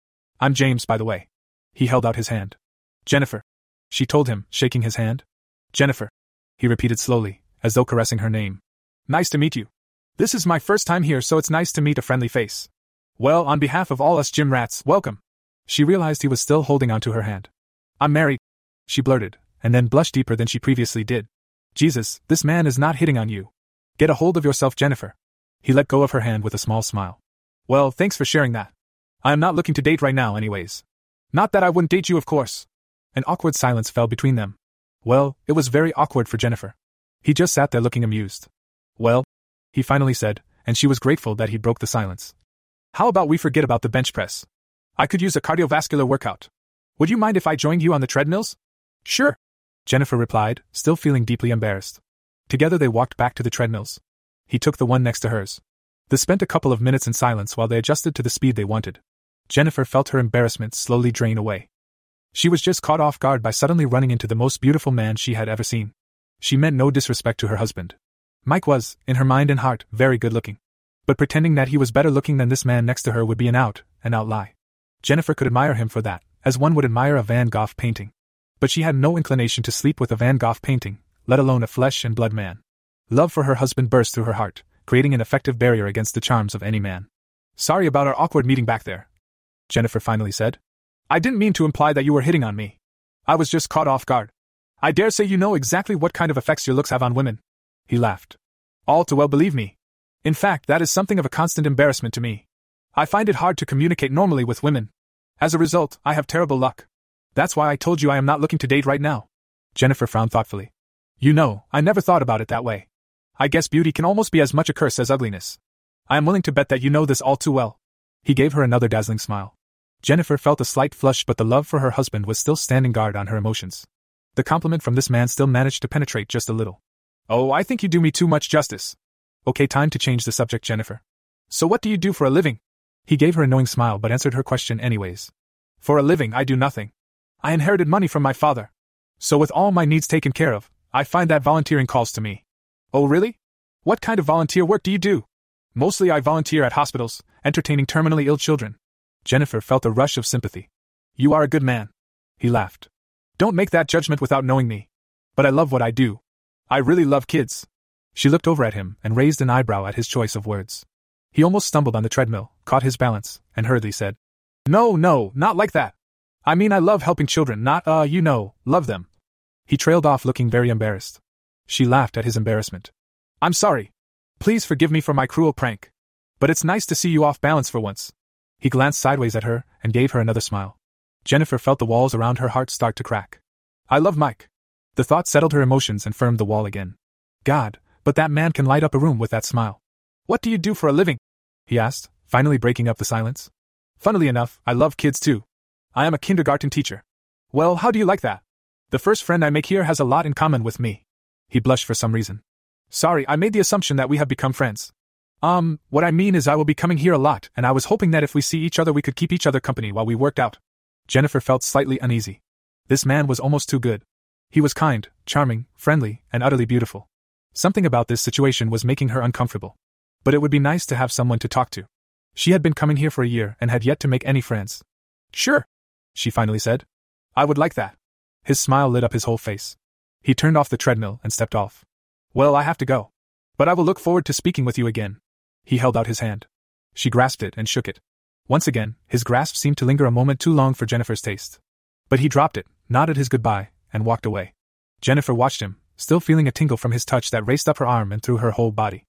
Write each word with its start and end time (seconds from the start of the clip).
I'm 0.40 0.54
James, 0.54 0.86
by 0.86 0.96
the 0.96 1.04
way. 1.04 1.28
He 1.74 1.88
held 1.88 2.06
out 2.06 2.16
his 2.16 2.28
hand. 2.28 2.56
Jennifer. 3.04 3.42
She 3.90 4.06
told 4.06 4.28
him, 4.28 4.46
shaking 4.48 4.82
his 4.82 4.96
hand. 4.96 5.24
Jennifer. 5.72 6.08
He 6.56 6.66
repeated 6.66 6.98
slowly, 6.98 7.42
as 7.62 7.74
though 7.74 7.84
caressing 7.84 8.18
her 8.18 8.30
name. 8.30 8.60
Nice 9.06 9.28
to 9.30 9.38
meet 9.38 9.56
you. 9.56 9.68
This 10.16 10.34
is 10.34 10.46
my 10.46 10.58
first 10.58 10.86
time 10.86 11.02
here, 11.02 11.20
so 11.20 11.38
it's 11.38 11.50
nice 11.50 11.72
to 11.72 11.80
meet 11.80 11.98
a 11.98 12.02
friendly 12.02 12.28
face. 12.28 12.68
Well, 13.18 13.44
on 13.46 13.58
behalf 13.58 13.90
of 13.90 14.00
all 14.00 14.18
us 14.18 14.30
gym 14.30 14.52
rats, 14.52 14.82
welcome. 14.84 15.20
She 15.66 15.84
realized 15.84 16.22
he 16.22 16.28
was 16.28 16.40
still 16.40 16.62
holding 16.62 16.90
onto 16.90 17.12
her 17.12 17.22
hand. 17.22 17.48
I'm 18.00 18.12
married, 18.12 18.38
she 18.86 19.02
blurted, 19.02 19.38
and 19.62 19.74
then 19.74 19.86
blushed 19.86 20.14
deeper 20.14 20.34
than 20.34 20.46
she 20.46 20.58
previously 20.58 21.04
did. 21.04 21.26
Jesus, 21.74 22.20
this 22.28 22.44
man 22.44 22.66
is 22.66 22.78
not 22.78 22.96
hitting 22.96 23.18
on 23.18 23.28
you. 23.28 23.50
Get 23.98 24.10
a 24.10 24.14
hold 24.14 24.36
of 24.36 24.44
yourself, 24.44 24.76
Jennifer. 24.76 25.14
He 25.62 25.72
let 25.72 25.88
go 25.88 26.02
of 26.02 26.12
her 26.12 26.20
hand 26.20 26.44
with 26.44 26.54
a 26.54 26.58
small 26.58 26.82
smile. 26.82 27.20
Well, 27.66 27.90
thanks 27.90 28.16
for 28.16 28.24
sharing 28.24 28.52
that. 28.52 28.72
I 29.22 29.32
am 29.32 29.40
not 29.40 29.54
looking 29.54 29.74
to 29.74 29.82
date 29.82 30.02
right 30.02 30.14
now, 30.14 30.36
anyways. 30.36 30.84
Not 31.32 31.52
that 31.52 31.62
I 31.62 31.70
wouldn't 31.70 31.90
date 31.90 32.08
you, 32.08 32.16
of 32.16 32.26
course. 32.26 32.66
An 33.14 33.24
awkward 33.26 33.54
silence 33.54 33.90
fell 33.90 34.06
between 34.06 34.36
them. 34.36 34.56
Well, 35.08 35.38
it 35.46 35.52
was 35.52 35.68
very 35.68 35.90
awkward 35.94 36.28
for 36.28 36.36
Jennifer. 36.36 36.74
He 37.22 37.32
just 37.32 37.54
sat 37.54 37.70
there 37.70 37.80
looking 37.80 38.04
amused. 38.04 38.46
Well, 38.98 39.24
he 39.72 39.80
finally 39.80 40.12
said, 40.12 40.42
and 40.66 40.76
she 40.76 40.86
was 40.86 40.98
grateful 40.98 41.34
that 41.36 41.48
he 41.48 41.56
broke 41.56 41.78
the 41.78 41.86
silence. 41.86 42.34
How 42.92 43.08
about 43.08 43.26
we 43.26 43.38
forget 43.38 43.64
about 43.64 43.80
the 43.80 43.88
bench 43.88 44.12
press? 44.12 44.44
I 44.98 45.06
could 45.06 45.22
use 45.22 45.34
a 45.34 45.40
cardiovascular 45.40 46.06
workout. 46.06 46.50
Would 46.98 47.08
you 47.08 47.16
mind 47.16 47.38
if 47.38 47.46
I 47.46 47.56
joined 47.56 47.82
you 47.82 47.94
on 47.94 48.02
the 48.02 48.06
treadmills? 48.06 48.54
Sure, 49.02 49.38
Jennifer 49.86 50.18
replied, 50.18 50.60
still 50.72 50.94
feeling 50.94 51.24
deeply 51.24 51.48
embarrassed. 51.48 52.00
Together 52.50 52.76
they 52.76 52.86
walked 52.86 53.16
back 53.16 53.32
to 53.36 53.42
the 53.42 53.48
treadmills. 53.48 53.98
He 54.46 54.58
took 54.58 54.76
the 54.76 54.84
one 54.84 55.02
next 55.02 55.20
to 55.20 55.30
hers. 55.30 55.62
They 56.10 56.18
spent 56.18 56.42
a 56.42 56.46
couple 56.54 56.70
of 56.70 56.82
minutes 56.82 57.06
in 57.06 57.14
silence 57.14 57.56
while 57.56 57.66
they 57.66 57.78
adjusted 57.78 58.14
to 58.14 58.22
the 58.22 58.28
speed 58.28 58.56
they 58.56 58.64
wanted. 58.74 59.00
Jennifer 59.48 59.86
felt 59.86 60.10
her 60.10 60.18
embarrassment 60.18 60.74
slowly 60.74 61.10
drain 61.10 61.38
away. 61.38 61.70
She 62.38 62.48
was 62.48 62.62
just 62.62 62.82
caught 62.82 63.00
off 63.00 63.18
guard 63.18 63.42
by 63.42 63.50
suddenly 63.50 63.84
running 63.84 64.12
into 64.12 64.28
the 64.28 64.36
most 64.36 64.60
beautiful 64.60 64.92
man 64.92 65.16
she 65.16 65.34
had 65.34 65.48
ever 65.48 65.64
seen. 65.64 65.92
She 66.38 66.56
meant 66.56 66.76
no 66.76 66.88
disrespect 66.88 67.40
to 67.40 67.48
her 67.48 67.56
husband. 67.56 67.96
Mike 68.44 68.64
was, 68.64 68.96
in 69.08 69.16
her 69.16 69.24
mind 69.24 69.50
and 69.50 69.58
heart, 69.58 69.84
very 69.90 70.18
good 70.18 70.32
looking. 70.32 70.58
But 71.04 71.18
pretending 71.18 71.56
that 71.56 71.66
he 71.66 71.76
was 71.76 71.90
better 71.90 72.12
looking 72.12 72.36
than 72.36 72.48
this 72.48 72.64
man 72.64 72.86
next 72.86 73.02
to 73.02 73.10
her 73.10 73.24
would 73.24 73.38
be 73.38 73.48
an 73.48 73.56
out, 73.56 73.82
an 74.04 74.14
out 74.14 74.28
lie. 74.28 74.54
Jennifer 75.02 75.34
could 75.34 75.48
admire 75.48 75.74
him 75.74 75.88
for 75.88 76.00
that, 76.02 76.22
as 76.44 76.56
one 76.56 76.76
would 76.76 76.84
admire 76.84 77.16
a 77.16 77.24
Van 77.24 77.48
Gogh 77.48 77.74
painting. 77.76 78.12
But 78.60 78.70
she 78.70 78.82
had 78.82 78.94
no 78.94 79.16
inclination 79.16 79.64
to 79.64 79.72
sleep 79.72 79.98
with 79.98 80.12
a 80.12 80.16
Van 80.16 80.36
Gogh 80.36 80.54
painting, 80.62 80.98
let 81.26 81.40
alone 81.40 81.64
a 81.64 81.66
flesh 81.66 82.04
and 82.04 82.14
blood 82.14 82.32
man. 82.32 82.60
Love 83.10 83.32
for 83.32 83.42
her 83.42 83.56
husband 83.56 83.90
burst 83.90 84.14
through 84.14 84.30
her 84.30 84.34
heart, 84.34 84.62
creating 84.86 85.12
an 85.12 85.20
effective 85.20 85.58
barrier 85.58 85.86
against 85.86 86.14
the 86.14 86.20
charms 86.20 86.54
of 86.54 86.62
any 86.62 86.78
man. 86.78 87.08
Sorry 87.56 87.88
about 87.88 88.06
our 88.06 88.14
awkward 88.16 88.46
meeting 88.46 88.64
back 88.64 88.84
there, 88.84 89.08
Jennifer 89.68 89.98
finally 89.98 90.30
said. 90.30 90.58
I 91.10 91.18
didn't 91.18 91.38
mean 91.38 91.54
to 91.54 91.64
imply 91.64 91.94
that 91.94 92.04
you 92.04 92.12
were 92.12 92.20
hitting 92.20 92.44
on 92.44 92.54
me. 92.54 92.78
I 93.26 93.34
was 93.34 93.48
just 93.48 93.70
caught 93.70 93.88
off 93.88 94.04
guard. 94.04 94.30
I 94.82 94.92
dare 94.92 95.10
say 95.10 95.24
you 95.24 95.38
know 95.38 95.54
exactly 95.54 95.96
what 95.96 96.12
kind 96.12 96.30
of 96.30 96.36
effects 96.36 96.66
your 96.66 96.76
looks 96.76 96.90
have 96.90 97.02
on 97.02 97.14
women. 97.14 97.40
He 97.86 97.96
laughed. 97.96 98.36
All 98.86 99.04
too 99.04 99.16
well 99.16 99.28
believe 99.28 99.54
me. 99.54 99.76
In 100.22 100.34
fact, 100.34 100.66
that 100.66 100.82
is 100.82 100.90
something 100.90 101.18
of 101.18 101.24
a 101.24 101.30
constant 101.30 101.66
embarrassment 101.66 102.12
to 102.14 102.20
me. 102.20 102.46
I 102.94 103.06
find 103.06 103.28
it 103.28 103.36
hard 103.36 103.56
to 103.58 103.66
communicate 103.66 104.12
normally 104.12 104.44
with 104.44 104.62
women. 104.62 104.90
As 105.40 105.54
a 105.54 105.58
result, 105.58 105.98
I 106.04 106.12
have 106.12 106.26
terrible 106.26 106.58
luck. 106.58 106.86
That's 107.34 107.56
why 107.56 107.70
I 107.70 107.76
told 107.76 108.02
you 108.02 108.10
I 108.10 108.18
am 108.18 108.26
not 108.26 108.40
looking 108.40 108.58
to 108.58 108.66
date 108.66 108.84
right 108.84 109.00
now. 109.00 109.28
Jennifer 109.74 110.06
frowned 110.06 110.30
thoughtfully. 110.30 110.72
You 111.18 111.32
know, 111.32 111.64
I 111.72 111.80
never 111.80 112.00
thought 112.00 112.22
about 112.22 112.40
it 112.40 112.48
that 112.48 112.64
way. 112.64 112.88
I 113.38 113.48
guess 113.48 113.68
beauty 113.68 113.92
can 113.92 114.04
almost 114.04 114.32
be 114.32 114.40
as 114.40 114.52
much 114.52 114.68
a 114.68 114.74
curse 114.74 114.98
as 114.98 115.10
ugliness. 115.10 115.58
I 116.08 116.18
am 116.18 116.26
willing 116.26 116.42
to 116.42 116.52
bet 116.52 116.68
that 116.68 116.82
you 116.82 116.90
know 116.90 117.06
this 117.06 117.20
all 117.20 117.36
too 117.36 117.52
well. 117.52 117.78
He 118.22 118.34
gave 118.34 118.52
her 118.52 118.62
another 118.62 118.88
dazzling 118.88 119.18
smile. 119.18 119.54
Jennifer 120.02 120.38
felt 120.38 120.60
a 120.60 120.64
slight 120.64 120.94
flush, 120.94 121.24
but 121.24 121.36
the 121.36 121.44
love 121.44 121.66
for 121.66 121.80
her 121.80 121.90
husband 121.90 122.26
was 122.26 122.38
still 122.38 122.56
standing 122.56 122.92
guard 122.92 123.16
on 123.16 123.26
her 123.26 123.36
emotions. 123.36 123.84
The 124.36 124.44
compliment 124.44 124.82
from 124.82 124.94
this 124.94 125.10
man 125.10 125.28
still 125.28 125.46
managed 125.46 125.82
to 125.82 125.88
penetrate 125.88 126.28
just 126.28 126.48
a 126.48 126.52
little. 126.52 126.80
Oh, 127.28 127.50
I 127.50 127.62
think 127.62 127.82
you 127.82 127.88
do 127.88 128.00
me 128.00 128.10
too 128.10 128.28
much 128.28 128.48
justice. 128.48 128.96
Okay, 129.46 129.66
time 129.66 129.90
to 129.90 129.98
change 129.98 130.24
the 130.24 130.32
subject, 130.32 130.64
Jennifer. 130.64 131.02
So, 131.48 131.66
what 131.66 131.80
do 131.80 131.90
you 131.90 131.96
do 131.96 132.12
for 132.12 132.26
a 132.26 132.30
living? 132.30 132.60
He 133.04 133.16
gave 133.16 133.34
her 133.34 133.42
a 133.42 133.46
knowing 133.46 133.66
smile 133.66 133.98
but 133.98 134.12
answered 134.12 134.34
her 134.34 134.42
question 134.42 134.80
anyways. 134.80 135.32
For 135.78 135.98
a 135.98 136.02
living, 136.02 136.32
I 136.32 136.44
do 136.44 136.56
nothing. 136.56 136.92
I 137.42 137.52
inherited 137.52 137.88
money 137.88 138.06
from 138.06 138.22
my 138.22 138.32
father. 138.32 138.70
So, 139.18 139.38
with 139.38 139.50
all 139.50 139.72
my 139.72 139.84
needs 139.84 140.06
taken 140.06 140.32
care 140.32 140.52
of, 140.52 140.70
I 140.92 141.04
find 141.04 141.28
that 141.30 141.42
volunteering 141.42 141.86
calls 141.86 142.12
to 142.12 142.20
me. 142.20 142.44
Oh, 142.94 143.06
really? 143.06 143.38
What 143.82 144.00
kind 144.00 144.18
of 144.18 144.26
volunteer 144.26 144.64
work 144.64 144.82
do 144.82 144.90
you 144.90 144.98
do? 144.98 145.24
Mostly 145.74 146.10
I 146.10 146.20
volunteer 146.20 146.64
at 146.64 146.74
hospitals, 146.74 147.22
entertaining 147.44 147.86
terminally 147.86 148.26
ill 148.26 148.36
children. 148.36 148.76
Jennifer 149.28 149.60
felt 149.60 149.84
a 149.84 149.90
rush 149.90 150.16
of 150.16 150.24
sympathy. 150.24 150.70
You 151.14 151.34
are 151.34 151.42
a 151.42 151.48
good 151.48 151.62
man. 151.62 151.90
He 152.38 152.48
laughed. 152.48 152.88
Don't 153.36 153.54
make 153.54 153.68
that 153.72 153.86
judgment 153.86 154.22
without 154.22 154.42
knowing 154.42 154.66
me. 154.66 154.88
But 155.36 155.44
I 155.44 155.50
love 155.50 155.70
what 155.70 155.82
I 155.82 155.90
do. 155.90 156.20
I 156.70 156.78
really 156.78 157.04
love 157.04 157.26
kids. 157.26 157.66
She 158.14 158.30
looked 158.30 158.48
over 158.48 158.64
at 158.64 158.72
him 158.72 158.96
and 159.04 159.18
raised 159.18 159.42
an 159.42 159.50
eyebrow 159.50 159.84
at 159.84 159.96
his 159.96 160.08
choice 160.08 160.34
of 160.34 160.46
words. 160.46 160.86
He 161.30 161.44
almost 161.44 161.68
stumbled 161.68 161.94
on 161.94 162.02
the 162.02 162.08
treadmill, 162.08 162.52
caught 162.64 162.82
his 162.82 162.96
balance, 162.96 163.42
and 163.54 163.66
hurriedly 163.66 163.92
said, 163.92 164.16
No, 164.66 164.96
no, 164.96 165.30
not 165.34 165.56
like 165.56 165.72
that. 165.72 165.92
I 166.46 166.54
mean, 166.54 166.72
I 166.72 166.78
love 166.78 167.02
helping 167.02 167.26
children, 167.26 167.62
not, 167.62 167.86
uh, 167.86 168.06
you 168.08 168.22
know, 168.22 168.54
love 168.64 168.86
them. 168.86 169.08
He 169.66 169.76
trailed 169.76 170.06
off 170.06 170.24
looking 170.24 170.48
very 170.48 170.70
embarrassed. 170.70 171.20
She 171.66 171.84
laughed 171.84 172.16
at 172.16 172.24
his 172.24 172.38
embarrassment. 172.38 172.92
I'm 173.42 173.52
sorry. 173.52 173.92
Please 174.38 174.64
forgive 174.64 174.90
me 174.90 175.02
for 175.02 175.12
my 175.12 175.26
cruel 175.26 175.52
prank. 175.52 175.92
But 176.38 176.48
it's 176.48 176.64
nice 176.64 176.86
to 176.86 176.94
see 176.94 177.10
you 177.10 177.24
off 177.24 177.42
balance 177.42 177.68
for 177.68 177.78
once. 177.78 178.10
He 178.58 178.68
glanced 178.68 179.00
sideways 179.00 179.36
at 179.36 179.44
her 179.44 179.64
and 179.82 179.92
gave 179.92 180.12
her 180.12 180.20
another 180.20 180.40
smile. 180.40 180.76
Jennifer 181.24 181.58
felt 181.58 181.78
the 181.78 181.86
walls 181.86 182.14
around 182.14 182.38
her 182.38 182.48
heart 182.48 182.70
start 182.70 182.96
to 182.96 183.04
crack. 183.04 183.40
I 183.88 183.98
love 183.98 184.16
Mike. 184.16 184.48
The 184.96 185.04
thought 185.04 185.28
settled 185.28 185.52
her 185.52 185.62
emotions 185.62 186.04
and 186.04 186.16
firmed 186.16 186.38
the 186.38 186.44
wall 186.44 186.66
again. 186.66 186.96
God, 187.44 187.78
but 188.02 188.16
that 188.16 188.30
man 188.30 188.52
can 188.52 188.66
light 188.66 188.82
up 188.82 188.94
a 188.94 188.98
room 188.98 189.18
with 189.18 189.30
that 189.30 189.44
smile. 189.44 189.80
What 190.26 190.42
do 190.42 190.50
you 190.50 190.58
do 190.58 190.74
for 190.74 190.88
a 190.88 190.92
living? 190.92 191.18
he 191.66 191.78
asked, 191.78 192.10
finally 192.24 192.58
breaking 192.58 192.88
up 192.88 192.98
the 192.98 193.04
silence. 193.04 193.50
Funnily 193.98 194.28
enough, 194.28 194.60
I 194.66 194.72
love 194.72 194.96
kids 194.96 195.20
too. 195.20 195.44
I 195.94 196.06
am 196.06 196.14
a 196.14 196.18
kindergarten 196.18 196.70
teacher. 196.70 197.04
Well, 197.52 197.76
how 197.76 197.90
do 197.90 197.98
you 197.98 198.04
like 198.04 198.22
that? 198.22 198.42
The 198.90 198.98
first 198.98 199.22
friend 199.22 199.44
I 199.44 199.50
make 199.50 199.66
here 199.66 199.84
has 199.84 200.00
a 200.00 200.04
lot 200.04 200.26
in 200.26 200.34
common 200.34 200.64
with 200.64 200.80
me. 200.80 201.04
He 201.48 201.60
blushed 201.60 201.84
for 201.84 201.94
some 201.94 202.12
reason. 202.12 202.42
Sorry, 202.90 203.26
I 203.28 203.36
made 203.36 203.52
the 203.52 203.60
assumption 203.60 203.96
that 203.96 204.08
we 204.08 204.16
have 204.16 204.28
become 204.28 204.52
friends. 204.52 204.92
Um, 205.42 205.78
what 205.90 206.04
I 206.04 206.10
mean 206.10 206.34
is 206.34 206.48
I 206.48 206.56
will 206.56 206.64
be 206.64 206.74
coming 206.74 206.98
here 206.98 207.12
a 207.12 207.18
lot, 207.18 207.48
and 207.56 207.64
I 207.64 207.70
was 207.70 207.86
hoping 207.86 208.10
that 208.10 208.24
if 208.24 208.34
we 208.34 208.40
see 208.40 208.58
each 208.60 208.78
other 208.78 208.92
we 208.92 209.02
could 209.02 209.16
keep 209.16 209.32
each 209.32 209.46
other 209.46 209.60
company 209.60 209.92
while 209.92 210.06
we 210.06 210.14
worked 210.14 210.40
out. 210.40 210.58
Jennifer 211.06 211.40
felt 211.40 211.62
slightly 211.62 211.98
uneasy. 212.00 212.42
This 212.88 213.06
man 213.06 213.26
was 213.26 213.38
almost 213.38 213.68
too 213.68 213.78
good. 213.78 214.02
He 214.50 214.60
was 214.60 214.74
kind, 214.74 215.08
charming, 215.26 215.66
friendly, 215.76 216.22
and 216.32 216.42
utterly 216.42 216.64
beautiful. 216.64 217.08
Something 217.52 217.86
about 217.86 218.08
this 218.08 218.20
situation 218.20 218.70
was 218.70 218.84
making 218.84 219.10
her 219.10 219.20
uncomfortable. 219.20 219.76
But 220.24 220.34
it 220.34 220.38
would 220.38 220.50
be 220.50 220.58
nice 220.58 220.86
to 220.86 220.96
have 220.96 221.12
someone 221.12 221.38
to 221.40 221.48
talk 221.48 221.70
to. 221.70 221.86
She 222.34 222.52
had 222.52 222.62
been 222.62 222.72
coming 222.72 222.96
here 222.96 223.10
for 223.10 223.22
a 223.22 223.28
year 223.28 223.56
and 223.60 223.70
had 223.70 223.84
yet 223.84 224.00
to 224.00 224.08
make 224.08 224.26
any 224.26 224.40
friends. 224.40 224.82
Sure, 225.32 225.66
she 226.14 226.30
finally 226.30 226.58
said. 226.58 226.84
I 227.36 227.44
would 227.44 227.58
like 227.58 227.74
that. 227.74 227.96
His 228.44 228.58
smile 228.58 228.88
lit 228.88 229.04
up 229.04 229.12
his 229.12 229.24
whole 229.24 229.38
face. 229.38 229.76
He 230.22 230.34
turned 230.34 230.56
off 230.56 230.68
the 230.68 230.76
treadmill 230.76 231.20
and 231.22 231.32
stepped 231.32 231.54
off. 231.54 231.84
Well, 232.34 232.56
I 232.56 232.62
have 232.62 232.78
to 232.78 232.84
go. 232.84 233.10
But 233.56 233.68
I 233.68 233.74
will 233.74 233.84
look 233.84 233.98
forward 233.98 234.24
to 234.26 234.32
speaking 234.32 234.64
with 234.64 234.78
you 234.78 234.86
again. 234.86 235.18
He 235.68 235.76
held 235.76 235.98
out 235.98 236.06
his 236.06 236.20
hand. 236.20 236.46
She 236.94 237.10
grasped 237.10 237.42
it 237.42 237.52
and 237.58 237.68
shook 237.68 237.88
it. 237.88 238.00
Once 238.48 238.66
again, 238.66 238.94
his 239.06 239.22
grasp 239.22 239.54
seemed 239.54 239.76
to 239.76 239.84
linger 239.84 240.06
a 240.06 240.10
moment 240.10 240.40
too 240.40 240.50
long 240.50 240.72
for 240.72 240.86
Jennifer's 240.86 241.20
taste. 241.20 241.60
But 242.08 242.20
he 242.20 242.28
dropped 242.30 242.56
it, 242.56 242.66
nodded 242.88 243.18
his 243.18 243.28
goodbye, 243.28 243.68
and 243.92 244.06
walked 244.06 244.24
away. 244.24 244.54
Jennifer 245.02 245.34
watched 245.34 245.60
him, 245.60 245.76
still 245.94 246.20
feeling 246.20 246.48
a 246.48 246.52
tingle 246.52 246.78
from 246.78 246.92
his 246.92 247.04
touch 247.04 247.30
that 247.32 247.46
raced 247.46 247.68
up 247.68 247.76
her 247.76 247.86
arm 247.86 248.12
and 248.12 248.22
through 248.22 248.38
her 248.38 248.52
whole 248.52 248.72
body. 248.72 249.04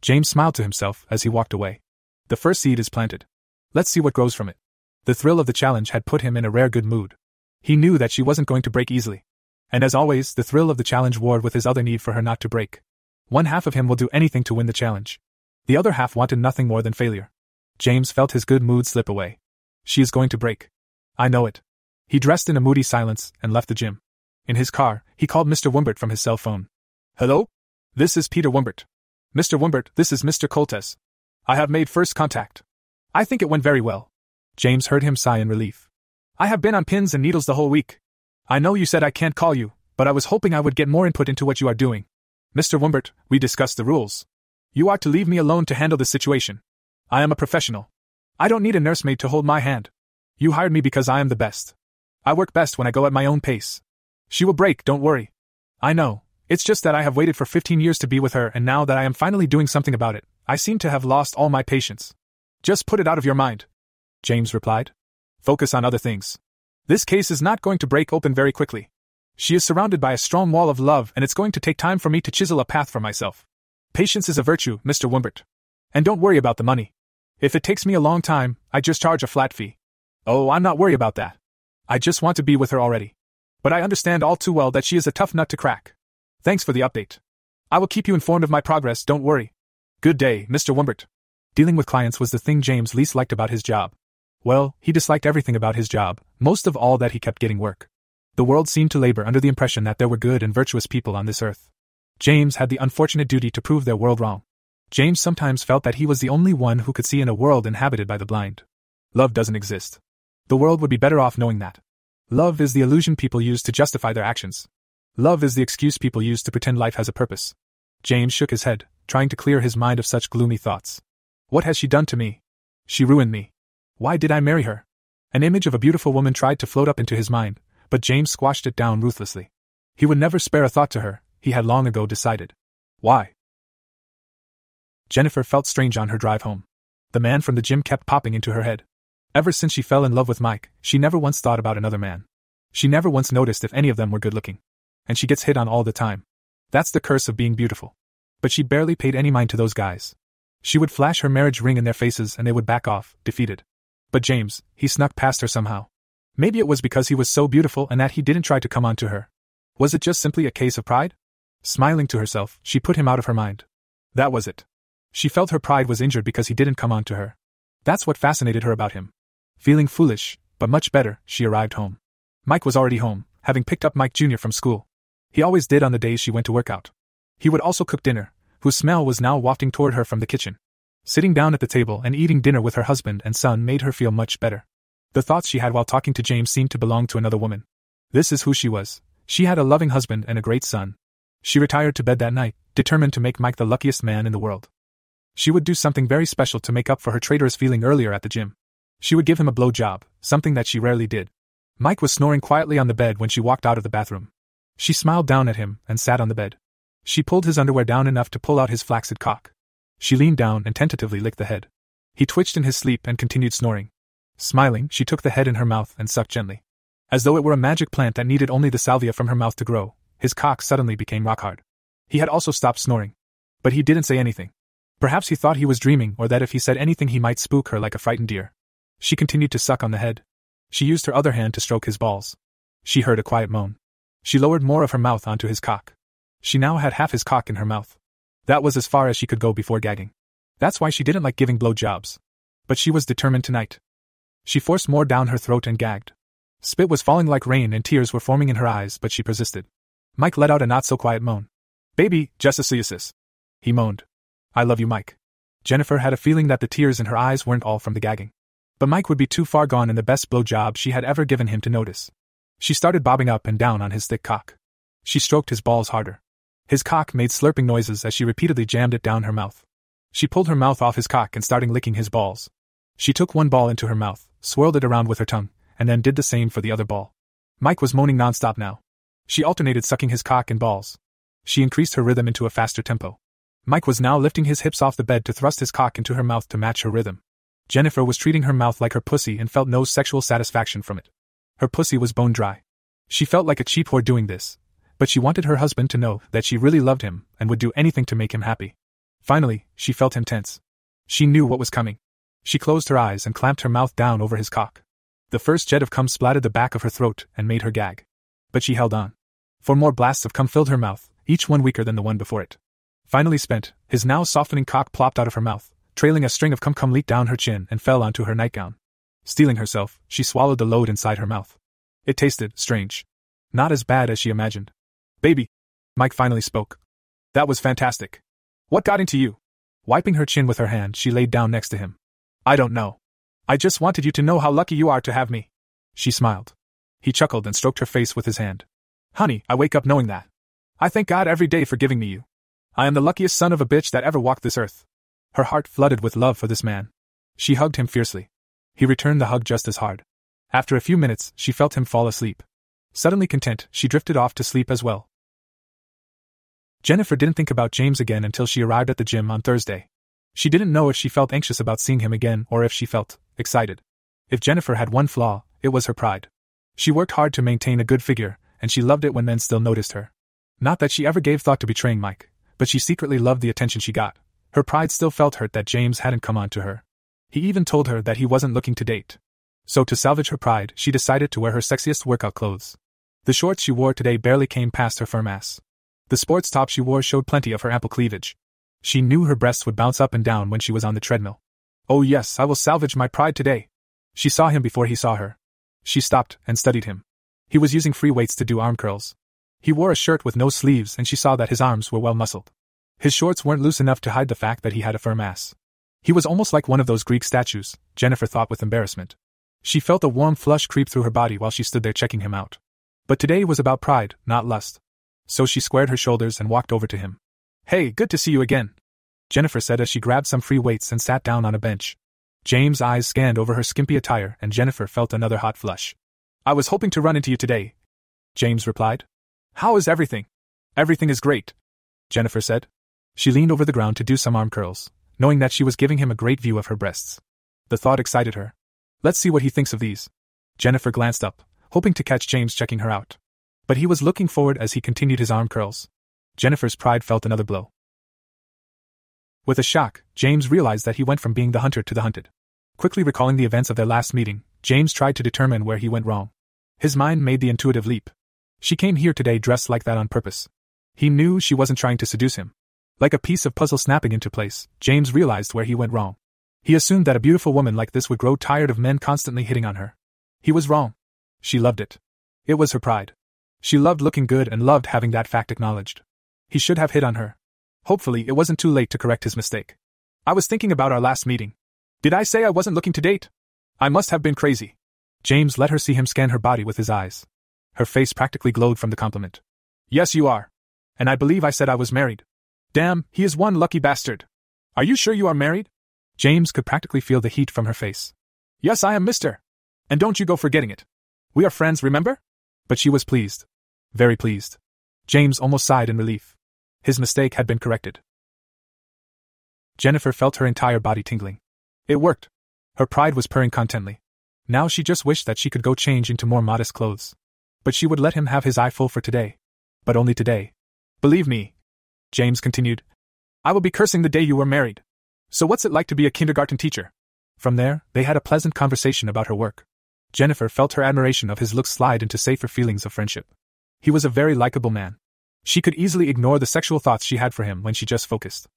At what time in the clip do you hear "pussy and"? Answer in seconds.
289.00-289.48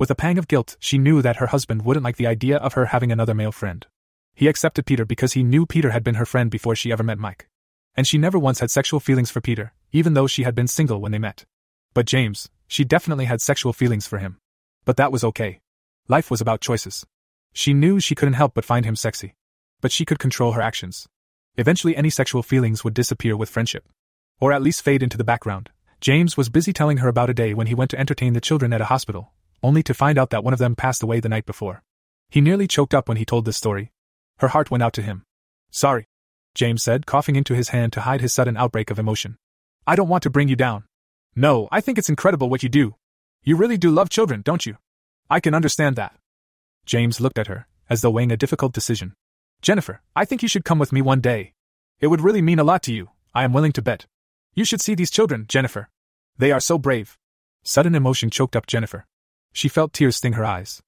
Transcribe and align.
With 0.00 0.10
a 0.10 0.16
pang 0.16 0.36
of 0.36 0.48
guilt, 0.48 0.76
she 0.80 0.98
knew 0.98 1.22
that 1.22 1.36
her 1.36 1.46
husband 1.46 1.84
wouldn't 1.84 2.02
like 2.02 2.16
the 2.16 2.26
idea 2.26 2.56
of 2.56 2.72
her 2.72 2.86
having 2.86 3.12
another 3.12 3.34
male 3.34 3.52
friend. 3.52 3.86
He 4.34 4.48
accepted 4.48 4.84
Peter 4.84 5.04
because 5.04 5.34
he 5.34 5.44
knew 5.44 5.64
Peter 5.64 5.90
had 5.90 6.02
been 6.02 6.16
her 6.16 6.26
friend 6.26 6.50
before 6.50 6.74
she 6.74 6.90
ever 6.90 7.04
met 7.04 7.20
Mike. 7.20 7.48
And 7.94 8.04
she 8.04 8.18
never 8.18 8.36
once 8.36 8.58
had 8.58 8.68
sexual 8.68 8.98
feelings 8.98 9.30
for 9.30 9.40
Peter, 9.40 9.74
even 9.92 10.14
though 10.14 10.26
she 10.26 10.42
had 10.42 10.56
been 10.56 10.66
single 10.66 11.00
when 11.00 11.12
they 11.12 11.20
met. 11.20 11.44
But 11.94 12.06
James, 12.06 12.50
she 12.66 12.82
definitely 12.82 13.26
had 13.26 13.40
sexual 13.40 13.72
feelings 13.72 14.08
for 14.08 14.18
him. 14.18 14.38
But 14.84 14.96
that 14.96 15.12
was 15.12 15.22
okay. 15.22 15.60
Life 16.08 16.32
was 16.32 16.40
about 16.40 16.60
choices. 16.60 17.06
She 17.52 17.72
knew 17.72 18.00
she 18.00 18.16
couldn't 18.16 18.34
help 18.34 18.54
but 18.54 18.64
find 18.64 18.84
him 18.84 18.96
sexy. 18.96 19.36
But 19.80 19.92
she 19.92 20.04
could 20.04 20.18
control 20.18 20.54
her 20.54 20.60
actions. 20.60 21.06
Eventually, 21.56 21.94
any 21.94 22.10
sexual 22.10 22.42
feelings 22.42 22.82
would 22.82 22.94
disappear 22.94 23.36
with 23.36 23.50
friendship. 23.50 23.88
Or 24.40 24.52
at 24.52 24.62
least 24.62 24.82
fade 24.82 25.04
into 25.04 25.16
the 25.16 25.22
background. 25.22 25.70
James 26.00 26.34
was 26.34 26.48
busy 26.48 26.72
telling 26.72 26.98
her 26.98 27.08
about 27.08 27.28
a 27.28 27.34
day 27.34 27.52
when 27.52 27.66
he 27.66 27.74
went 27.74 27.90
to 27.90 27.98
entertain 28.00 28.32
the 28.32 28.40
children 28.40 28.72
at 28.72 28.80
a 28.80 28.86
hospital, 28.86 29.32
only 29.62 29.82
to 29.82 29.92
find 29.92 30.18
out 30.18 30.30
that 30.30 30.42
one 30.42 30.54
of 30.54 30.58
them 30.58 30.74
passed 30.74 31.02
away 31.02 31.20
the 31.20 31.28
night 31.28 31.44
before. 31.44 31.82
He 32.30 32.40
nearly 32.40 32.66
choked 32.66 32.94
up 32.94 33.06
when 33.06 33.18
he 33.18 33.26
told 33.26 33.44
this 33.44 33.58
story. 33.58 33.92
Her 34.38 34.48
heart 34.48 34.70
went 34.70 34.82
out 34.82 34.94
to 34.94 35.02
him. 35.02 35.24
Sorry, 35.70 36.06
James 36.54 36.82
said, 36.82 37.04
coughing 37.04 37.36
into 37.36 37.54
his 37.54 37.68
hand 37.68 37.92
to 37.92 38.00
hide 38.00 38.22
his 38.22 38.32
sudden 38.32 38.56
outbreak 38.56 38.90
of 38.90 38.98
emotion. 38.98 39.36
I 39.86 39.94
don't 39.94 40.08
want 40.08 40.22
to 40.22 40.30
bring 40.30 40.48
you 40.48 40.56
down. 40.56 40.84
No, 41.36 41.68
I 41.70 41.82
think 41.82 41.98
it's 41.98 42.08
incredible 42.08 42.48
what 42.48 42.62
you 42.62 42.70
do. 42.70 42.94
You 43.42 43.56
really 43.56 43.76
do 43.76 43.90
love 43.90 44.08
children, 44.08 44.40
don't 44.42 44.64
you? 44.64 44.78
I 45.28 45.38
can 45.38 45.54
understand 45.54 45.96
that. 45.96 46.16
James 46.86 47.20
looked 47.20 47.38
at 47.38 47.46
her, 47.46 47.66
as 47.90 48.00
though 48.00 48.10
weighing 48.10 48.32
a 48.32 48.38
difficult 48.38 48.72
decision. 48.72 49.14
Jennifer, 49.60 50.00
I 50.16 50.24
think 50.24 50.42
you 50.42 50.48
should 50.48 50.64
come 50.64 50.78
with 50.78 50.92
me 50.92 51.02
one 51.02 51.20
day. 51.20 51.52
It 52.00 52.06
would 52.06 52.22
really 52.22 52.42
mean 52.42 52.58
a 52.58 52.64
lot 52.64 52.82
to 52.84 52.92
you, 52.92 53.10
I 53.34 53.44
am 53.44 53.52
willing 53.52 53.72
to 53.72 53.82
bet. 53.82 54.06
You 54.54 54.64
should 54.64 54.80
see 54.80 54.94
these 54.94 55.10
children, 55.10 55.46
Jennifer. 55.48 55.88
They 56.36 56.52
are 56.52 56.60
so 56.60 56.78
brave. 56.78 57.16
Sudden 57.62 57.94
emotion 57.94 58.30
choked 58.30 58.56
up 58.56 58.66
Jennifer. 58.66 59.06
She 59.52 59.68
felt 59.68 59.92
tears 59.92 60.16
sting 60.16 60.34
her 60.34 60.44
eyes. 60.44 60.82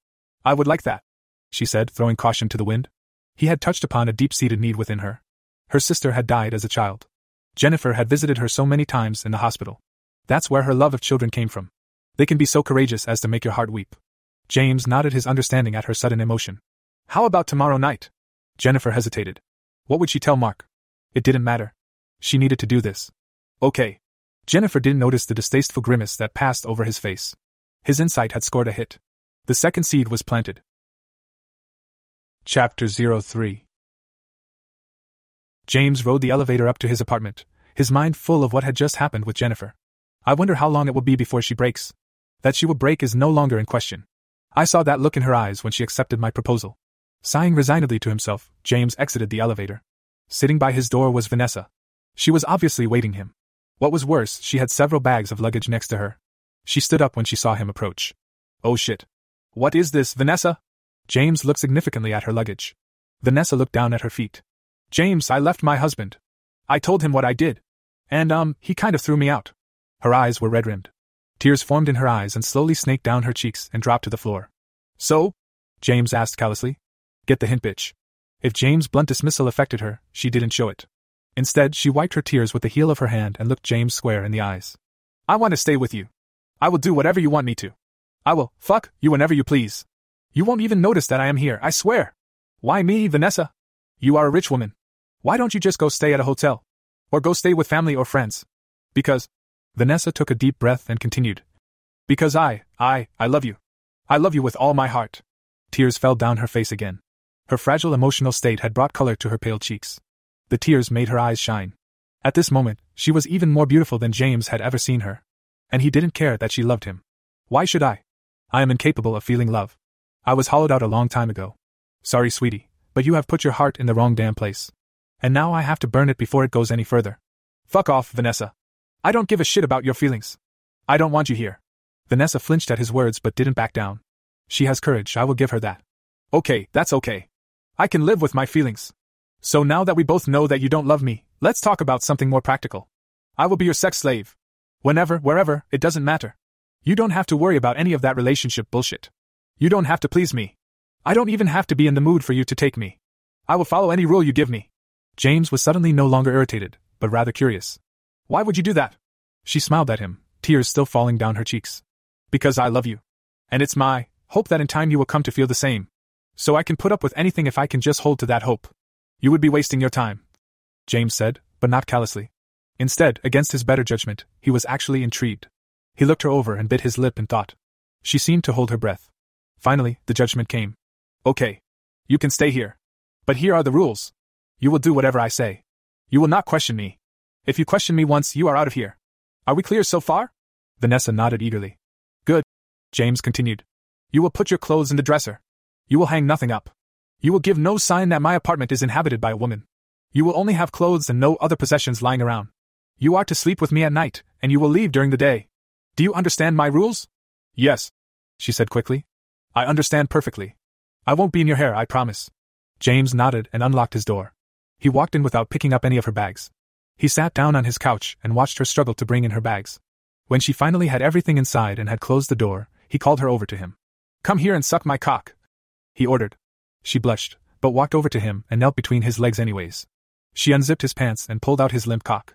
I 0.44 0.54
would 0.54 0.66
like 0.66 0.82
that, 0.82 1.02
she 1.50 1.64
said, 1.64 1.90
throwing 1.90 2.16
caution 2.16 2.48
to 2.48 2.56
the 2.56 2.64
wind. 2.64 2.88
He 3.36 3.46
had 3.46 3.60
touched 3.60 3.84
upon 3.84 4.08
a 4.08 4.12
deep 4.12 4.32
seated 4.32 4.60
need 4.60 4.76
within 4.76 4.98
her. 5.00 5.22
Her 5.68 5.80
sister 5.80 6.12
had 6.12 6.26
died 6.26 6.54
as 6.54 6.64
a 6.64 6.68
child. 6.68 7.06
Jennifer 7.54 7.92
had 7.92 8.08
visited 8.08 8.38
her 8.38 8.48
so 8.48 8.66
many 8.66 8.84
times 8.84 9.24
in 9.24 9.32
the 9.32 9.38
hospital. 9.38 9.80
That's 10.26 10.50
where 10.50 10.62
her 10.62 10.74
love 10.74 10.94
of 10.94 11.00
children 11.00 11.30
came 11.30 11.48
from. 11.48 11.70
They 12.16 12.26
can 12.26 12.38
be 12.38 12.44
so 12.44 12.62
courageous 12.62 13.06
as 13.06 13.20
to 13.20 13.28
make 13.28 13.44
your 13.44 13.54
heart 13.54 13.70
weep. 13.70 13.94
James 14.48 14.86
nodded 14.86 15.12
his 15.12 15.26
understanding 15.26 15.74
at 15.74 15.84
her 15.84 15.94
sudden 15.94 16.20
emotion. 16.20 16.60
How 17.08 17.24
about 17.24 17.46
tomorrow 17.46 17.76
night? 17.76 18.10
Jennifer 18.58 18.90
hesitated. 18.90 19.40
What 19.86 20.00
would 20.00 20.10
she 20.10 20.20
tell 20.20 20.36
Mark? 20.36 20.66
It 21.14 21.24
didn't 21.24 21.44
matter. 21.44 21.74
She 22.20 22.38
needed 22.38 22.58
to 22.60 22.66
do 22.66 22.80
this. 22.80 23.10
Okay. 23.62 24.00
Jennifer 24.44 24.80
didn't 24.80 24.98
notice 24.98 25.24
the 25.24 25.34
distasteful 25.34 25.82
grimace 25.82 26.16
that 26.16 26.34
passed 26.34 26.66
over 26.66 26.82
his 26.82 26.98
face. 26.98 27.36
His 27.84 28.00
insight 28.00 28.32
had 28.32 28.42
scored 28.42 28.66
a 28.66 28.72
hit. 28.72 28.98
The 29.46 29.54
second 29.54 29.84
seed 29.84 30.08
was 30.08 30.22
planted. 30.22 30.62
Chapter 32.44 32.88
03 32.88 33.64
James 35.68 36.04
rode 36.04 36.22
the 36.22 36.30
elevator 36.30 36.66
up 36.66 36.78
to 36.78 36.88
his 36.88 37.00
apartment, 37.00 37.44
his 37.76 37.92
mind 37.92 38.16
full 38.16 38.42
of 38.42 38.52
what 38.52 38.64
had 38.64 38.74
just 38.74 38.96
happened 38.96 39.26
with 39.26 39.36
Jennifer. 39.36 39.76
I 40.26 40.34
wonder 40.34 40.56
how 40.56 40.68
long 40.68 40.88
it 40.88 40.94
will 40.94 41.00
be 41.00 41.14
before 41.14 41.40
she 41.40 41.54
breaks. 41.54 41.92
That 42.42 42.56
she 42.56 42.66
will 42.66 42.74
break 42.74 43.00
is 43.00 43.14
no 43.14 43.30
longer 43.30 43.60
in 43.60 43.66
question. 43.66 44.06
I 44.56 44.64
saw 44.64 44.82
that 44.82 44.98
look 44.98 45.16
in 45.16 45.22
her 45.22 45.34
eyes 45.34 45.62
when 45.62 45.70
she 45.70 45.84
accepted 45.84 46.18
my 46.18 46.32
proposal. 46.32 46.76
Sighing 47.22 47.54
resignedly 47.54 48.00
to 48.00 48.08
himself, 48.08 48.50
James 48.64 48.96
exited 48.98 49.30
the 49.30 49.38
elevator. 49.38 49.82
Sitting 50.28 50.58
by 50.58 50.72
his 50.72 50.88
door 50.88 51.12
was 51.12 51.28
Vanessa. 51.28 51.68
She 52.16 52.32
was 52.32 52.44
obviously 52.48 52.88
waiting 52.88 53.12
him. 53.12 53.34
What 53.82 53.90
was 53.90 54.06
worse, 54.06 54.38
she 54.40 54.58
had 54.58 54.70
several 54.70 55.00
bags 55.00 55.32
of 55.32 55.40
luggage 55.40 55.68
next 55.68 55.88
to 55.88 55.96
her. 55.96 56.16
She 56.64 56.78
stood 56.78 57.02
up 57.02 57.16
when 57.16 57.24
she 57.24 57.34
saw 57.34 57.56
him 57.56 57.68
approach. 57.68 58.14
Oh 58.62 58.76
shit. 58.76 59.06
What 59.54 59.74
is 59.74 59.90
this, 59.90 60.14
Vanessa? 60.14 60.60
James 61.08 61.44
looked 61.44 61.58
significantly 61.58 62.12
at 62.12 62.22
her 62.22 62.32
luggage. 62.32 62.76
Vanessa 63.22 63.56
looked 63.56 63.72
down 63.72 63.92
at 63.92 64.02
her 64.02 64.08
feet. 64.08 64.40
James, 64.92 65.32
I 65.32 65.40
left 65.40 65.64
my 65.64 65.78
husband. 65.78 66.18
I 66.68 66.78
told 66.78 67.02
him 67.02 67.10
what 67.10 67.24
I 67.24 67.32
did. 67.32 67.60
And, 68.08 68.30
um, 68.30 68.54
he 68.60 68.72
kind 68.72 68.94
of 68.94 69.00
threw 69.00 69.16
me 69.16 69.28
out. 69.28 69.50
Her 70.02 70.14
eyes 70.14 70.40
were 70.40 70.48
red 70.48 70.68
rimmed. 70.68 70.90
Tears 71.40 71.64
formed 71.64 71.88
in 71.88 71.96
her 71.96 72.06
eyes 72.06 72.36
and 72.36 72.44
slowly 72.44 72.74
snaked 72.74 73.02
down 73.02 73.24
her 73.24 73.32
cheeks 73.32 73.68
and 73.72 73.82
dropped 73.82 74.04
to 74.04 74.10
the 74.10 74.16
floor. 74.16 74.48
So? 74.96 75.32
James 75.80 76.12
asked 76.12 76.36
callously. 76.36 76.78
Get 77.26 77.40
the 77.40 77.48
hint, 77.48 77.62
bitch. 77.62 77.94
If 78.42 78.52
James' 78.52 78.86
blunt 78.86 79.08
dismissal 79.08 79.48
affected 79.48 79.80
her, 79.80 80.00
she 80.12 80.30
didn't 80.30 80.50
show 80.50 80.68
it. 80.68 80.86
Instead, 81.36 81.74
she 81.74 81.88
wiped 81.90 82.14
her 82.14 82.22
tears 82.22 82.52
with 82.52 82.62
the 82.62 82.68
heel 82.68 82.90
of 82.90 82.98
her 82.98 83.06
hand 83.06 83.36
and 83.38 83.48
looked 83.48 83.62
James 83.62 83.94
square 83.94 84.24
in 84.24 84.32
the 84.32 84.40
eyes. 84.40 84.76
I 85.28 85.36
want 85.36 85.52
to 85.52 85.56
stay 85.56 85.76
with 85.76 85.94
you. 85.94 86.08
I 86.60 86.68
will 86.68 86.78
do 86.78 86.94
whatever 86.94 87.20
you 87.20 87.30
want 87.30 87.46
me 87.46 87.54
to. 87.56 87.72
I 88.24 88.34
will 88.34 88.52
fuck 88.58 88.90
you 89.00 89.10
whenever 89.10 89.34
you 89.34 89.44
please. 89.44 89.84
You 90.32 90.44
won't 90.44 90.60
even 90.60 90.80
notice 90.80 91.06
that 91.08 91.20
I 91.20 91.26
am 91.26 91.36
here, 91.36 91.58
I 91.62 91.70
swear. 91.70 92.14
Why 92.60 92.82
me, 92.82 93.08
Vanessa? 93.08 93.50
You 93.98 94.16
are 94.16 94.26
a 94.26 94.30
rich 94.30 94.50
woman. 94.50 94.74
Why 95.22 95.36
don't 95.36 95.54
you 95.54 95.60
just 95.60 95.78
go 95.78 95.88
stay 95.88 96.12
at 96.12 96.20
a 96.20 96.24
hotel? 96.24 96.62
Or 97.10 97.20
go 97.20 97.32
stay 97.32 97.54
with 97.54 97.68
family 97.68 97.94
or 97.94 98.04
friends? 98.04 98.44
Because. 98.94 99.28
Vanessa 99.74 100.12
took 100.12 100.30
a 100.30 100.34
deep 100.34 100.58
breath 100.58 100.90
and 100.90 101.00
continued. 101.00 101.42
Because 102.06 102.36
I, 102.36 102.62
I, 102.78 103.08
I 103.18 103.26
love 103.26 103.44
you. 103.44 103.56
I 104.08 104.18
love 104.18 104.34
you 104.34 104.42
with 104.42 104.56
all 104.56 104.74
my 104.74 104.88
heart. 104.88 105.22
Tears 105.70 105.96
fell 105.96 106.14
down 106.14 106.36
her 106.36 106.46
face 106.46 106.70
again. 106.70 107.00
Her 107.48 107.56
fragile 107.56 107.94
emotional 107.94 108.32
state 108.32 108.60
had 108.60 108.74
brought 108.74 108.92
color 108.92 109.16
to 109.16 109.30
her 109.30 109.38
pale 109.38 109.58
cheeks. 109.58 110.00
The 110.52 110.58
tears 110.58 110.90
made 110.90 111.08
her 111.08 111.18
eyes 111.18 111.40
shine. 111.40 111.72
At 112.22 112.34
this 112.34 112.50
moment, 112.50 112.78
she 112.94 113.10
was 113.10 113.26
even 113.26 113.48
more 113.48 113.64
beautiful 113.64 113.98
than 113.98 114.12
James 114.12 114.48
had 114.48 114.60
ever 114.60 114.76
seen 114.76 115.00
her. 115.00 115.22
And 115.70 115.80
he 115.80 115.88
didn't 115.88 116.12
care 116.12 116.36
that 116.36 116.52
she 116.52 116.62
loved 116.62 116.84
him. 116.84 117.00
Why 117.48 117.64
should 117.64 117.82
I? 117.82 118.02
I 118.50 118.60
am 118.60 118.70
incapable 118.70 119.16
of 119.16 119.24
feeling 119.24 119.50
love. 119.50 119.78
I 120.26 120.34
was 120.34 120.48
hollowed 120.48 120.70
out 120.70 120.82
a 120.82 120.86
long 120.86 121.08
time 121.08 121.30
ago. 121.30 121.54
Sorry, 122.02 122.28
sweetie, 122.28 122.68
but 122.92 123.06
you 123.06 123.14
have 123.14 123.26
put 123.26 123.44
your 123.44 123.54
heart 123.54 123.80
in 123.80 123.86
the 123.86 123.94
wrong 123.94 124.14
damn 124.14 124.34
place. 124.34 124.70
And 125.22 125.32
now 125.32 125.54
I 125.54 125.62
have 125.62 125.78
to 125.78 125.86
burn 125.86 126.10
it 126.10 126.18
before 126.18 126.44
it 126.44 126.50
goes 126.50 126.70
any 126.70 126.84
further. 126.84 127.18
Fuck 127.66 127.88
off, 127.88 128.10
Vanessa. 128.10 128.52
I 129.02 129.10
don't 129.10 129.28
give 129.28 129.40
a 129.40 129.44
shit 129.44 129.64
about 129.64 129.86
your 129.86 129.94
feelings. 129.94 130.36
I 130.86 130.98
don't 130.98 131.12
want 131.12 131.30
you 131.30 131.34
here. 131.34 131.62
Vanessa 132.10 132.38
flinched 132.38 132.70
at 132.70 132.78
his 132.78 132.92
words 132.92 133.20
but 133.20 133.34
didn't 133.34 133.54
back 133.56 133.72
down. 133.72 134.00
She 134.48 134.66
has 134.66 134.80
courage, 134.80 135.16
I 135.16 135.24
will 135.24 135.32
give 135.32 135.52
her 135.52 135.60
that. 135.60 135.80
Okay, 136.30 136.68
that's 136.74 136.92
okay. 136.92 137.28
I 137.78 137.88
can 137.88 138.04
live 138.04 138.20
with 138.20 138.34
my 138.34 138.44
feelings. 138.44 138.92
So 139.44 139.64
now 139.64 139.82
that 139.82 139.96
we 139.96 140.04
both 140.04 140.28
know 140.28 140.46
that 140.46 140.60
you 140.60 140.68
don't 140.68 140.86
love 140.86 141.02
me, 141.02 141.24
let's 141.40 141.60
talk 141.60 141.80
about 141.80 142.04
something 142.04 142.30
more 142.30 142.40
practical. 142.40 142.88
I 143.36 143.46
will 143.46 143.56
be 143.56 143.64
your 143.64 143.74
sex 143.74 143.98
slave. 143.98 144.36
Whenever, 144.82 145.18
wherever, 145.18 145.64
it 145.72 145.80
doesn't 145.80 146.04
matter. 146.04 146.36
You 146.84 146.94
don't 146.94 147.10
have 147.10 147.26
to 147.26 147.36
worry 147.36 147.56
about 147.56 147.76
any 147.76 147.92
of 147.92 148.02
that 148.02 148.16
relationship 148.16 148.70
bullshit. 148.70 149.10
You 149.58 149.68
don't 149.68 149.86
have 149.86 149.98
to 150.00 150.08
please 150.08 150.32
me. 150.32 150.56
I 151.04 151.12
don't 151.12 151.28
even 151.28 151.48
have 151.48 151.66
to 151.66 151.74
be 151.74 151.88
in 151.88 151.94
the 151.94 152.00
mood 152.00 152.24
for 152.24 152.32
you 152.32 152.44
to 152.44 152.54
take 152.54 152.76
me. 152.76 153.00
I 153.48 153.56
will 153.56 153.64
follow 153.64 153.90
any 153.90 154.06
rule 154.06 154.22
you 154.22 154.32
give 154.32 154.48
me. 154.48 154.70
James 155.16 155.50
was 155.50 155.60
suddenly 155.60 155.92
no 155.92 156.06
longer 156.06 156.32
irritated, 156.32 156.78
but 157.00 157.10
rather 157.10 157.32
curious. 157.32 157.80
Why 158.28 158.42
would 158.42 158.56
you 158.56 158.62
do 158.62 158.72
that? 158.74 158.94
She 159.42 159.58
smiled 159.58 159.90
at 159.90 159.98
him, 159.98 160.20
tears 160.40 160.68
still 160.68 160.86
falling 160.86 161.18
down 161.18 161.34
her 161.34 161.44
cheeks. 161.44 161.82
Because 162.30 162.58
I 162.58 162.68
love 162.68 162.86
you. 162.86 163.00
And 163.50 163.60
it's 163.60 163.74
my 163.74 164.06
hope 164.28 164.46
that 164.48 164.60
in 164.60 164.68
time 164.68 164.92
you 164.92 164.98
will 164.98 165.04
come 165.04 165.24
to 165.24 165.32
feel 165.32 165.48
the 165.48 165.54
same. 165.54 165.88
So 166.36 166.54
I 166.54 166.62
can 166.62 166.76
put 166.76 166.92
up 166.92 167.02
with 167.02 167.12
anything 167.16 167.48
if 167.48 167.58
I 167.58 167.66
can 167.66 167.80
just 167.80 168.00
hold 168.00 168.20
to 168.20 168.26
that 168.26 168.44
hope. 168.44 168.68
You 169.22 169.30
would 169.30 169.40
be 169.40 169.48
wasting 169.48 169.80
your 169.80 169.88
time. 169.88 170.20
James 170.88 171.14
said, 171.14 171.38
but 171.60 171.70
not 171.70 171.86
callously. 171.86 172.32
Instead, 172.80 173.20
against 173.22 173.52
his 173.52 173.62
better 173.62 173.84
judgment, 173.84 174.24
he 174.40 174.50
was 174.50 174.66
actually 174.68 175.04
intrigued. 175.04 175.46
He 175.94 176.04
looked 176.04 176.24
her 176.24 176.28
over 176.28 176.56
and 176.56 176.68
bit 176.68 176.80
his 176.80 176.98
lip 176.98 177.20
in 177.20 177.28
thought. 177.28 177.54
She 178.02 178.18
seemed 178.18 178.42
to 178.44 178.52
hold 178.52 178.70
her 178.70 178.76
breath. 178.76 179.08
Finally, 179.60 180.00
the 180.06 180.14
judgment 180.14 180.48
came. 180.48 180.74
Okay. 181.24 181.60
You 182.08 182.18
can 182.18 182.30
stay 182.30 182.50
here. 182.50 182.76
But 183.24 183.36
here 183.36 183.54
are 183.54 183.62
the 183.62 183.70
rules. 183.70 184.12
You 184.58 184.72
will 184.72 184.80
do 184.80 184.92
whatever 184.92 185.20
I 185.20 185.28
say. 185.28 185.62
You 186.10 186.20
will 186.20 186.26
not 186.26 186.44
question 186.44 186.74
me. 186.74 186.98
If 187.46 187.60
you 187.60 187.64
question 187.64 187.94
me 187.94 188.04
once, 188.04 188.34
you 188.34 188.48
are 188.48 188.56
out 188.56 188.66
of 188.66 188.74
here. 188.74 188.98
Are 189.46 189.54
we 189.54 189.62
clear 189.62 189.84
so 189.84 190.00
far? 190.00 190.32
Vanessa 190.80 191.12
nodded 191.12 191.42
eagerly. 191.42 191.78
Good. 192.24 192.42
James 192.90 193.20
continued. 193.20 193.62
You 194.10 194.20
will 194.20 194.30
put 194.30 194.50
your 194.50 194.58
clothes 194.58 194.90
in 194.90 194.96
the 194.96 195.02
dresser. 195.04 195.40
You 195.86 196.00
will 196.00 196.06
hang 196.06 196.26
nothing 196.26 196.50
up. 196.50 196.70
You 197.22 197.32
will 197.32 197.38
give 197.38 197.56
no 197.56 197.78
sign 197.78 198.08
that 198.08 198.20
my 198.20 198.34
apartment 198.34 198.72
is 198.72 198.82
inhabited 198.82 199.20
by 199.20 199.30
a 199.30 199.36
woman. 199.36 199.64
You 200.10 200.24
will 200.24 200.36
only 200.36 200.54
have 200.54 200.72
clothes 200.72 201.08
and 201.08 201.20
no 201.20 201.36
other 201.36 201.54
possessions 201.54 202.02
lying 202.02 202.20
around. 202.20 202.48
You 202.98 203.14
are 203.14 203.24
to 203.24 203.34
sleep 203.34 203.60
with 203.60 203.70
me 203.70 203.84
at 203.84 203.92
night, 203.92 204.24
and 204.42 204.50
you 204.50 204.58
will 204.58 204.68
leave 204.68 204.90
during 204.90 205.10
the 205.10 205.16
day. 205.16 205.46
Do 205.94 206.02
you 206.02 206.12
understand 206.14 206.56
my 206.56 206.66
rules? 206.66 207.06
Yes, 207.54 207.92
she 208.38 208.50
said 208.50 208.70
quickly. 208.70 209.06
I 209.54 209.66
understand 209.66 210.10
perfectly. 210.10 210.56
I 211.06 211.14
won't 211.14 211.32
be 211.32 211.40
in 211.40 211.46
your 211.46 211.58
hair, 211.58 211.76
I 211.76 211.84
promise. 211.84 212.28
James 212.80 213.14
nodded 213.14 213.48
and 213.52 213.62
unlocked 213.62 213.94
his 213.94 214.04
door. 214.04 214.34
He 214.80 214.88
walked 214.88 215.14
in 215.14 215.22
without 215.22 215.48
picking 215.48 215.72
up 215.72 215.84
any 215.84 215.96
of 215.96 216.06
her 216.06 216.12
bags. 216.12 216.50
He 216.96 217.06
sat 217.06 217.34
down 217.34 217.54
on 217.54 217.64
his 217.64 217.78
couch 217.78 218.18
and 218.24 218.34
watched 218.34 218.58
her 218.58 218.64
struggle 218.64 218.94
to 218.94 219.06
bring 219.06 219.22
in 219.22 219.30
her 219.30 219.40
bags. 219.40 219.78
When 220.26 220.40
she 220.40 220.52
finally 220.52 220.88
had 220.88 221.02
everything 221.02 221.38
inside 221.38 221.78
and 221.78 221.88
had 221.88 222.00
closed 222.00 222.30
the 222.30 222.34
door, 222.34 222.68
he 222.88 222.98
called 222.98 223.20
her 223.20 223.28
over 223.28 223.46
to 223.46 223.56
him. 223.56 223.76
Come 224.24 224.38
here 224.38 224.54
and 224.54 224.64
suck 224.64 224.84
my 224.84 224.98
cock, 224.98 225.36
he 225.94 226.04
ordered. 226.04 226.36
She 226.82 226.98
blushed, 226.98 227.36
but 227.60 227.70
walked 227.70 227.94
over 227.94 228.08
to 228.08 228.20
him 228.20 228.44
and 228.50 228.60
knelt 228.60 228.76
between 228.76 229.02
his 229.02 229.18
legs 229.18 229.38
anyways. 229.38 229.86
She 230.34 230.52
unzipped 230.52 230.82
his 230.82 230.94
pants 230.94 231.26
and 231.28 231.42
pulled 231.42 231.60
out 231.60 231.72
his 231.72 231.86
limp 231.86 232.04
cock. 232.04 232.34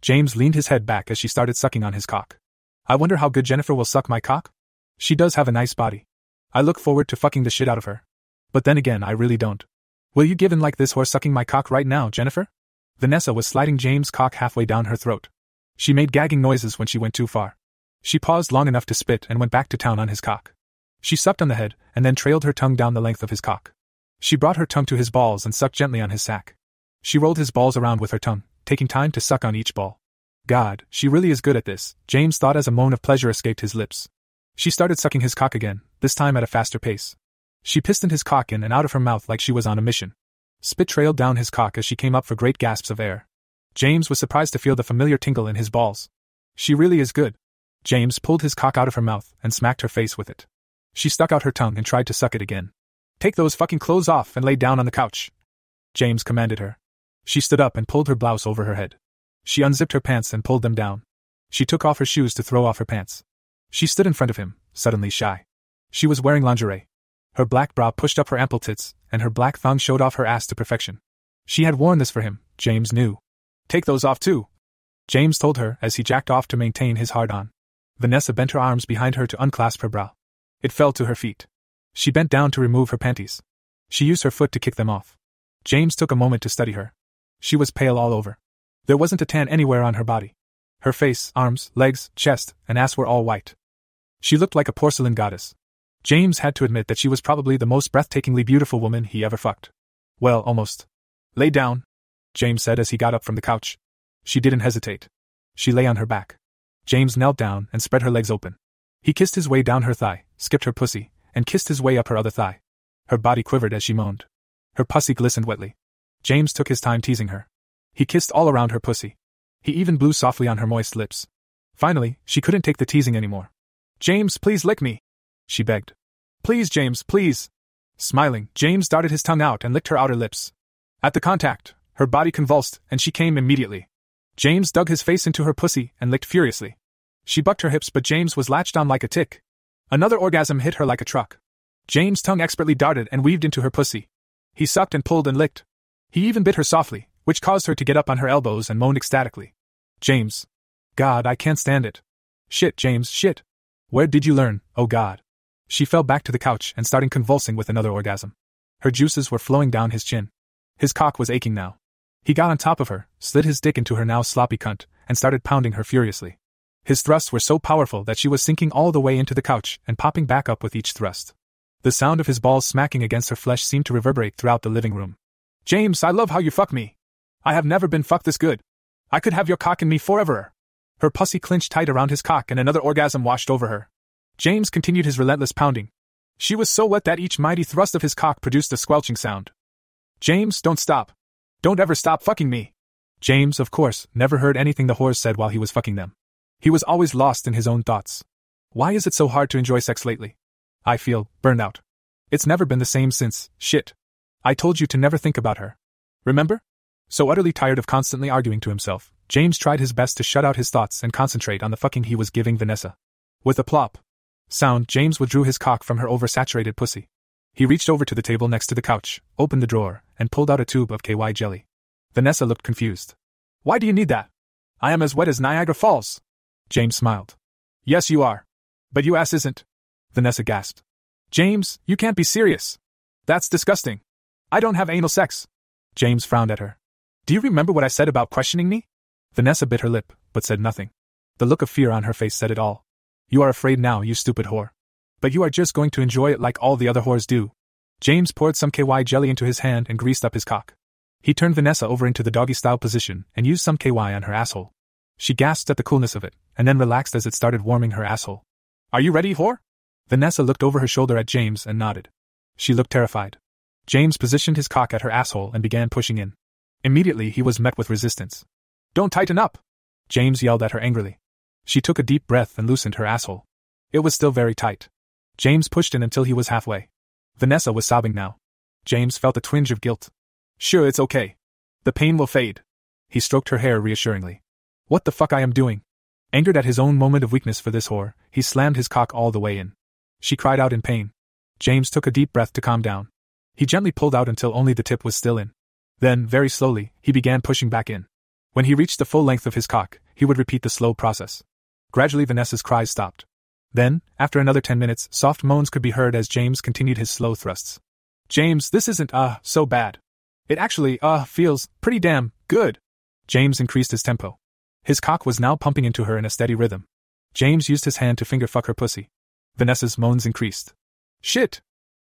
James 0.00 0.36
leaned 0.36 0.54
his 0.54 0.68
head 0.68 0.86
back 0.86 1.10
as 1.10 1.18
she 1.18 1.28
started 1.28 1.56
sucking 1.56 1.84
on 1.84 1.92
his 1.92 2.06
cock. 2.06 2.38
I 2.86 2.96
wonder 2.96 3.16
how 3.16 3.28
good 3.28 3.44
Jennifer 3.44 3.74
will 3.74 3.84
suck 3.84 4.08
my 4.08 4.20
cock? 4.20 4.50
She 4.98 5.14
does 5.14 5.34
have 5.34 5.48
a 5.48 5.52
nice 5.52 5.74
body. 5.74 6.06
I 6.52 6.60
look 6.60 6.78
forward 6.78 7.08
to 7.08 7.16
fucking 7.16 7.44
the 7.44 7.50
shit 7.50 7.68
out 7.68 7.78
of 7.78 7.84
her. 7.84 8.02
But 8.52 8.64
then 8.64 8.76
again, 8.76 9.02
I 9.02 9.12
really 9.12 9.36
don't. 9.36 9.64
Will 10.14 10.24
you 10.24 10.34
give 10.34 10.52
in 10.52 10.60
like 10.60 10.76
this 10.76 10.92
horse 10.92 11.10
sucking 11.10 11.32
my 11.32 11.44
cock 11.44 11.70
right 11.70 11.86
now, 11.86 12.10
Jennifer? 12.10 12.48
Vanessa 12.98 13.32
was 13.32 13.46
sliding 13.46 13.78
James' 13.78 14.10
cock 14.10 14.34
halfway 14.34 14.64
down 14.64 14.86
her 14.86 14.96
throat. 14.96 15.28
She 15.76 15.92
made 15.92 16.12
gagging 16.12 16.40
noises 16.42 16.78
when 16.78 16.86
she 16.86 16.98
went 16.98 17.14
too 17.14 17.26
far. 17.26 17.56
She 18.02 18.18
paused 18.18 18.52
long 18.52 18.66
enough 18.66 18.86
to 18.86 18.94
spit 18.94 19.26
and 19.30 19.38
went 19.38 19.52
back 19.52 19.68
to 19.68 19.76
town 19.76 19.98
on 19.98 20.08
his 20.08 20.20
cock. 20.20 20.52
She 21.00 21.16
sucked 21.16 21.42
on 21.42 21.48
the 21.48 21.54
head, 21.54 21.74
and 21.94 22.04
then 22.04 22.14
trailed 22.14 22.44
her 22.44 22.52
tongue 22.52 22.76
down 22.76 22.94
the 22.94 23.00
length 23.00 23.22
of 23.22 23.30
his 23.30 23.40
cock. 23.40 23.72
She 24.20 24.36
brought 24.36 24.56
her 24.56 24.66
tongue 24.66 24.86
to 24.86 24.96
his 24.96 25.10
balls 25.10 25.44
and 25.44 25.54
sucked 25.54 25.74
gently 25.74 26.00
on 26.00 26.10
his 26.10 26.22
sack. 26.22 26.56
She 27.02 27.18
rolled 27.18 27.38
his 27.38 27.50
balls 27.50 27.76
around 27.76 28.00
with 28.00 28.10
her 28.10 28.18
tongue, 28.18 28.42
taking 28.66 28.86
time 28.86 29.10
to 29.12 29.20
suck 29.20 29.44
on 29.44 29.56
each 29.56 29.74
ball. 29.74 29.98
God, 30.46 30.84
she 30.90 31.08
really 31.08 31.30
is 31.30 31.40
good 31.40 31.56
at 31.56 31.64
this, 31.64 31.96
James 32.06 32.36
thought 32.36 32.56
as 32.56 32.68
a 32.68 32.70
moan 32.70 32.92
of 32.92 33.02
pleasure 33.02 33.30
escaped 33.30 33.60
his 33.60 33.74
lips. 33.74 34.08
She 34.56 34.70
started 34.70 34.98
sucking 34.98 35.22
his 35.22 35.34
cock 35.34 35.54
again, 35.54 35.80
this 36.00 36.14
time 36.14 36.36
at 36.36 36.42
a 36.42 36.46
faster 36.46 36.78
pace. 36.78 37.16
She 37.62 37.80
pistoned 37.80 38.10
his 38.10 38.22
cock 38.22 38.52
in 38.52 38.62
and 38.62 38.72
out 38.72 38.84
of 38.84 38.92
her 38.92 39.00
mouth 39.00 39.28
like 39.28 39.40
she 39.40 39.52
was 39.52 39.66
on 39.66 39.78
a 39.78 39.82
mission. 39.82 40.14
Spit 40.60 40.88
trailed 40.88 41.16
down 41.16 41.36
his 41.36 41.50
cock 41.50 41.78
as 41.78 41.84
she 41.84 41.96
came 41.96 42.14
up 42.14 42.26
for 42.26 42.34
great 42.34 42.58
gasps 42.58 42.90
of 42.90 43.00
air. 43.00 43.26
James 43.74 44.10
was 44.10 44.18
surprised 44.18 44.52
to 44.52 44.58
feel 44.58 44.76
the 44.76 44.82
familiar 44.82 45.16
tingle 45.16 45.46
in 45.46 45.56
his 45.56 45.70
balls. 45.70 46.10
She 46.54 46.74
really 46.74 47.00
is 47.00 47.12
good. 47.12 47.36
James 47.84 48.18
pulled 48.18 48.42
his 48.42 48.54
cock 48.54 48.76
out 48.76 48.88
of 48.88 48.94
her 48.94 49.02
mouth 49.02 49.32
and 49.42 49.54
smacked 49.54 49.80
her 49.80 49.88
face 49.88 50.18
with 50.18 50.28
it. 50.28 50.46
She 50.94 51.08
stuck 51.08 51.32
out 51.32 51.42
her 51.44 51.52
tongue 51.52 51.76
and 51.76 51.86
tried 51.86 52.06
to 52.08 52.12
suck 52.12 52.34
it 52.34 52.42
again. 52.42 52.72
Take 53.18 53.36
those 53.36 53.54
fucking 53.54 53.78
clothes 53.78 54.08
off 54.08 54.36
and 54.36 54.44
lay 54.44 54.56
down 54.56 54.78
on 54.78 54.86
the 54.86 54.90
couch. 54.90 55.30
James 55.94 56.22
commanded 56.22 56.58
her. 56.58 56.78
She 57.24 57.40
stood 57.40 57.60
up 57.60 57.76
and 57.76 57.86
pulled 57.86 58.08
her 58.08 58.14
blouse 58.14 58.46
over 58.46 58.64
her 58.64 58.74
head. 58.74 58.96
She 59.44 59.62
unzipped 59.62 59.92
her 59.92 60.00
pants 60.00 60.32
and 60.32 60.44
pulled 60.44 60.62
them 60.62 60.74
down. 60.74 61.02
She 61.50 61.66
took 61.66 61.84
off 61.84 61.98
her 61.98 62.06
shoes 62.06 62.34
to 62.34 62.42
throw 62.42 62.64
off 62.64 62.78
her 62.78 62.84
pants. 62.84 63.22
She 63.70 63.86
stood 63.86 64.06
in 64.06 64.12
front 64.12 64.30
of 64.30 64.36
him, 64.36 64.56
suddenly 64.72 65.10
shy. 65.10 65.44
She 65.90 66.06
was 66.06 66.20
wearing 66.20 66.42
lingerie. 66.42 66.86
Her 67.34 67.44
black 67.44 67.74
bra 67.74 67.90
pushed 67.90 68.18
up 68.18 68.28
her 68.28 68.38
ample 68.38 68.58
tits, 68.58 68.94
and 69.12 69.22
her 69.22 69.30
black 69.30 69.58
thong 69.58 69.78
showed 69.78 70.00
off 70.00 70.16
her 70.16 70.26
ass 70.26 70.46
to 70.48 70.54
perfection. 70.54 71.00
She 71.46 71.64
had 71.64 71.76
worn 71.76 71.98
this 71.98 72.10
for 72.10 72.22
him, 72.22 72.40
James 72.58 72.92
knew. 72.92 73.18
Take 73.68 73.84
those 73.84 74.04
off 74.04 74.20
too. 74.20 74.46
James 75.08 75.38
told 75.38 75.58
her 75.58 75.78
as 75.82 75.96
he 75.96 76.02
jacked 76.02 76.30
off 76.30 76.46
to 76.48 76.56
maintain 76.56 76.96
his 76.96 77.10
hard 77.10 77.30
on. 77.30 77.50
Vanessa 77.98 78.32
bent 78.32 78.52
her 78.52 78.60
arms 78.60 78.86
behind 78.86 79.16
her 79.16 79.26
to 79.26 79.42
unclasp 79.42 79.82
her 79.82 79.88
bra. 79.88 80.10
It 80.62 80.72
fell 80.72 80.92
to 80.92 81.06
her 81.06 81.14
feet. 81.14 81.46
She 81.94 82.10
bent 82.10 82.30
down 82.30 82.50
to 82.52 82.60
remove 82.60 82.90
her 82.90 82.98
panties. 82.98 83.42
She 83.88 84.04
used 84.04 84.22
her 84.22 84.30
foot 84.30 84.52
to 84.52 84.60
kick 84.60 84.76
them 84.76 84.90
off. 84.90 85.16
James 85.64 85.96
took 85.96 86.12
a 86.12 86.16
moment 86.16 86.42
to 86.42 86.48
study 86.48 86.72
her. 86.72 86.92
She 87.40 87.56
was 87.56 87.70
pale 87.70 87.98
all 87.98 88.12
over. 88.12 88.38
There 88.86 88.96
wasn't 88.96 89.22
a 89.22 89.26
tan 89.26 89.48
anywhere 89.48 89.82
on 89.82 89.94
her 89.94 90.04
body. 90.04 90.34
Her 90.80 90.92
face, 90.92 91.32
arms, 91.34 91.70
legs, 91.74 92.10
chest, 92.14 92.54
and 92.68 92.78
ass 92.78 92.96
were 92.96 93.06
all 93.06 93.24
white. 93.24 93.54
She 94.20 94.36
looked 94.36 94.54
like 94.54 94.68
a 94.68 94.72
porcelain 94.72 95.14
goddess. 95.14 95.54
James 96.02 96.38
had 96.38 96.54
to 96.54 96.64
admit 96.64 96.86
that 96.86 96.98
she 96.98 97.08
was 97.08 97.20
probably 97.20 97.56
the 97.56 97.66
most 97.66 97.92
breathtakingly 97.92 98.44
beautiful 98.44 98.80
woman 98.80 99.04
he 99.04 99.24
ever 99.24 99.36
fucked. 99.36 99.70
Well, 100.18 100.40
almost. 100.40 100.86
Lay 101.34 101.50
down, 101.50 101.84
James 102.34 102.62
said 102.62 102.78
as 102.78 102.90
he 102.90 102.96
got 102.96 103.14
up 103.14 103.24
from 103.24 103.34
the 103.34 103.42
couch. 103.42 103.78
She 104.24 104.40
didn't 104.40 104.60
hesitate. 104.60 105.08
She 105.54 105.72
lay 105.72 105.86
on 105.86 105.96
her 105.96 106.06
back. 106.06 106.36
James 106.86 107.16
knelt 107.16 107.36
down 107.36 107.68
and 107.72 107.82
spread 107.82 108.02
her 108.02 108.10
legs 108.10 108.30
open. 108.30 108.56
He 109.02 109.12
kissed 109.12 109.34
his 109.34 109.48
way 109.48 109.62
down 109.62 109.82
her 109.82 109.94
thigh, 109.94 110.24
skipped 110.36 110.64
her 110.64 110.72
pussy, 110.72 111.10
and 111.34 111.46
kissed 111.46 111.68
his 111.68 111.80
way 111.80 111.96
up 111.96 112.08
her 112.08 112.16
other 112.16 112.30
thigh. 112.30 112.60
Her 113.08 113.18
body 113.18 113.42
quivered 113.42 113.72
as 113.72 113.82
she 113.82 113.92
moaned. 113.92 114.24
Her 114.74 114.84
pussy 114.84 115.14
glistened 115.14 115.46
wetly. 115.46 115.76
James 116.22 116.52
took 116.52 116.68
his 116.68 116.80
time 116.80 117.00
teasing 117.00 117.28
her. 117.28 117.48
He 117.92 118.04
kissed 118.04 118.30
all 118.32 118.48
around 118.48 118.72
her 118.72 118.80
pussy. 118.80 119.16
He 119.62 119.72
even 119.72 119.96
blew 119.96 120.12
softly 120.12 120.46
on 120.46 120.58
her 120.58 120.66
moist 120.66 120.96
lips. 120.96 121.26
Finally, 121.74 122.18
she 122.24 122.40
couldn't 122.40 122.62
take 122.62 122.76
the 122.76 122.86
teasing 122.86 123.16
anymore. 123.16 123.50
James, 123.98 124.38
please 124.38 124.64
lick 124.64 124.80
me, 124.80 125.02
she 125.46 125.62
begged. 125.62 125.94
Please, 126.42 126.70
James, 126.70 127.02
please. 127.02 127.50
Smiling, 127.96 128.48
James 128.54 128.88
darted 128.88 129.10
his 129.10 129.22
tongue 129.22 129.42
out 129.42 129.64
and 129.64 129.74
licked 129.74 129.88
her 129.88 129.98
outer 129.98 130.14
lips. 130.14 130.52
At 131.02 131.12
the 131.12 131.20
contact, 131.20 131.74
her 131.94 132.06
body 132.06 132.30
convulsed, 132.30 132.80
and 132.90 133.00
she 133.00 133.10
came 133.10 133.36
immediately. 133.36 133.88
James 134.36 134.72
dug 134.72 134.88
his 134.88 135.02
face 135.02 135.26
into 135.26 135.44
her 135.44 135.52
pussy 135.52 135.92
and 136.00 136.10
licked 136.10 136.24
furiously. 136.24 136.76
She 137.24 137.40
bucked 137.40 137.62
her 137.62 137.70
hips, 137.70 137.90
but 137.90 138.02
James 138.02 138.36
was 138.36 138.50
latched 138.50 138.76
on 138.76 138.88
like 138.88 139.04
a 139.04 139.08
tick. 139.08 139.42
Another 139.90 140.16
orgasm 140.16 140.60
hit 140.60 140.74
her 140.74 140.86
like 140.86 141.00
a 141.00 141.04
truck. 141.04 141.38
James' 141.86 142.22
tongue 142.22 142.40
expertly 142.40 142.74
darted 142.74 143.08
and 143.10 143.24
weaved 143.24 143.44
into 143.44 143.62
her 143.62 143.70
pussy. 143.70 144.08
He 144.54 144.66
sucked 144.66 144.94
and 144.94 145.04
pulled 145.04 145.26
and 145.26 145.36
licked. 145.36 145.64
He 146.10 146.26
even 146.26 146.42
bit 146.42 146.56
her 146.56 146.64
softly, 146.64 147.08
which 147.24 147.42
caused 147.42 147.66
her 147.66 147.74
to 147.74 147.84
get 147.84 147.96
up 147.96 148.10
on 148.10 148.18
her 148.18 148.28
elbows 148.28 148.70
and 148.70 148.78
moan 148.78 148.96
ecstatically. 148.96 149.54
James. 150.00 150.46
God, 150.96 151.26
I 151.26 151.34
can't 151.34 151.58
stand 151.58 151.86
it. 151.86 152.02
Shit, 152.48 152.76
James, 152.76 153.10
shit. 153.10 153.42
Where 153.90 154.08
did 154.08 154.26
you 154.26 154.34
learn, 154.34 154.60
oh 154.76 154.86
God? 154.88 155.22
She 155.68 155.84
fell 155.84 156.02
back 156.02 156.24
to 156.24 156.32
the 156.32 156.38
couch 156.38 156.74
and 156.76 156.84
started 156.84 157.12
convulsing 157.12 157.54
with 157.54 157.68
another 157.68 157.90
orgasm. 157.90 158.34
Her 158.80 158.90
juices 158.90 159.30
were 159.30 159.38
flowing 159.38 159.70
down 159.70 159.92
his 159.92 160.02
chin. 160.02 160.30
His 160.78 160.92
cock 160.92 161.18
was 161.18 161.30
aching 161.30 161.54
now. 161.54 161.76
He 162.24 162.34
got 162.34 162.50
on 162.50 162.58
top 162.58 162.80
of 162.80 162.88
her, 162.88 163.06
slid 163.20 163.44
his 163.44 163.60
dick 163.60 163.78
into 163.78 163.94
her 163.94 164.04
now 164.04 164.22
sloppy 164.22 164.58
cunt, 164.58 164.86
and 165.08 165.16
started 165.16 165.44
pounding 165.44 165.72
her 165.72 165.84
furiously. 165.84 166.38
His 166.84 167.02
thrusts 167.02 167.32
were 167.32 167.40
so 167.40 167.58
powerful 167.58 168.04
that 168.04 168.18
she 168.18 168.28
was 168.28 168.42
sinking 168.42 168.72
all 168.72 168.92
the 168.92 169.00
way 169.00 169.18
into 169.18 169.34
the 169.34 169.42
couch 169.42 169.80
and 169.86 169.98
popping 169.98 170.26
back 170.26 170.48
up 170.48 170.62
with 170.62 170.74
each 170.74 170.92
thrust. 170.92 171.34
The 171.82 171.92
sound 171.92 172.20
of 172.20 172.26
his 172.26 172.40
balls 172.40 172.66
smacking 172.66 173.02
against 173.02 173.30
her 173.30 173.36
flesh 173.36 173.64
seemed 173.64 173.86
to 173.86 173.92
reverberate 173.92 174.36
throughout 174.36 174.62
the 174.62 174.68
living 174.68 174.94
room. 174.94 175.16
James, 175.64 176.02
I 176.02 176.10
love 176.10 176.30
how 176.30 176.38
you 176.38 176.50
fuck 176.50 176.72
me. 176.72 176.96
I 177.44 177.54
have 177.54 177.64
never 177.64 177.88
been 177.88 178.02
fucked 178.02 178.26
this 178.26 178.36
good. 178.36 178.60
I 179.10 179.20
could 179.20 179.32
have 179.32 179.48
your 179.48 179.56
cock 179.56 179.82
in 179.82 179.88
me 179.88 179.98
forever. 179.98 180.52
Her 181.00 181.10
pussy 181.10 181.38
clinched 181.38 181.72
tight 181.72 181.88
around 181.88 182.10
his 182.10 182.22
cock 182.22 182.50
and 182.50 182.60
another 182.60 182.80
orgasm 182.80 183.24
washed 183.24 183.50
over 183.50 183.68
her. 183.68 183.88
James 184.36 184.68
continued 184.68 185.06
his 185.06 185.18
relentless 185.18 185.52
pounding. 185.52 185.90
She 186.38 186.54
was 186.54 186.70
so 186.70 186.86
wet 186.86 187.04
that 187.04 187.18
each 187.18 187.38
mighty 187.38 187.64
thrust 187.64 187.94
of 187.94 188.02
his 188.02 188.14
cock 188.14 188.40
produced 188.40 188.72
a 188.72 188.76
squelching 188.76 189.16
sound. 189.16 189.50
James, 190.20 190.60
don't 190.60 190.78
stop. 190.78 191.12
Don't 191.62 191.80
ever 191.80 191.94
stop 191.94 192.22
fucking 192.22 192.48
me. 192.48 192.72
James, 193.20 193.60
of 193.60 193.70
course, 193.70 194.06
never 194.14 194.38
heard 194.38 194.56
anything 194.56 194.86
the 194.86 194.94
whores 194.94 195.16
said 195.16 195.36
while 195.36 195.50
he 195.50 195.58
was 195.58 195.70
fucking 195.70 195.94
them. 195.94 196.12
He 196.60 196.70
was 196.70 196.82
always 196.82 197.14
lost 197.14 197.46
in 197.46 197.54
his 197.54 197.66
own 197.66 197.82
thoughts. 197.82 198.22
Why 198.72 198.92
is 198.92 199.06
it 199.06 199.14
so 199.14 199.28
hard 199.28 199.48
to 199.50 199.58
enjoy 199.58 199.78
sex 199.78 200.04
lately? 200.04 200.36
I 200.84 200.98
feel 200.98 201.30
burned 201.40 201.60
out. 201.60 201.80
It's 202.30 202.46
never 202.46 202.64
been 202.64 202.78
the 202.78 202.84
same 202.84 203.10
since, 203.10 203.50
shit. 203.58 203.94
I 204.44 204.54
told 204.54 204.78
you 204.78 204.86
to 204.88 204.98
never 204.98 205.18
think 205.18 205.38
about 205.38 205.58
her. 205.58 205.76
Remember? 206.24 206.62
So 207.08 207.30
utterly 207.30 207.52
tired 207.52 207.78
of 207.78 207.86
constantly 207.86 208.30
arguing 208.30 208.60
to 208.60 208.68
himself, 208.68 209.10
James 209.28 209.58
tried 209.58 209.80
his 209.80 209.92
best 209.92 210.16
to 210.18 210.22
shut 210.22 210.44
out 210.44 210.56
his 210.56 210.70
thoughts 210.70 211.02
and 211.02 211.12
concentrate 211.12 211.62
on 211.62 211.70
the 211.70 211.76
fucking 211.76 212.04
he 212.04 212.14
was 212.14 212.30
giving 212.30 212.58
Vanessa. 212.58 212.94
With 213.42 213.58
a 213.58 213.64
plop 213.64 213.98
sound, 214.48 214.86
James 214.86 215.18
withdrew 215.18 215.44
his 215.44 215.58
cock 215.58 215.82
from 215.82 215.98
her 215.98 216.06
oversaturated 216.06 216.76
pussy. 216.76 217.08
He 217.54 217.66
reached 217.66 217.88
over 217.88 218.04
to 218.04 218.14
the 218.14 218.22
table 218.22 218.48
next 218.48 218.66
to 218.68 218.74
the 218.74 218.82
couch, 218.82 219.22
opened 219.38 219.62
the 219.62 219.66
drawer, 219.66 220.02
and 220.18 220.30
pulled 220.30 220.50
out 220.50 220.60
a 220.60 220.64
tube 220.64 220.92
of 220.92 221.02
KY 221.02 221.32
jelly. 221.32 221.66
Vanessa 222.12 222.44
looked 222.44 222.62
confused. 222.62 223.14
Why 223.62 223.78
do 223.78 223.86
you 223.86 223.92
need 223.92 224.08
that? 224.08 224.28
I 224.80 224.92
am 224.92 225.02
as 225.02 225.14
wet 225.14 225.28
as 225.28 225.40
Niagara 225.40 225.74
Falls. 225.74 226.20
James 226.70 226.94
smiled. 226.94 227.34
Yes, 227.84 228.10
you 228.10 228.22
are. 228.22 228.46
But 228.92 229.04
you 229.04 229.16
ass 229.16 229.32
isn't. 229.32 229.64
Vanessa 230.12 230.44
gasped. 230.44 230.82
James, 231.32 231.80
you 231.84 231.96
can't 231.96 232.16
be 232.16 232.22
serious. 232.22 232.78
That's 233.26 233.48
disgusting. 233.48 234.00
I 234.52 234.60
don't 234.60 234.76
have 234.76 234.88
anal 234.88 235.08
sex. 235.08 235.48
James 235.96 236.24
frowned 236.24 236.52
at 236.52 236.60
her. 236.60 236.78
Do 237.26 237.34
you 237.34 237.40
remember 237.40 237.72
what 237.72 237.82
I 237.82 237.88
said 237.88 238.08
about 238.08 238.30
questioning 238.30 238.68
me? 238.68 238.86
Vanessa 239.34 239.66
bit 239.66 239.80
her 239.80 239.88
lip, 239.88 240.12
but 240.32 240.44
said 240.44 240.60
nothing. 240.60 240.90
The 241.38 241.46
look 241.46 241.60
of 241.60 241.70
fear 241.70 241.90
on 241.90 242.04
her 242.04 242.12
face 242.12 242.36
said 242.36 242.52
it 242.52 242.58
all. 242.58 242.84
You 243.28 243.42
are 243.42 243.48
afraid 243.48 243.80
now, 243.80 244.00
you 244.00 244.14
stupid 244.14 244.46
whore. 244.46 244.70
But 245.20 245.34
you 245.34 245.42
are 245.42 245.50
just 245.50 245.74
going 245.74 245.90
to 245.90 246.02
enjoy 246.02 246.32
it 246.32 246.40
like 246.40 246.58
all 246.62 246.76
the 246.76 246.88
other 246.88 247.02
whores 247.02 247.26
do. 247.26 247.50
James 248.00 248.30
poured 248.32 248.56
some 248.56 248.70
KY 248.70 249.04
jelly 249.04 249.28
into 249.28 249.44
his 249.44 249.58
hand 249.58 249.86
and 249.88 249.98
greased 249.98 250.24
up 250.24 250.34
his 250.34 250.44
cock. 250.44 250.74
He 251.20 251.34
turned 251.34 251.56
Vanessa 251.56 251.86
over 251.86 252.06
into 252.06 252.22
the 252.22 252.30
doggy 252.30 252.54
style 252.54 252.78
position 252.78 253.24
and 253.34 253.46
used 253.46 253.62
some 253.62 253.76
KY 253.76 253.90
on 253.90 254.22
her 254.22 254.32
asshole. 254.32 254.72
She 255.20 255.34
gasped 255.34 255.68
at 255.68 255.76
the 255.76 255.82
coolness 255.82 256.14
of 256.14 256.24
it, 256.24 256.34
and 256.56 256.66
then 256.66 256.78
relaxed 256.78 257.14
as 257.14 257.26
it 257.26 257.34
started 257.34 257.60
warming 257.60 257.90
her 257.90 258.02
asshole. 258.02 258.42
Are 258.90 259.02
you 259.02 259.12
ready, 259.12 259.34
whore? 259.34 259.58
Vanessa 260.08 260.42
looked 260.42 260.62
over 260.62 260.78
her 260.78 260.88
shoulder 260.88 261.18
at 261.18 261.26
James 261.26 261.66
and 261.66 261.78
nodded. 261.78 262.08
She 262.56 262.72
looked 262.72 262.90
terrified. 262.90 263.36
James 263.84 264.16
positioned 264.16 264.56
his 264.56 264.66
cock 264.66 264.94
at 264.94 265.02
her 265.02 265.10
asshole 265.10 265.50
and 265.52 265.62
began 265.62 265.90
pushing 265.90 266.16
in. 266.16 266.32
Immediately, 266.84 267.28
he 267.28 267.42
was 267.42 267.60
met 267.60 267.76
with 267.76 267.90
resistance. 267.90 268.46
Don't 268.94 269.12
tighten 269.12 269.36
up! 269.36 269.58
James 270.08 270.42
yelled 270.42 270.62
at 270.62 270.70
her 270.70 270.80
angrily. 270.80 271.18
She 271.66 271.82
took 271.82 271.98
a 271.98 272.02
deep 272.02 272.26
breath 272.26 272.58
and 272.58 272.66
loosened 272.66 272.94
her 272.94 273.04
asshole. 273.04 273.44
It 273.92 273.98
was 273.98 274.14
still 274.14 274.30
very 274.30 274.54
tight. 274.54 274.88
James 275.36 275.68
pushed 275.68 275.94
in 275.94 276.02
until 276.02 276.24
he 276.24 276.32
was 276.32 276.48
halfway. 276.48 276.88
Vanessa 277.36 277.74
was 277.74 277.84
sobbing 277.84 278.14
now. 278.14 278.38
James 278.86 279.18
felt 279.18 279.36
a 279.36 279.42
twinge 279.42 279.70
of 279.70 279.82
guilt. 279.82 280.08
Sure, 280.56 280.88
it's 280.88 280.98
okay. 280.98 281.36
The 281.84 281.92
pain 281.92 282.16
will 282.16 282.26
fade. 282.26 282.62
He 283.10 283.20
stroked 283.20 283.50
her 283.50 283.58
hair 283.58 283.78
reassuringly. 283.78 284.40
What 284.90 285.04
the 285.04 285.12
fuck 285.12 285.32
I 285.32 285.40
am 285.40 285.52
doing? 285.52 285.82
Angered 286.32 286.56
at 286.56 286.64
his 286.64 286.80
own 286.80 286.98
moment 286.98 287.22
of 287.22 287.30
weakness 287.30 287.60
for 287.60 287.70
this 287.70 287.86
whore, 287.86 288.14
he 288.28 288.42
slammed 288.42 288.74
his 288.74 288.88
cock 288.88 289.14
all 289.14 289.30
the 289.30 289.38
way 289.38 289.56
in. 289.56 289.74
She 290.18 290.34
cried 290.34 290.58
out 290.58 290.72
in 290.72 290.82
pain. 290.82 291.12
James 291.60 291.90
took 291.90 292.08
a 292.08 292.10
deep 292.10 292.32
breath 292.32 292.52
to 292.54 292.60
calm 292.60 292.82
down. 292.82 293.06
He 293.54 293.66
gently 293.66 293.92
pulled 293.92 294.16
out 294.16 294.28
until 294.28 294.52
only 294.52 294.72
the 294.72 294.82
tip 294.82 295.04
was 295.04 295.14
still 295.14 295.38
in. 295.38 295.52
Then, 296.00 296.26
very 296.26 296.48
slowly, 296.48 296.90
he 297.00 297.12
began 297.12 297.40
pushing 297.40 297.70
back 297.70 297.88
in. 297.88 298.06
When 298.52 298.64
he 298.64 298.74
reached 298.74 298.98
the 298.98 299.04
full 299.04 299.22
length 299.22 299.46
of 299.46 299.54
his 299.54 299.68
cock, 299.68 300.00
he 300.12 300.24
would 300.24 300.38
repeat 300.38 300.62
the 300.62 300.68
slow 300.68 300.92
process. 300.92 301.44
Gradually, 301.92 302.24
Vanessa's 302.24 302.60
cries 302.60 302.90
stopped. 302.90 303.26
Then, 303.72 304.02
after 304.18 304.40
another 304.40 304.60
ten 304.60 304.80
minutes, 304.80 305.08
soft 305.12 305.44
moans 305.44 305.70
could 305.70 305.82
be 305.82 305.92
heard 305.92 306.16
as 306.16 306.26
James 306.26 306.60
continued 306.60 306.98
his 306.98 307.12
slow 307.12 307.36
thrusts. 307.36 307.78
James, 308.28 308.70
this 308.70 308.88
isn't, 308.88 309.14
uh, 309.14 309.36
so 309.42 309.66
bad. 309.66 309.98
It 310.48 310.58
actually, 310.58 310.98
uh, 310.98 311.26
feels 311.26 311.68
pretty 311.80 312.00
damn 312.00 312.32
good. 312.48 312.80
James 313.28 313.60
increased 313.60 313.92
his 313.92 314.02
tempo. 314.02 314.36
His 314.82 315.00
cock 315.00 315.26
was 315.26 315.40
now 315.40 315.56
pumping 315.56 315.84
into 315.84 316.04
her 316.04 316.16
in 316.16 316.24
a 316.24 316.30
steady 316.30 316.54
rhythm. 316.54 316.86
James 317.34 317.68
used 317.68 317.84
his 317.84 317.98
hand 317.98 318.18
to 318.18 318.24
finger 318.24 318.46
fuck 318.46 318.66
her 318.66 318.74
pussy. 318.74 319.08
Vanessa's 319.56 319.98
moans 319.98 320.26
increased. 320.26 320.72
Shit! 321.20 321.60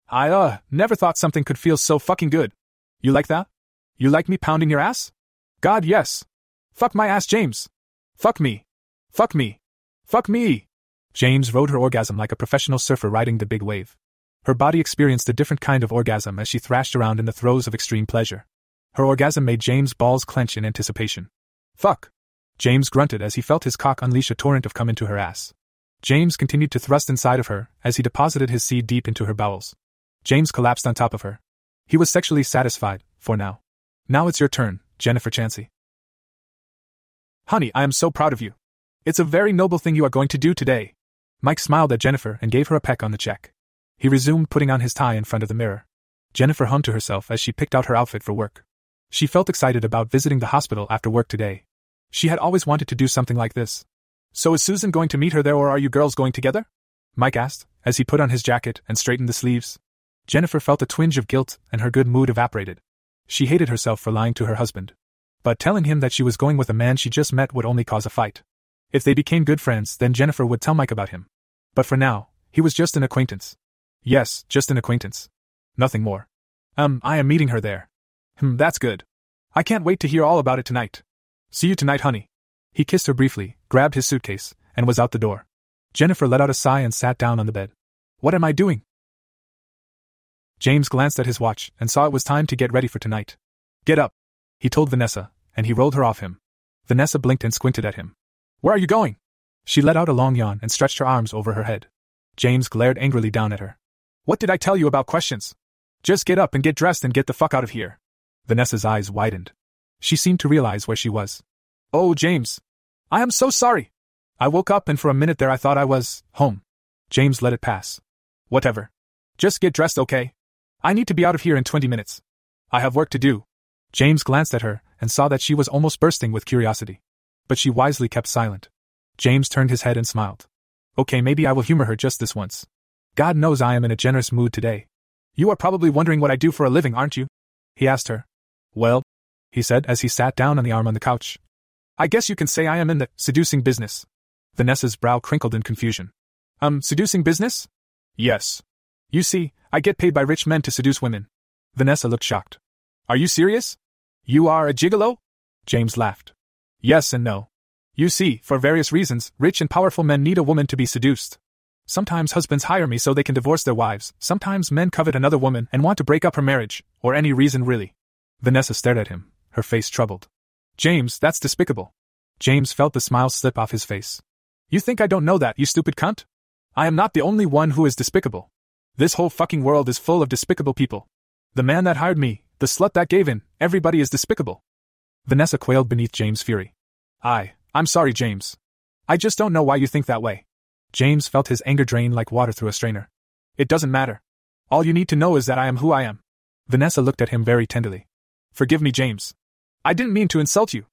I, 0.08 0.30
uh, 0.30 0.58
never 0.70 0.94
thought 0.94 1.18
something 1.18 1.44
could 1.44 1.58
feel 1.58 1.76
so 1.76 1.98
fucking 1.98 2.30
good. 2.30 2.52
You 3.00 3.12
like 3.12 3.26
that? 3.26 3.46
You 3.96 4.10
like 4.10 4.28
me 4.28 4.38
pounding 4.38 4.70
your 4.70 4.80
ass? 4.80 5.12
God, 5.60 5.84
yes. 5.84 6.24
Fuck 6.72 6.94
my 6.94 7.08
ass, 7.08 7.26
James. 7.26 7.68
Fuck 8.16 8.40
me. 8.40 8.64
Fuck 9.10 9.34
me. 9.34 9.60
Fuck 10.04 10.28
me. 10.28 10.66
James 11.12 11.52
rode 11.52 11.70
her 11.70 11.78
orgasm 11.78 12.16
like 12.16 12.32
a 12.32 12.36
professional 12.36 12.78
surfer 12.78 13.08
riding 13.08 13.38
the 13.38 13.46
big 13.46 13.62
wave. 13.62 13.96
Her 14.44 14.54
body 14.54 14.80
experienced 14.80 15.28
a 15.28 15.32
different 15.32 15.60
kind 15.60 15.82
of 15.82 15.92
orgasm 15.92 16.38
as 16.38 16.48
she 16.48 16.58
thrashed 16.58 16.94
around 16.94 17.18
in 17.18 17.26
the 17.26 17.32
throes 17.32 17.66
of 17.66 17.74
extreme 17.74 18.06
pleasure. 18.06 18.46
Her 18.94 19.04
orgasm 19.04 19.44
made 19.44 19.60
James' 19.60 19.94
balls 19.94 20.24
clench 20.24 20.56
in 20.56 20.64
anticipation. 20.64 21.28
Fuck. 21.74 22.10
James 22.58 22.90
grunted 22.90 23.22
as 23.22 23.36
he 23.36 23.40
felt 23.40 23.64
his 23.64 23.76
cock 23.76 24.02
unleash 24.02 24.30
a 24.30 24.34
torrent 24.34 24.66
of 24.66 24.74
cum 24.74 24.88
into 24.88 25.06
her 25.06 25.16
ass. 25.16 25.54
James 26.02 26.36
continued 26.36 26.72
to 26.72 26.78
thrust 26.78 27.08
inside 27.08 27.38
of 27.38 27.46
her 27.46 27.70
as 27.84 27.96
he 27.96 28.02
deposited 28.02 28.50
his 28.50 28.64
seed 28.64 28.86
deep 28.86 29.06
into 29.06 29.26
her 29.26 29.34
bowels. 29.34 29.76
James 30.24 30.50
collapsed 30.50 30.86
on 30.86 30.94
top 30.94 31.14
of 31.14 31.22
her. 31.22 31.40
He 31.86 31.96
was 31.96 32.10
sexually 32.10 32.42
satisfied, 32.42 33.04
for 33.16 33.36
now. 33.36 33.60
Now 34.08 34.26
it's 34.26 34.40
your 34.40 34.48
turn, 34.48 34.80
Jennifer 34.98 35.30
Chansey. 35.30 35.68
Honey, 37.46 37.70
I 37.74 37.82
am 37.82 37.92
so 37.92 38.10
proud 38.10 38.32
of 38.32 38.42
you. 38.42 38.54
It's 39.04 39.20
a 39.20 39.24
very 39.24 39.52
noble 39.52 39.78
thing 39.78 39.94
you 39.94 40.04
are 40.04 40.10
going 40.10 40.28
to 40.28 40.38
do 40.38 40.52
today. 40.52 40.94
Mike 41.40 41.60
smiled 41.60 41.92
at 41.92 42.00
Jennifer 42.00 42.38
and 42.42 42.50
gave 42.50 42.68
her 42.68 42.76
a 42.76 42.80
peck 42.80 43.02
on 43.02 43.12
the 43.12 43.18
cheek. 43.18 43.52
He 43.96 44.08
resumed 44.08 44.50
putting 44.50 44.70
on 44.70 44.80
his 44.80 44.92
tie 44.92 45.14
in 45.14 45.24
front 45.24 45.44
of 45.44 45.48
the 45.48 45.54
mirror. 45.54 45.86
Jennifer 46.34 46.66
hummed 46.66 46.84
to 46.84 46.92
herself 46.92 47.30
as 47.30 47.40
she 47.40 47.52
picked 47.52 47.74
out 47.74 47.86
her 47.86 47.96
outfit 47.96 48.22
for 48.22 48.32
work. 48.32 48.64
She 49.10 49.26
felt 49.26 49.48
excited 49.48 49.84
about 49.84 50.10
visiting 50.10 50.40
the 50.40 50.46
hospital 50.46 50.86
after 50.90 51.08
work 51.08 51.28
today. 51.28 51.62
She 52.10 52.28
had 52.28 52.38
always 52.38 52.66
wanted 52.66 52.88
to 52.88 52.94
do 52.94 53.08
something 53.08 53.36
like 53.36 53.54
this. 53.54 53.84
So 54.32 54.54
is 54.54 54.62
Susan 54.62 54.90
going 54.90 55.08
to 55.08 55.18
meet 55.18 55.32
her 55.32 55.42
there 55.42 55.56
or 55.56 55.68
are 55.68 55.78
you 55.78 55.88
girls 55.88 56.14
going 56.14 56.32
together? 56.32 56.66
Mike 57.16 57.36
asked, 57.36 57.66
as 57.84 57.96
he 57.96 58.04
put 58.04 58.20
on 58.20 58.30
his 58.30 58.42
jacket 58.42 58.80
and 58.88 58.96
straightened 58.96 59.28
the 59.28 59.32
sleeves. 59.32 59.78
Jennifer 60.26 60.60
felt 60.60 60.82
a 60.82 60.86
twinge 60.86 61.18
of 61.18 61.26
guilt 61.26 61.58
and 61.72 61.80
her 61.80 61.90
good 61.90 62.06
mood 62.06 62.30
evaporated. 62.30 62.80
She 63.26 63.46
hated 63.46 63.68
herself 63.68 64.00
for 64.00 64.12
lying 64.12 64.34
to 64.34 64.46
her 64.46 64.56
husband. 64.56 64.92
But 65.42 65.58
telling 65.58 65.84
him 65.84 66.00
that 66.00 66.12
she 66.12 66.22
was 66.22 66.36
going 66.36 66.56
with 66.56 66.70
a 66.70 66.74
man 66.74 66.96
she 66.96 67.10
just 67.10 67.32
met 67.32 67.54
would 67.54 67.64
only 67.64 67.84
cause 67.84 68.06
a 68.06 68.10
fight. 68.10 68.42
If 68.92 69.04
they 69.04 69.14
became 69.14 69.44
good 69.44 69.60
friends, 69.60 69.96
then 69.96 70.14
Jennifer 70.14 70.46
would 70.46 70.60
tell 70.60 70.74
Mike 70.74 70.90
about 70.90 71.10
him. 71.10 71.26
But 71.74 71.86
for 71.86 71.96
now, 71.96 72.28
he 72.50 72.60
was 72.60 72.74
just 72.74 72.96
an 72.96 73.02
acquaintance. 73.02 73.56
Yes, 74.02 74.44
just 74.48 74.70
an 74.70 74.78
acquaintance. 74.78 75.28
Nothing 75.76 76.02
more. 76.02 76.28
Um, 76.76 77.00
I 77.02 77.18
am 77.18 77.28
meeting 77.28 77.48
her 77.48 77.60
there. 77.60 77.88
Hmm, 78.38 78.56
that's 78.56 78.78
good. 78.78 79.04
I 79.54 79.62
can't 79.62 79.84
wait 79.84 80.00
to 80.00 80.08
hear 80.08 80.24
all 80.24 80.38
about 80.38 80.58
it 80.58 80.64
tonight. 80.64 81.02
See 81.50 81.68
you 81.68 81.74
tonight, 81.74 82.02
honey. 82.02 82.28
He 82.72 82.84
kissed 82.84 83.06
her 83.06 83.14
briefly, 83.14 83.56
grabbed 83.68 83.94
his 83.94 84.06
suitcase, 84.06 84.54
and 84.76 84.86
was 84.86 84.98
out 84.98 85.12
the 85.12 85.18
door. 85.18 85.46
Jennifer 85.94 86.28
let 86.28 86.40
out 86.40 86.50
a 86.50 86.54
sigh 86.54 86.80
and 86.80 86.92
sat 86.92 87.18
down 87.18 87.40
on 87.40 87.46
the 87.46 87.52
bed. 87.52 87.70
What 88.20 88.34
am 88.34 88.44
I 88.44 88.52
doing? 88.52 88.82
James 90.58 90.88
glanced 90.88 91.18
at 91.18 91.26
his 91.26 91.40
watch 91.40 91.72
and 91.80 91.90
saw 91.90 92.04
it 92.04 92.12
was 92.12 92.24
time 92.24 92.46
to 92.46 92.56
get 92.56 92.72
ready 92.72 92.88
for 92.88 92.98
tonight. 92.98 93.36
Get 93.84 93.98
up, 93.98 94.12
he 94.58 94.68
told 94.68 94.90
Vanessa, 94.90 95.30
and 95.56 95.66
he 95.66 95.72
rolled 95.72 95.94
her 95.94 96.04
off 96.04 96.18
him. 96.18 96.38
Vanessa 96.86 97.18
blinked 97.18 97.44
and 97.44 97.54
squinted 97.54 97.84
at 97.84 97.94
him. 97.94 98.14
Where 98.60 98.74
are 98.74 98.78
you 98.78 98.86
going? 98.86 99.16
She 99.64 99.82
let 99.82 99.96
out 99.96 100.08
a 100.08 100.12
long 100.12 100.34
yawn 100.34 100.58
and 100.62 100.70
stretched 100.70 100.98
her 100.98 101.06
arms 101.06 101.32
over 101.32 101.52
her 101.52 101.64
head. 101.64 101.86
James 102.36 102.68
glared 102.68 102.98
angrily 102.98 103.30
down 103.30 103.52
at 103.52 103.60
her. 103.60 103.78
What 104.24 104.38
did 104.38 104.50
I 104.50 104.56
tell 104.56 104.76
you 104.76 104.86
about 104.86 105.06
questions? 105.06 105.54
Just 106.02 106.26
get 106.26 106.38
up 106.38 106.54
and 106.54 106.62
get 106.62 106.76
dressed 106.76 107.04
and 107.04 107.14
get 107.14 107.26
the 107.26 107.32
fuck 107.32 107.54
out 107.54 107.64
of 107.64 107.70
here. 107.70 107.98
Vanessa's 108.46 108.84
eyes 108.84 109.10
widened. 109.10 109.52
She 110.00 110.16
seemed 110.16 110.40
to 110.40 110.48
realize 110.48 110.86
where 110.86 110.96
she 110.96 111.08
was. 111.08 111.42
Oh, 111.92 112.14
James. 112.14 112.60
I 113.10 113.22
am 113.22 113.30
so 113.30 113.50
sorry. 113.50 113.90
I 114.38 114.48
woke 114.48 114.70
up 114.70 114.88
and 114.88 114.98
for 115.00 115.10
a 115.10 115.14
minute 115.14 115.38
there 115.38 115.50
I 115.50 115.56
thought 115.56 115.78
I 115.78 115.84
was 115.84 116.22
home. 116.32 116.62
James 117.10 117.42
let 117.42 117.52
it 117.52 117.60
pass. 117.60 118.00
Whatever. 118.48 118.90
Just 119.36 119.60
get 119.60 119.72
dressed, 119.72 119.98
okay? 119.98 120.32
I 120.82 120.92
need 120.92 121.08
to 121.08 121.14
be 121.14 121.24
out 121.24 121.34
of 121.34 121.42
here 121.42 121.56
in 121.56 121.64
20 121.64 121.88
minutes. 121.88 122.20
I 122.70 122.80
have 122.80 122.94
work 122.94 123.10
to 123.10 123.18
do. 123.18 123.44
James 123.92 124.22
glanced 124.22 124.54
at 124.54 124.62
her 124.62 124.82
and 125.00 125.10
saw 125.10 125.28
that 125.28 125.40
she 125.40 125.54
was 125.54 125.68
almost 125.68 126.00
bursting 126.00 126.32
with 126.32 126.44
curiosity. 126.44 127.00
But 127.48 127.58
she 127.58 127.70
wisely 127.70 128.08
kept 128.08 128.26
silent. 128.26 128.68
James 129.16 129.48
turned 129.48 129.70
his 129.70 129.82
head 129.82 129.96
and 129.96 130.06
smiled. 130.06 130.46
Okay, 130.96 131.20
maybe 131.20 131.46
I 131.46 131.52
will 131.52 131.62
humor 131.62 131.86
her 131.86 131.96
just 131.96 132.20
this 132.20 132.34
once. 132.34 132.66
God 133.14 133.36
knows 133.36 133.60
I 133.62 133.74
am 133.74 133.84
in 133.84 133.90
a 133.90 133.96
generous 133.96 134.30
mood 134.30 134.52
today. 134.52 134.86
You 135.34 135.50
are 135.50 135.56
probably 135.56 135.90
wondering 135.90 136.20
what 136.20 136.30
I 136.30 136.36
do 136.36 136.52
for 136.52 136.66
a 136.66 136.70
living, 136.70 136.94
aren't 136.94 137.16
you? 137.16 137.26
He 137.74 137.88
asked 137.88 138.08
her. 138.08 138.26
Well, 138.74 139.02
he 139.50 139.62
said 139.62 139.86
as 139.86 140.00
he 140.00 140.08
sat 140.08 140.36
down 140.36 140.58
on 140.58 140.64
the 140.64 140.72
arm 140.72 140.86
on 140.86 140.94
the 140.94 141.00
couch. 141.00 141.38
I 141.96 142.06
guess 142.06 142.28
you 142.28 142.36
can 142.36 142.46
say 142.46 142.66
I 142.66 142.76
am 142.78 142.90
in 142.90 142.98
the 142.98 143.08
seducing 143.16 143.62
business. 143.62 144.06
Vanessa's 144.54 144.96
brow 144.96 145.18
crinkled 145.18 145.54
in 145.54 145.62
confusion. 145.62 146.10
Um, 146.60 146.82
seducing 146.82 147.22
business? 147.22 147.68
Yes. 148.16 148.62
You 149.10 149.22
see, 149.22 149.52
I 149.72 149.80
get 149.80 149.98
paid 149.98 150.14
by 150.14 150.20
rich 150.20 150.46
men 150.46 150.62
to 150.62 150.70
seduce 150.70 151.00
women. 151.00 151.28
Vanessa 151.74 152.08
looked 152.08 152.24
shocked. 152.24 152.58
Are 153.08 153.16
you 153.16 153.26
serious? 153.26 153.76
You 154.24 154.48
are 154.48 154.68
a 154.68 154.74
gigolo? 154.74 155.16
James 155.66 155.96
laughed. 155.96 156.32
Yes 156.80 157.12
and 157.12 157.24
no. 157.24 157.48
You 157.94 158.08
see, 158.08 158.40
for 158.44 158.58
various 158.58 158.92
reasons, 158.92 159.32
rich 159.38 159.60
and 159.60 159.70
powerful 159.70 160.04
men 160.04 160.22
need 160.22 160.38
a 160.38 160.42
woman 160.42 160.66
to 160.68 160.76
be 160.76 160.86
seduced. 160.86 161.38
Sometimes 161.86 162.32
husbands 162.32 162.64
hire 162.64 162.86
me 162.86 162.98
so 162.98 163.14
they 163.14 163.22
can 163.22 163.34
divorce 163.34 163.62
their 163.62 163.74
wives, 163.74 164.12
sometimes 164.18 164.70
men 164.70 164.90
covet 164.90 165.16
another 165.16 165.38
woman 165.38 165.68
and 165.72 165.82
want 165.82 165.96
to 165.98 166.04
break 166.04 166.24
up 166.24 166.36
her 166.36 166.42
marriage, 166.42 166.84
or 167.00 167.14
any 167.14 167.32
reason 167.32 167.64
really. 167.64 167.94
Vanessa 168.40 168.74
stared 168.74 168.98
at 168.98 169.08
him, 169.08 169.32
her 169.50 169.62
face 169.62 169.88
troubled. 169.88 170.28
James, 170.76 171.18
that's 171.18 171.40
despicable. 171.40 171.92
James 172.38 172.72
felt 172.72 172.92
the 172.92 173.00
smile 173.00 173.30
slip 173.30 173.58
off 173.58 173.72
his 173.72 173.84
face. 173.84 174.22
You 174.70 174.80
think 174.80 175.00
I 175.00 175.06
don't 175.06 175.24
know 175.24 175.38
that, 175.38 175.58
you 175.58 175.66
stupid 175.66 175.96
cunt? 175.96 176.24
I 176.76 176.86
am 176.86 176.94
not 176.94 177.14
the 177.14 177.22
only 177.22 177.46
one 177.46 177.70
who 177.70 177.86
is 177.86 177.96
despicable. 177.96 178.50
This 178.96 179.14
whole 179.14 179.30
fucking 179.30 179.64
world 179.64 179.88
is 179.88 179.98
full 179.98 180.22
of 180.22 180.28
despicable 180.28 180.74
people. 180.74 181.08
The 181.54 181.62
man 181.62 181.84
that 181.84 181.96
hired 181.96 182.18
me, 182.18 182.42
the 182.58 182.66
slut 182.66 182.92
that 182.92 183.08
gave 183.08 183.28
in, 183.28 183.42
everybody 183.60 184.00
is 184.00 184.10
despicable. 184.10 184.62
Vanessa 185.26 185.58
quailed 185.58 185.88
beneath 185.88 186.12
James' 186.12 186.42
fury. 186.42 186.74
I, 187.22 187.52
I'm 187.74 187.86
sorry, 187.86 188.12
James. 188.12 188.56
I 189.08 189.16
just 189.16 189.38
don't 189.38 189.52
know 189.52 189.62
why 189.62 189.76
you 189.76 189.86
think 189.86 190.06
that 190.06 190.22
way. 190.22 190.44
James 190.92 191.28
felt 191.28 191.48
his 191.48 191.62
anger 191.66 191.84
drain 191.84 192.12
like 192.12 192.32
water 192.32 192.52
through 192.52 192.68
a 192.68 192.72
strainer. 192.72 193.08
It 193.56 193.68
doesn't 193.68 193.90
matter. 193.90 194.22
All 194.70 194.84
you 194.84 194.92
need 194.92 195.08
to 195.08 195.16
know 195.16 195.36
is 195.36 195.46
that 195.46 195.58
I 195.58 195.66
am 195.66 195.78
who 195.78 195.92
I 195.92 196.02
am. 196.02 196.20
Vanessa 196.68 197.00
looked 197.02 197.22
at 197.22 197.30
him 197.30 197.44
very 197.44 197.66
tenderly. 197.66 198.06
Forgive 198.52 198.82
me, 198.82 198.92
James. 198.92 199.34
I 199.88 199.94
didn't 199.94 200.12
mean 200.12 200.28
to 200.28 200.38
insult 200.38 200.74
you. 200.74 200.84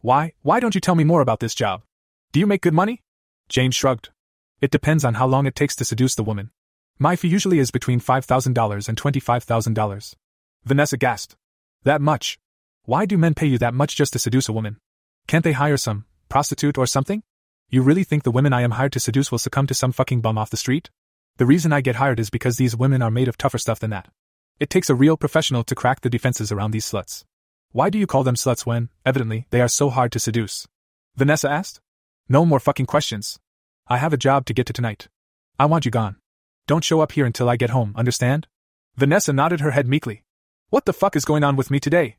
Why, 0.00 0.34
why 0.42 0.60
don't 0.60 0.76
you 0.76 0.80
tell 0.80 0.94
me 0.94 1.02
more 1.02 1.20
about 1.20 1.40
this 1.40 1.56
job? 1.56 1.82
Do 2.30 2.38
you 2.38 2.46
make 2.46 2.62
good 2.62 2.72
money? 2.72 3.02
James 3.48 3.74
shrugged. 3.74 4.10
It 4.60 4.70
depends 4.70 5.04
on 5.04 5.14
how 5.14 5.26
long 5.26 5.46
it 5.46 5.56
takes 5.56 5.74
to 5.74 5.84
seduce 5.84 6.14
the 6.14 6.22
woman. 6.22 6.52
My 6.96 7.16
fee 7.16 7.26
usually 7.26 7.58
is 7.58 7.72
between 7.72 7.98
$5,000 7.98 8.88
and 8.88 8.96
$25,000. 8.96 10.14
Vanessa 10.62 10.96
gasped. 10.96 11.34
That 11.82 12.00
much? 12.00 12.38
Why 12.84 13.06
do 13.06 13.18
men 13.18 13.34
pay 13.34 13.46
you 13.46 13.58
that 13.58 13.74
much 13.74 13.96
just 13.96 14.12
to 14.12 14.20
seduce 14.20 14.48
a 14.48 14.52
woman? 14.52 14.76
Can't 15.26 15.42
they 15.42 15.50
hire 15.50 15.76
some 15.76 16.04
prostitute 16.28 16.78
or 16.78 16.86
something? 16.86 17.24
You 17.70 17.82
really 17.82 18.04
think 18.04 18.22
the 18.22 18.30
women 18.30 18.52
I 18.52 18.62
am 18.62 18.78
hired 18.78 18.92
to 18.92 19.00
seduce 19.00 19.32
will 19.32 19.38
succumb 19.38 19.66
to 19.66 19.74
some 19.74 19.90
fucking 19.90 20.20
bum 20.20 20.38
off 20.38 20.50
the 20.50 20.56
street? 20.56 20.90
The 21.38 21.46
reason 21.46 21.72
I 21.72 21.80
get 21.80 21.96
hired 21.96 22.20
is 22.20 22.30
because 22.30 22.56
these 22.56 22.76
women 22.76 23.02
are 23.02 23.10
made 23.10 23.26
of 23.26 23.36
tougher 23.36 23.58
stuff 23.58 23.80
than 23.80 23.90
that. 23.90 24.12
It 24.60 24.70
takes 24.70 24.90
a 24.90 24.94
real 24.94 25.16
professional 25.16 25.64
to 25.64 25.74
crack 25.74 26.02
the 26.02 26.08
defenses 26.08 26.52
around 26.52 26.70
these 26.70 26.88
sluts. 26.88 27.24
Why 27.74 27.90
do 27.90 27.98
you 27.98 28.06
call 28.06 28.22
them 28.22 28.36
sluts 28.36 28.64
when, 28.64 28.88
evidently, 29.04 29.48
they 29.50 29.60
are 29.60 29.66
so 29.66 29.90
hard 29.90 30.12
to 30.12 30.20
seduce? 30.20 30.68
Vanessa 31.16 31.50
asked. 31.50 31.80
No 32.28 32.46
more 32.46 32.60
fucking 32.60 32.86
questions. 32.86 33.40
I 33.88 33.96
have 33.96 34.12
a 34.12 34.16
job 34.16 34.46
to 34.46 34.54
get 34.54 34.66
to 34.66 34.72
tonight. 34.72 35.08
I 35.58 35.66
want 35.66 35.84
you 35.84 35.90
gone. 35.90 36.14
Don't 36.68 36.84
show 36.84 37.00
up 37.00 37.10
here 37.10 37.26
until 37.26 37.48
I 37.48 37.56
get 37.56 37.70
home, 37.70 37.92
understand? 37.96 38.46
Vanessa 38.94 39.32
nodded 39.32 39.58
her 39.58 39.72
head 39.72 39.88
meekly. 39.88 40.22
What 40.70 40.84
the 40.84 40.92
fuck 40.92 41.16
is 41.16 41.24
going 41.24 41.42
on 41.42 41.56
with 41.56 41.68
me 41.68 41.80
today? 41.80 42.18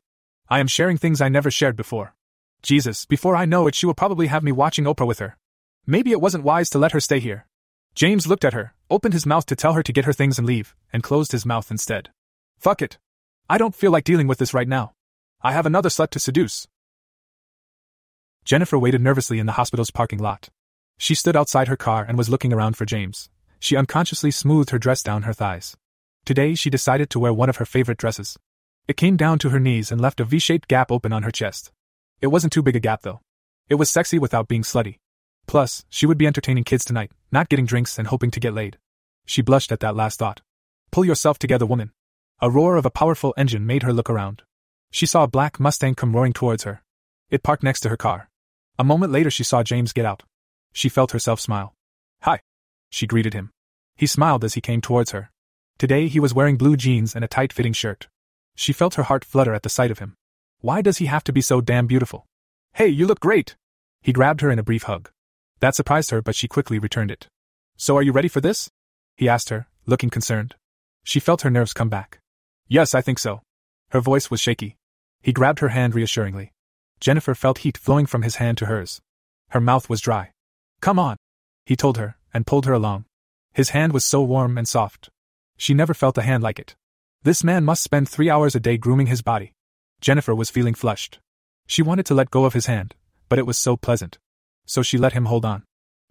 I 0.50 0.60
am 0.60 0.66
sharing 0.66 0.98
things 0.98 1.22
I 1.22 1.30
never 1.30 1.50
shared 1.50 1.74
before. 1.74 2.14
Jesus, 2.60 3.06
before 3.06 3.34
I 3.34 3.46
know 3.46 3.66
it, 3.66 3.74
she 3.74 3.86
will 3.86 3.94
probably 3.94 4.26
have 4.26 4.42
me 4.42 4.52
watching 4.52 4.84
Oprah 4.84 5.06
with 5.06 5.20
her. 5.20 5.38
Maybe 5.86 6.12
it 6.12 6.20
wasn't 6.20 6.44
wise 6.44 6.68
to 6.68 6.78
let 6.78 6.92
her 6.92 7.00
stay 7.00 7.18
here. 7.18 7.46
James 7.94 8.26
looked 8.26 8.44
at 8.44 8.52
her, 8.52 8.74
opened 8.90 9.14
his 9.14 9.24
mouth 9.24 9.46
to 9.46 9.56
tell 9.56 9.72
her 9.72 9.82
to 9.82 9.92
get 9.94 10.04
her 10.04 10.12
things 10.12 10.36
and 10.36 10.46
leave, 10.46 10.74
and 10.92 11.02
closed 11.02 11.32
his 11.32 11.46
mouth 11.46 11.70
instead. 11.70 12.10
Fuck 12.58 12.82
it. 12.82 12.98
I 13.48 13.56
don't 13.56 13.74
feel 13.74 13.90
like 13.90 14.04
dealing 14.04 14.26
with 14.26 14.36
this 14.36 14.52
right 14.52 14.68
now. 14.68 14.92
I 15.46 15.52
have 15.52 15.66
another 15.66 15.88
slut 15.88 16.10
to 16.10 16.18
seduce. 16.18 16.66
Jennifer 18.44 18.78
waited 18.78 19.00
nervously 19.00 19.38
in 19.38 19.46
the 19.46 19.58
hospital's 19.60 19.90
parking 19.90 20.18
lot. 20.18 20.48
She 20.98 21.14
stood 21.14 21.36
outside 21.36 21.68
her 21.68 21.76
car 21.76 22.04
and 22.06 22.18
was 22.18 22.28
looking 22.28 22.52
around 22.52 22.76
for 22.76 22.84
James 22.84 23.28
she 23.66 23.76
unconsciously 23.76 24.30
smoothed 24.30 24.70
her 24.70 24.78
dress 24.78 25.02
down 25.02 25.22
her 25.22 25.32
thighs. 25.32 25.76
Today 26.24 26.54
she 26.54 26.70
decided 26.70 27.10
to 27.10 27.18
wear 27.18 27.32
one 27.32 27.48
of 27.48 27.56
her 27.56 27.64
favorite 27.64 27.98
dresses. 27.98 28.38
It 28.88 28.96
came 28.96 29.16
down 29.16 29.38
to 29.40 29.50
her 29.50 29.60
knees 29.60 29.90
and 29.90 30.00
left 30.00 30.20
a 30.20 30.24
V 30.24 30.38
shaped 30.38 30.68
gap 30.68 30.92
open 30.92 31.12
on 31.12 31.22
her 31.22 31.30
chest. 31.30 31.72
It 32.20 32.28
wasn't 32.28 32.52
too 32.52 32.62
big 32.62 32.76
a 32.76 32.80
gap, 32.80 33.02
though. 33.02 33.20
It 33.68 33.74
was 33.74 33.90
sexy 33.90 34.18
without 34.18 34.48
being 34.48 34.62
slutty. 34.62 34.98
Plus, 35.46 35.84
she 35.88 36.06
would 36.06 36.18
be 36.18 36.26
entertaining 36.26 36.64
kids 36.64 36.84
tonight, 36.84 37.10
not 37.32 37.48
getting 37.48 37.66
drinks 37.66 37.98
and 37.98 38.08
hoping 38.08 38.30
to 38.30 38.40
get 38.40 38.54
laid. 38.54 38.78
She 39.24 39.42
blushed 39.42 39.72
at 39.72 39.80
that 39.80 39.96
last 39.96 40.18
thought. 40.18 40.42
Pull 40.90 41.04
yourself 41.04 41.38
together, 41.38 41.66
woman. 41.66 41.92
A 42.40 42.50
roar 42.50 42.76
of 42.76 42.86
a 42.86 42.90
powerful 42.90 43.34
engine 43.36 43.66
made 43.66 43.82
her 43.82 43.92
look 43.92 44.08
around. 44.08 44.42
She 44.90 45.06
saw 45.06 45.24
a 45.24 45.28
black 45.28 45.60
Mustang 45.60 45.94
come 45.94 46.14
roaring 46.14 46.32
towards 46.32 46.64
her. 46.64 46.82
It 47.30 47.42
parked 47.42 47.62
next 47.62 47.80
to 47.80 47.88
her 47.88 47.96
car. 47.96 48.28
A 48.78 48.84
moment 48.84 49.12
later, 49.12 49.30
she 49.30 49.44
saw 49.44 49.62
James 49.62 49.92
get 49.92 50.04
out. 50.04 50.22
She 50.72 50.88
felt 50.88 51.12
herself 51.12 51.40
smile. 51.40 51.74
Hi, 52.22 52.40
she 52.90 53.06
greeted 53.06 53.34
him. 53.34 53.50
He 53.96 54.06
smiled 54.06 54.44
as 54.44 54.54
he 54.54 54.60
came 54.60 54.80
towards 54.80 55.12
her. 55.12 55.30
Today 55.78 56.08
he 56.08 56.20
was 56.20 56.34
wearing 56.34 56.56
blue 56.56 56.76
jeans 56.76 57.14
and 57.14 57.24
a 57.24 57.28
tight 57.28 57.52
fitting 57.52 57.72
shirt. 57.72 58.08
She 58.54 58.72
felt 58.72 58.94
her 58.94 59.04
heart 59.04 59.24
flutter 59.24 59.54
at 59.54 59.62
the 59.62 59.68
sight 59.68 59.90
of 59.90 59.98
him. 59.98 60.14
Why 60.60 60.82
does 60.82 60.98
he 60.98 61.06
have 61.06 61.24
to 61.24 61.32
be 61.32 61.40
so 61.40 61.60
damn 61.60 61.86
beautiful? 61.86 62.26
Hey, 62.74 62.88
you 62.88 63.06
look 63.06 63.20
great! 63.20 63.56
He 64.02 64.12
grabbed 64.12 64.40
her 64.40 64.50
in 64.50 64.58
a 64.58 64.62
brief 64.62 64.84
hug. 64.84 65.10
That 65.60 65.74
surprised 65.74 66.10
her, 66.10 66.22
but 66.22 66.34
she 66.34 66.48
quickly 66.48 66.78
returned 66.78 67.10
it. 67.10 67.28
So 67.76 67.96
are 67.96 68.02
you 68.02 68.12
ready 68.12 68.28
for 68.28 68.40
this? 68.40 68.70
He 69.16 69.28
asked 69.28 69.48
her, 69.48 69.68
looking 69.86 70.10
concerned. 70.10 70.54
She 71.04 71.20
felt 71.20 71.42
her 71.42 71.50
nerves 71.50 71.72
come 71.72 71.88
back. 71.88 72.18
Yes, 72.68 72.94
I 72.94 73.00
think 73.00 73.18
so. 73.18 73.42
Her 73.96 74.02
voice 74.02 74.30
was 74.30 74.42
shaky. 74.42 74.76
He 75.22 75.32
grabbed 75.32 75.60
her 75.60 75.70
hand 75.70 75.94
reassuringly. 75.94 76.52
Jennifer 77.00 77.34
felt 77.34 77.60
heat 77.64 77.78
flowing 77.78 78.04
from 78.04 78.20
his 78.20 78.36
hand 78.36 78.58
to 78.58 78.66
hers. 78.66 79.00
Her 79.52 79.60
mouth 79.60 79.88
was 79.88 80.02
dry. 80.02 80.32
Come 80.82 80.98
on, 80.98 81.16
he 81.64 81.76
told 81.76 81.96
her, 81.96 82.18
and 82.34 82.46
pulled 82.46 82.66
her 82.66 82.74
along. 82.74 83.06
His 83.54 83.70
hand 83.70 83.94
was 83.94 84.04
so 84.04 84.20
warm 84.20 84.58
and 84.58 84.68
soft. 84.68 85.08
She 85.56 85.72
never 85.72 85.94
felt 85.94 86.18
a 86.18 86.28
hand 86.28 86.42
like 86.42 86.58
it. 86.58 86.76
This 87.22 87.42
man 87.42 87.64
must 87.64 87.82
spend 87.82 88.06
three 88.06 88.28
hours 88.28 88.54
a 88.54 88.60
day 88.60 88.76
grooming 88.76 89.06
his 89.06 89.22
body. 89.22 89.54
Jennifer 90.02 90.34
was 90.34 90.50
feeling 90.50 90.74
flushed. 90.74 91.18
She 91.66 91.80
wanted 91.80 92.04
to 92.04 92.14
let 92.14 92.30
go 92.30 92.44
of 92.44 92.52
his 92.52 92.66
hand, 92.66 92.94
but 93.30 93.38
it 93.38 93.46
was 93.46 93.56
so 93.56 93.78
pleasant. 93.78 94.18
So 94.66 94.82
she 94.82 94.98
let 94.98 95.14
him 95.14 95.24
hold 95.24 95.46
on. 95.46 95.62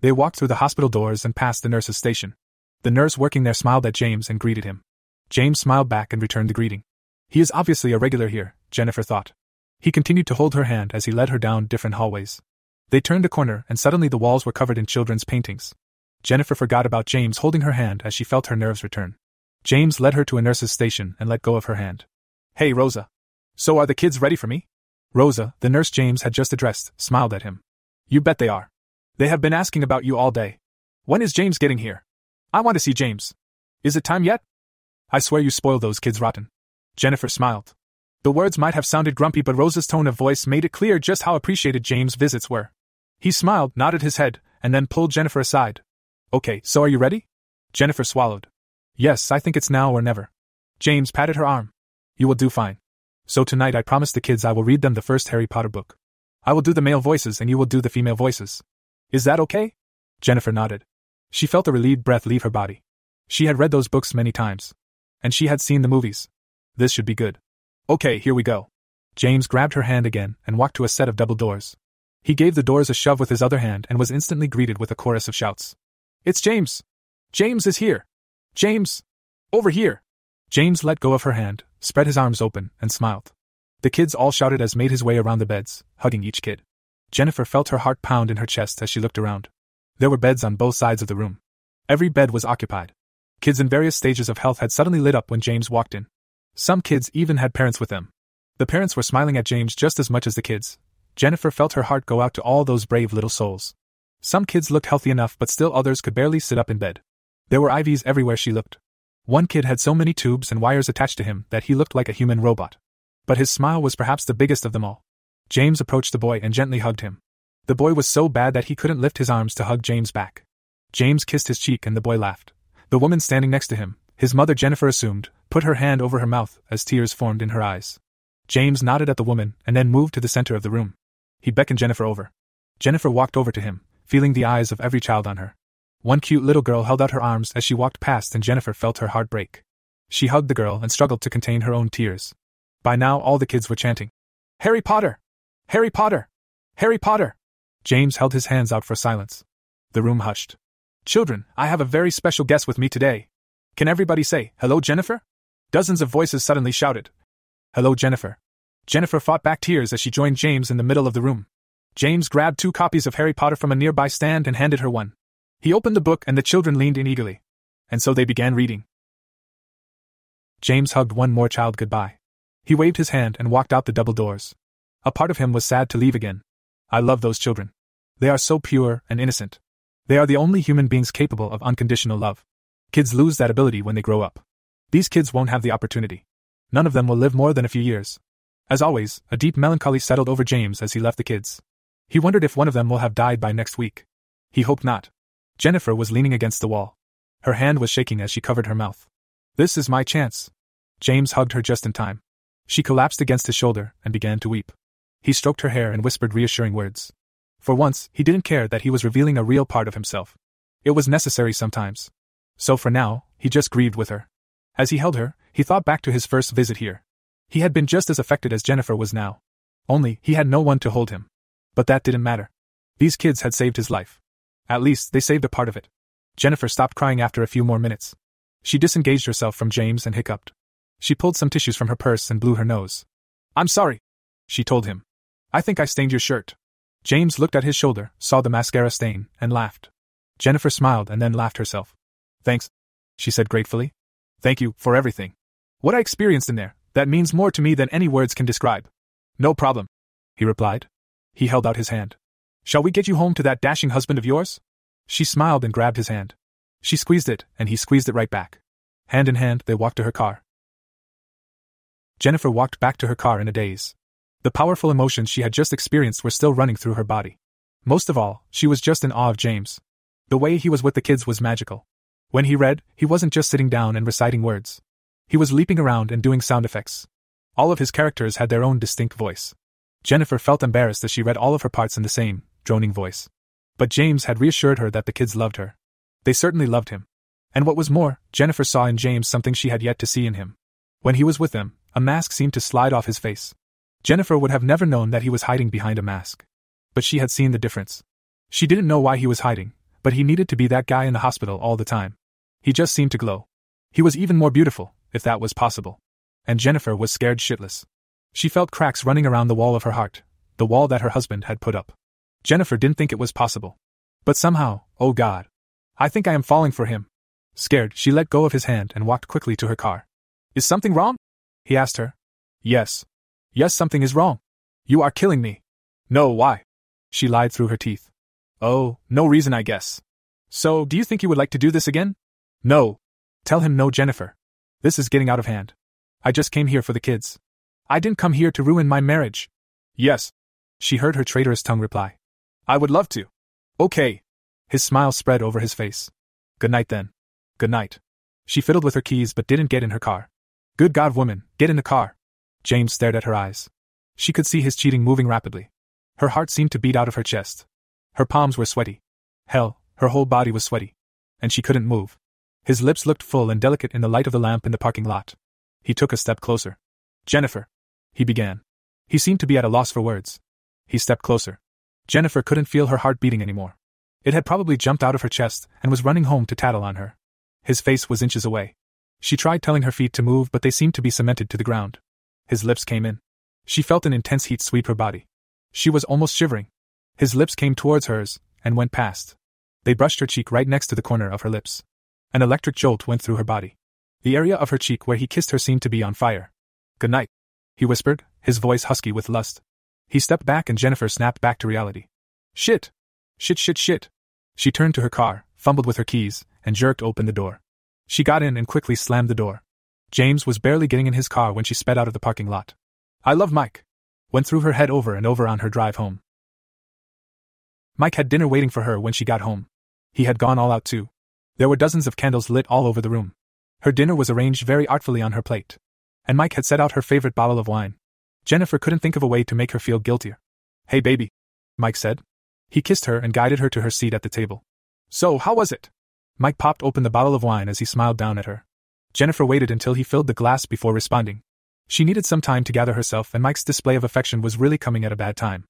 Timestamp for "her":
10.53-10.63, 11.27-11.37, 17.59-17.73, 18.47-18.55, 20.13-20.23, 21.65-21.75, 51.35-51.45, 62.43-62.49, 69.73-69.83, 81.23-81.33, 87.69-87.77, 88.37-88.45, 101.73-101.83, 125.63-125.75, 126.19-126.27, 127.49-127.61, 135.37-135.55, 137.11-137.21, 138.99-139.07, 141.61-141.73, 164.79-164.89, 197.41-197.59, 198.67-198.73, 201.51-201.61, 205.59-205.75, 214.07-214.29, 215.15-215.35, 231.87-231.95, 232.55-232.65, 260.03-260.11, 263.07-263.15, 266.93-267.03, 281.63-281.69, 284.79-284.91, 285.57-285.75, 309.81-309.93, 311.01-311.09, 319.69-319.75, 321.97-322.13, 327.69-327.77, 341.15-341.23, 348.95-349.01, 349.91-349.99, 353.23-353.35, 356.17-356.29, 357.15-357.23, 358.15-358.25, 359.95-360.09, 372.87-372.97, 375.21-375.29, 376.95-377.15, 379.83-379.91, 384.87-384.95, 390.19-390.27, 391.43-391.49, 393.37-393.43, 394.71-394.77, 395.51-395.59, 405.01-405.09, 405.97-406.03, 414.61-414.73, 415.59-415.69, 418.83-418.99, 423.81-423.91, 425.31-425.41, 426.93-427.01, 429.71-429.79, 433.05-433.17, 433.59-433.69, 433.81-433.89, 438.45-438.65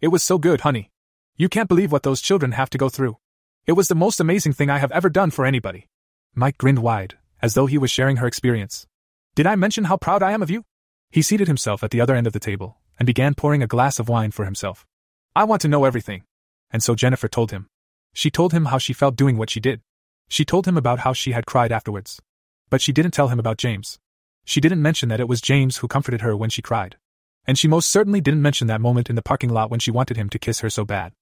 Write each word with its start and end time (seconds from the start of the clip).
It 0.00 0.08
was 0.08 0.22
so 0.22 0.38
good, 0.38 0.60
honey. 0.60 0.91
You 1.36 1.48
can't 1.48 1.68
believe 1.68 1.90
what 1.90 2.02
those 2.02 2.20
children 2.20 2.52
have 2.52 2.70
to 2.70 2.78
go 2.78 2.88
through. 2.88 3.16
It 3.66 3.72
was 3.72 3.88
the 3.88 3.94
most 3.94 4.20
amazing 4.20 4.52
thing 4.52 4.68
I 4.68 4.78
have 4.78 4.92
ever 4.92 5.08
done 5.08 5.30
for 5.30 5.46
anybody. 5.46 5.88
Mike 6.34 6.58
grinned 6.58 6.80
wide, 6.80 7.16
as 7.40 7.54
though 7.54 7.66
he 7.66 7.78
was 7.78 7.90
sharing 7.90 8.16
her 8.16 8.26
experience. 8.26 8.86
Did 9.34 9.46
I 9.46 9.56
mention 9.56 9.84
how 9.84 9.96
proud 9.96 10.22
I 10.22 10.32
am 10.32 10.42
of 10.42 10.50
you? 10.50 10.64
He 11.10 11.22
seated 11.22 11.48
himself 11.48 11.82
at 11.82 11.90
the 11.90 12.00
other 12.00 12.14
end 12.14 12.26
of 12.26 12.32
the 12.32 12.40
table 12.40 12.78
and 12.98 13.06
began 13.06 13.34
pouring 13.34 13.62
a 13.62 13.66
glass 13.66 13.98
of 13.98 14.08
wine 14.08 14.30
for 14.30 14.44
himself. 14.44 14.86
I 15.34 15.44
want 15.44 15.62
to 15.62 15.68
know 15.68 15.84
everything. 15.84 16.24
And 16.70 16.82
so 16.82 16.94
Jennifer 16.94 17.28
told 17.28 17.50
him. 17.50 17.68
She 18.12 18.30
told 18.30 18.52
him 18.52 18.66
how 18.66 18.78
she 18.78 18.92
felt 18.92 19.16
doing 19.16 19.38
what 19.38 19.50
she 19.50 19.60
did. 19.60 19.80
She 20.28 20.44
told 20.44 20.66
him 20.66 20.76
about 20.76 21.00
how 21.00 21.12
she 21.12 21.32
had 21.32 21.46
cried 21.46 21.72
afterwards. 21.72 22.20
But 22.68 22.82
she 22.82 22.92
didn't 22.92 23.12
tell 23.12 23.28
him 23.28 23.38
about 23.38 23.58
James. 23.58 23.98
She 24.44 24.60
didn't 24.60 24.82
mention 24.82 25.08
that 25.08 25.20
it 25.20 25.28
was 25.28 25.40
James 25.40 25.78
who 25.78 25.88
comforted 25.88 26.20
her 26.20 26.36
when 26.36 26.50
she 26.50 26.62
cried. 26.62 26.96
And 27.46 27.58
she 27.58 27.68
most 27.68 27.90
certainly 27.90 28.20
didn't 28.20 28.42
mention 28.42 28.66
that 28.68 28.80
moment 28.80 29.08
in 29.10 29.16
the 29.16 29.22
parking 29.22 29.50
lot 29.50 29.70
when 29.70 29.80
she 29.80 29.90
wanted 29.90 30.16
him 30.16 30.28
to 30.30 30.38
kiss 30.38 30.60
her 30.60 30.70
so 30.70 30.84
bad. 30.84 31.12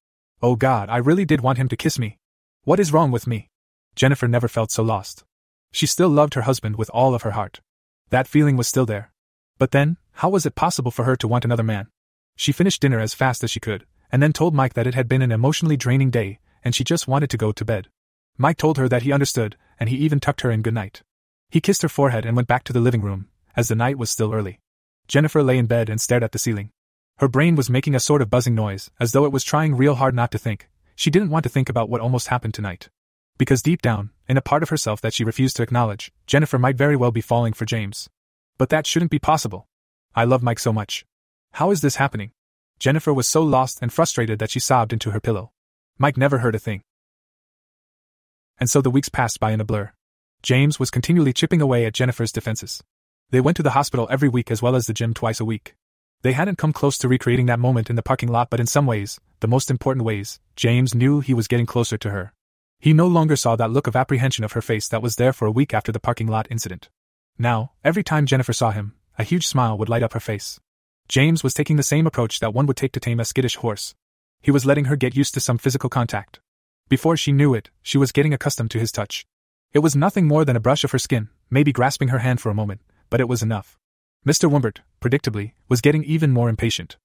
Oh 0.43 0.57
God, 0.57 0.89
I 0.89 0.97
really 0.97 1.27
did 1.27 1.43
want 1.43 1.59
him 1.59 1.69
to 1.69 1.77
kiss 1.77 1.99
me. 1.99 2.19
What 2.65 2.81
is 2.81 2.93
wrong 2.93 3.11
with 3.11 3.27
me? 3.27 3.51
Jennifer 3.95 4.27
never 4.27 4.49
felt 4.49 4.71
so 4.71 4.83
lost. 4.83 5.25
She 5.71 5.87
still 5.87 6.09
loved 6.09 6.33
her 6.35 6.43
husband 6.43 6.77
with 6.77 6.91
all 6.95 7.15
of 7.15 7.23
her 7.23 7.33
heart. 7.33 7.61
That 8.09 8.27
feeling 8.27 8.57
was 8.57 8.67
still 8.67 8.87
there. 8.87 9.13
But 9.59 9.73
then, 9.73 9.99
how 10.13 10.31
was 10.31 10.47
it 10.47 10.55
possible 10.55 10.91
for 10.91 11.05
her 11.05 11.15
to 11.17 11.29
want 11.29 11.45
another 11.45 11.63
man? 11.63 11.89
She 12.37 12.53
finished 12.53 12.81
dinner 12.81 12.99
as 12.99 13.13
fast 13.13 13.45
as 13.45 13.51
she 13.51 13.61
could, 13.61 13.85
and 14.11 14.23
then 14.23 14.33
told 14.33 14.55
Mike 14.55 14.73
that 14.75 14.87
it 14.87 14.95
had 14.95 15.09
been 15.09 15.21
an 15.21 15.31
emotionally 15.31 15.77
draining 15.77 16.11
day, 16.11 16.39
and 16.65 16.75
she 16.75 16.85
just 16.85 17.07
wanted 17.07 17.29
to 17.31 17.37
go 17.37 17.53
to 17.53 17.65
bed. 17.65 17.89
Mike 18.39 18.57
told 18.57 18.79
her 18.79 18.89
that 18.89 19.03
he 19.03 19.13
understood, 19.13 19.59
and 19.79 19.91
he 19.91 19.97
even 19.97 20.21
tucked 20.21 20.41
her 20.41 20.51
in 20.51 20.63
good 20.63 20.73
night. 20.73 21.03
He 21.51 21.61
kissed 21.61 21.83
her 21.83 21.89
forehead 21.89 22.25
and 22.25 22.35
went 22.35 22.49
back 22.49 22.65
to 22.65 22.73
the 22.73 22.81
living 22.81 23.03
room, 23.03 23.29
as 23.55 23.69
the 23.69 23.75
night 23.75 23.99
was 23.99 24.11
still 24.11 24.33
early. 24.33 24.59
Jennifer 25.07 25.43
lay 25.43 25.59
in 25.59 25.67
bed 25.67 25.91
and 25.91 26.01
stared 26.01 26.25
at 26.25 26.33
the 26.33 26.39
ceiling. 26.39 26.71
Her 27.21 27.29
brain 27.29 27.55
was 27.55 27.69
making 27.69 27.95
a 27.95 28.01
sort 28.01 28.23
of 28.23 28.31
buzzing 28.31 28.55
noise, 28.55 28.91
as 28.99 29.13
though 29.13 29.27
it 29.27 29.31
was 29.31 29.45
trying 29.45 29.75
real 29.75 29.97
hard 29.97 30.15
not 30.15 30.31
to 30.31 30.39
think. 30.39 30.71
She 30.97 31.11
didn't 31.11 31.29
want 31.29 31.43
to 31.43 31.51
think 31.51 31.69
about 31.69 31.91
what 31.91 32.01
almost 32.01 32.29
happened 32.29 32.55
tonight. 32.55 32.89
Because 33.37 33.61
deep 33.61 33.83
down, 33.83 34.09
in 34.27 34.39
a 34.39 34.41
part 34.41 34.63
of 34.63 34.71
herself 34.71 35.03
that 35.03 35.13
she 35.13 35.23
refused 35.23 35.57
to 35.57 35.63
acknowledge, 35.63 36.11
Jennifer 36.27 36.59
might 36.59 36.79
very 36.79 36.97
well 36.97 37.11
be 37.11 37.21
falling 37.21 37.53
for 37.53 37.67
James. 37.67 38.09
But 38.57 38.71
that 38.71 38.87
shouldn't 38.87 39.11
be 39.11 39.19
possible. 39.19 39.69
I 40.15 40.25
love 40.25 40.43
Mike 40.43 40.59
so 40.59 40.73
much. 40.73 41.05
How 41.53 41.71
is 41.71 41.83
this 41.83 41.97
happening? 41.97 42.33
Jennifer 42.79 43.13
was 43.13 43.27
so 43.27 43.43
lost 43.43 43.81
and 43.83 43.93
frustrated 43.93 44.39
that 44.39 44.51
she 44.51 44.59
sobbed 44.59 44.95
into 44.95 45.11
her 45.11 45.21
pillow. 45.21 45.53
Mike 45.99 46.17
never 46.17 46.39
heard 46.39 46.55
a 46.55 46.59
thing. 46.59 46.81
And 48.59 48.71
so 48.71 48.81
the 48.81 48.89
weeks 48.89 49.11
passed 49.11 49.39
by 49.39 49.51
in 49.51 49.61
a 49.61 49.65
blur. 49.67 49.93
James 50.43 50.81
was 50.81 50.91
continually 50.91 51.35
chipping 51.35 51.61
away 51.61 51.85
at 51.85 51.93
Jennifer's 51.93 52.33
defenses. 52.33 52.83
They 53.29 53.43
went 53.43 53.59
to 53.59 53.63
the 53.63 53.73
hospital 53.73 54.09
every 54.11 54.31
week 54.31 54.51
as 54.51 54.63
well 54.63 54.75
as 54.75 54.87
the 54.87 54.95
gym 54.95 55.13
twice 55.13 55.39
a 55.39 55.45
week. 55.45 55.75
They 56.23 56.33
hadn't 56.33 56.59
come 56.59 56.75
close 56.75 56.99
to 56.99 57.09
recreating 57.09 57.47
that 57.47 57.59
moment 57.59 57.89
in 57.89 57.97
the 57.97 58.03
parking 58.03 58.29
lot, 58.29 58.51
but 58.51 58.61
in 58.61 58.67
some 58.67 58.87
ways, 58.87 59.19
the 59.41 59.49
most 59.49 59.71
important 59.71 60.05
ways, 60.05 60.39
James 60.55 60.95
knew 60.95 61.21
he 61.21 61.33
was 61.33 61.49
getting 61.49 61.65
closer 61.65 61.97
to 61.97 62.11
her. 62.11 62.35
He 62.79 62.93
no 62.93 63.07
longer 63.07 63.37
saw 63.37 63.57
that 63.57 63.71
look 63.71 63.87
of 63.87 63.97
apprehension 63.97 64.45
of 64.45 64.53
her 64.53 64.61
face 64.61 64.87
that 64.89 65.03
was 65.03 65.17
there 65.17 65.33
for 65.33 65.47
a 65.47 65.51
week 65.51 65.73
after 65.73 65.93
the 65.93 66.01
parking 66.01 66.27
lot 66.27 66.47
incident. 66.51 66.91
Now, 67.39 67.73
every 67.83 68.03
time 68.03 68.27
Jennifer 68.27 68.53
saw 68.53 68.71
him, 68.71 68.95
a 69.19 69.23
huge 69.23 69.47
smile 69.47 69.79
would 69.79 69.89
light 69.89 70.03
up 70.03 70.13
her 70.13 70.21
face. 70.21 70.61
James 71.09 71.43
was 71.43 71.55
taking 71.55 71.77
the 71.77 71.83
same 71.83 72.07
approach 72.07 72.39
that 72.41 72.53
one 72.53 72.67
would 72.67 72.77
take 72.77 72.93
to 72.93 73.01
tame 73.01 73.19
a 73.19 73.25
skittish 73.25 73.57
horse. 73.57 73.95
He 74.43 74.51
was 74.51 74.67
letting 74.67 74.87
her 74.87 74.97
get 74.97 75.17
used 75.17 75.33
to 75.35 75.41
some 75.41 75.57
physical 75.57 75.89
contact. 75.89 76.41
Before 76.91 77.17
she 77.17 77.33
knew 77.33 77.55
it, 77.55 77.71
she 77.83 77.97
was 77.97 78.13
getting 78.13 78.35
accustomed 78.35 78.71
to 78.73 78.79
his 78.79 78.93
touch. 78.93 79.27
It 79.73 79.79
was 79.79 79.97
nothing 79.97 80.27
more 80.27 80.45
than 80.45 80.57
a 80.57 80.61
brush 80.61 80.85
of 80.85 80.91
her 80.93 80.99
skin, 80.99 81.31
maybe 81.49 81.73
grasping 81.73 82.09
her 82.09 82.19
hand 82.19 82.43
for 82.43 82.51
a 82.51 82.55
moment, 82.55 82.83
but 83.09 83.21
it 83.21 83.29
was 83.29 83.43
enough. 83.43 83.79
Mr. 84.27 84.51
Wimbert, 84.51 84.81
predictably, 85.01 85.53
was 85.71 85.81
getting 85.81 86.05
even 86.05 86.31
more 86.31 86.51
impatient. 86.51 86.99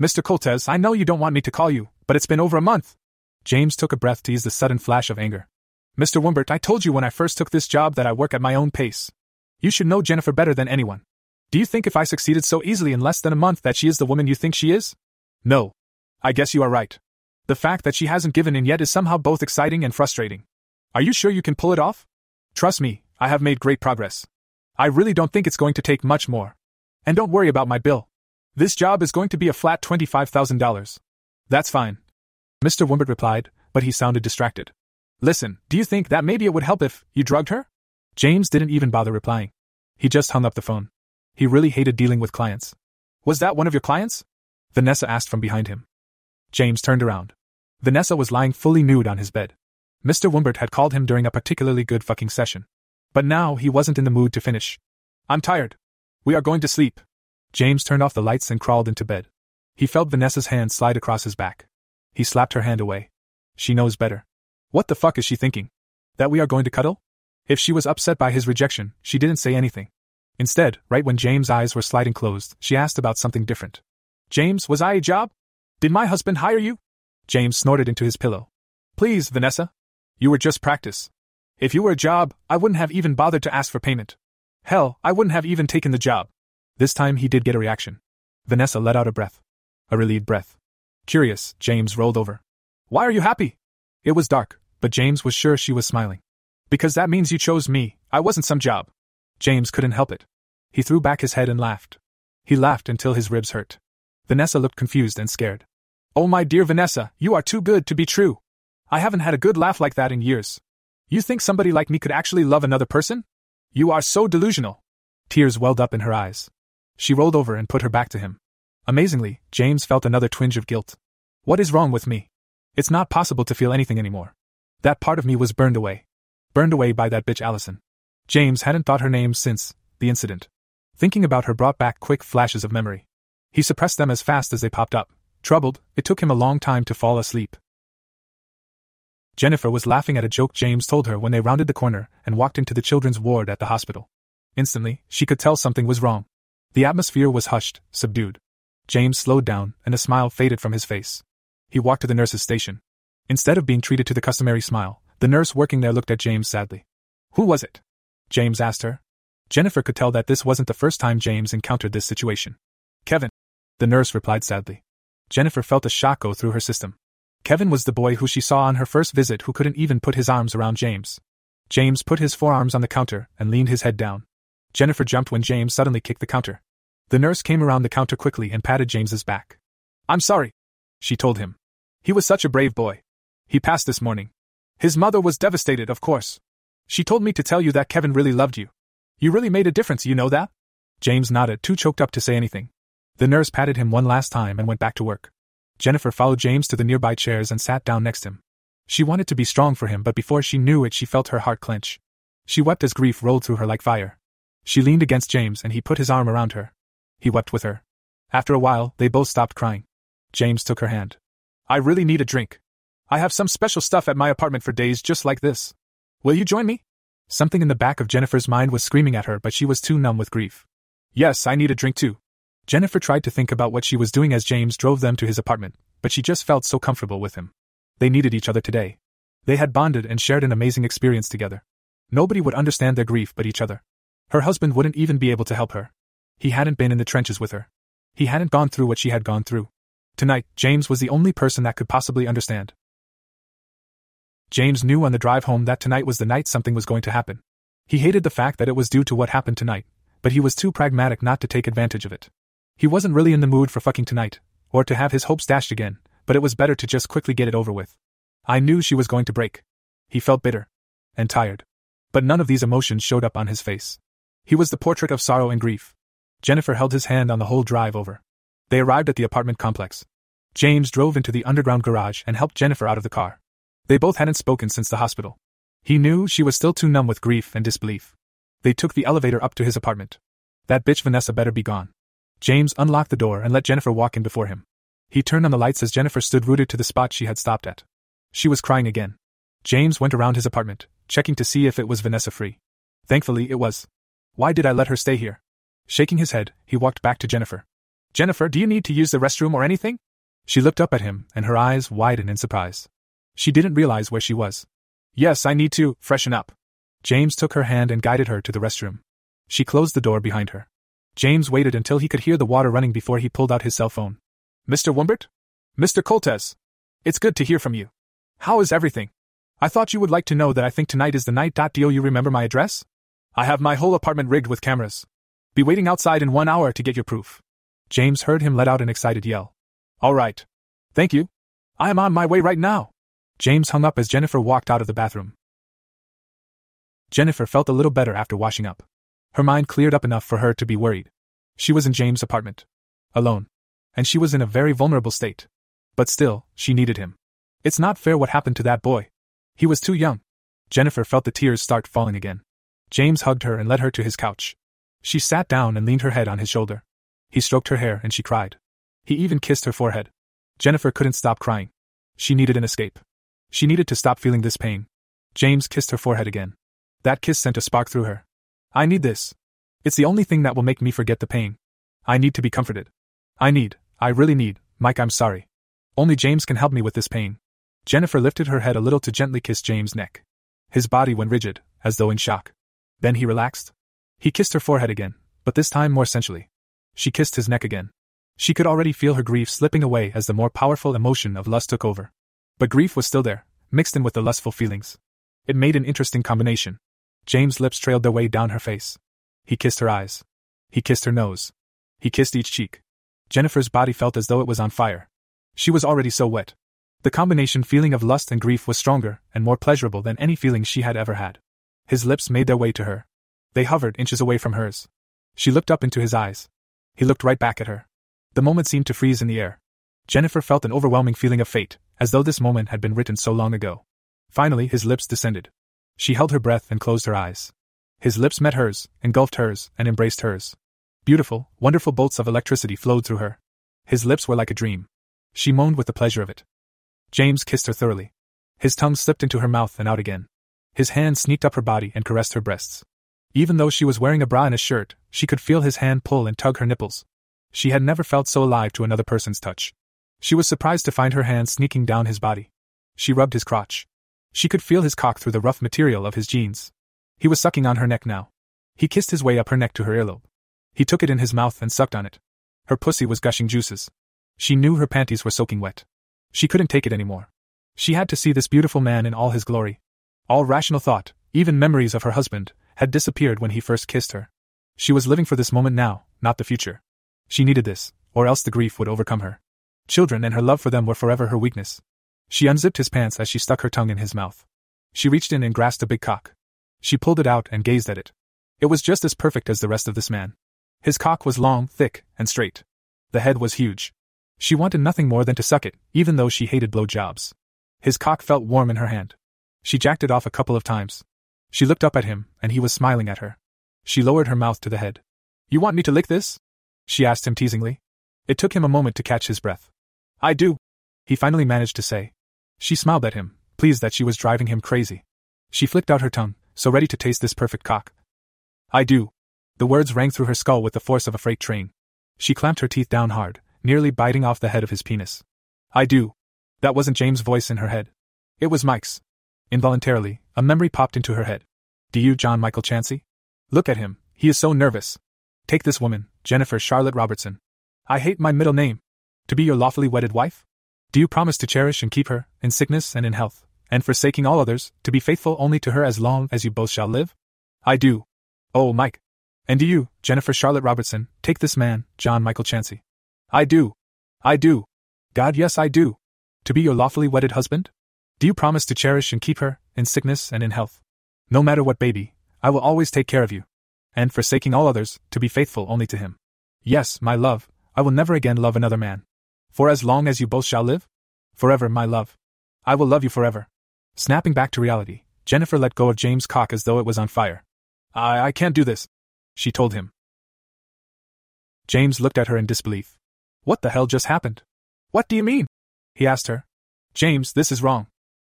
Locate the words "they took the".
278.62-279.06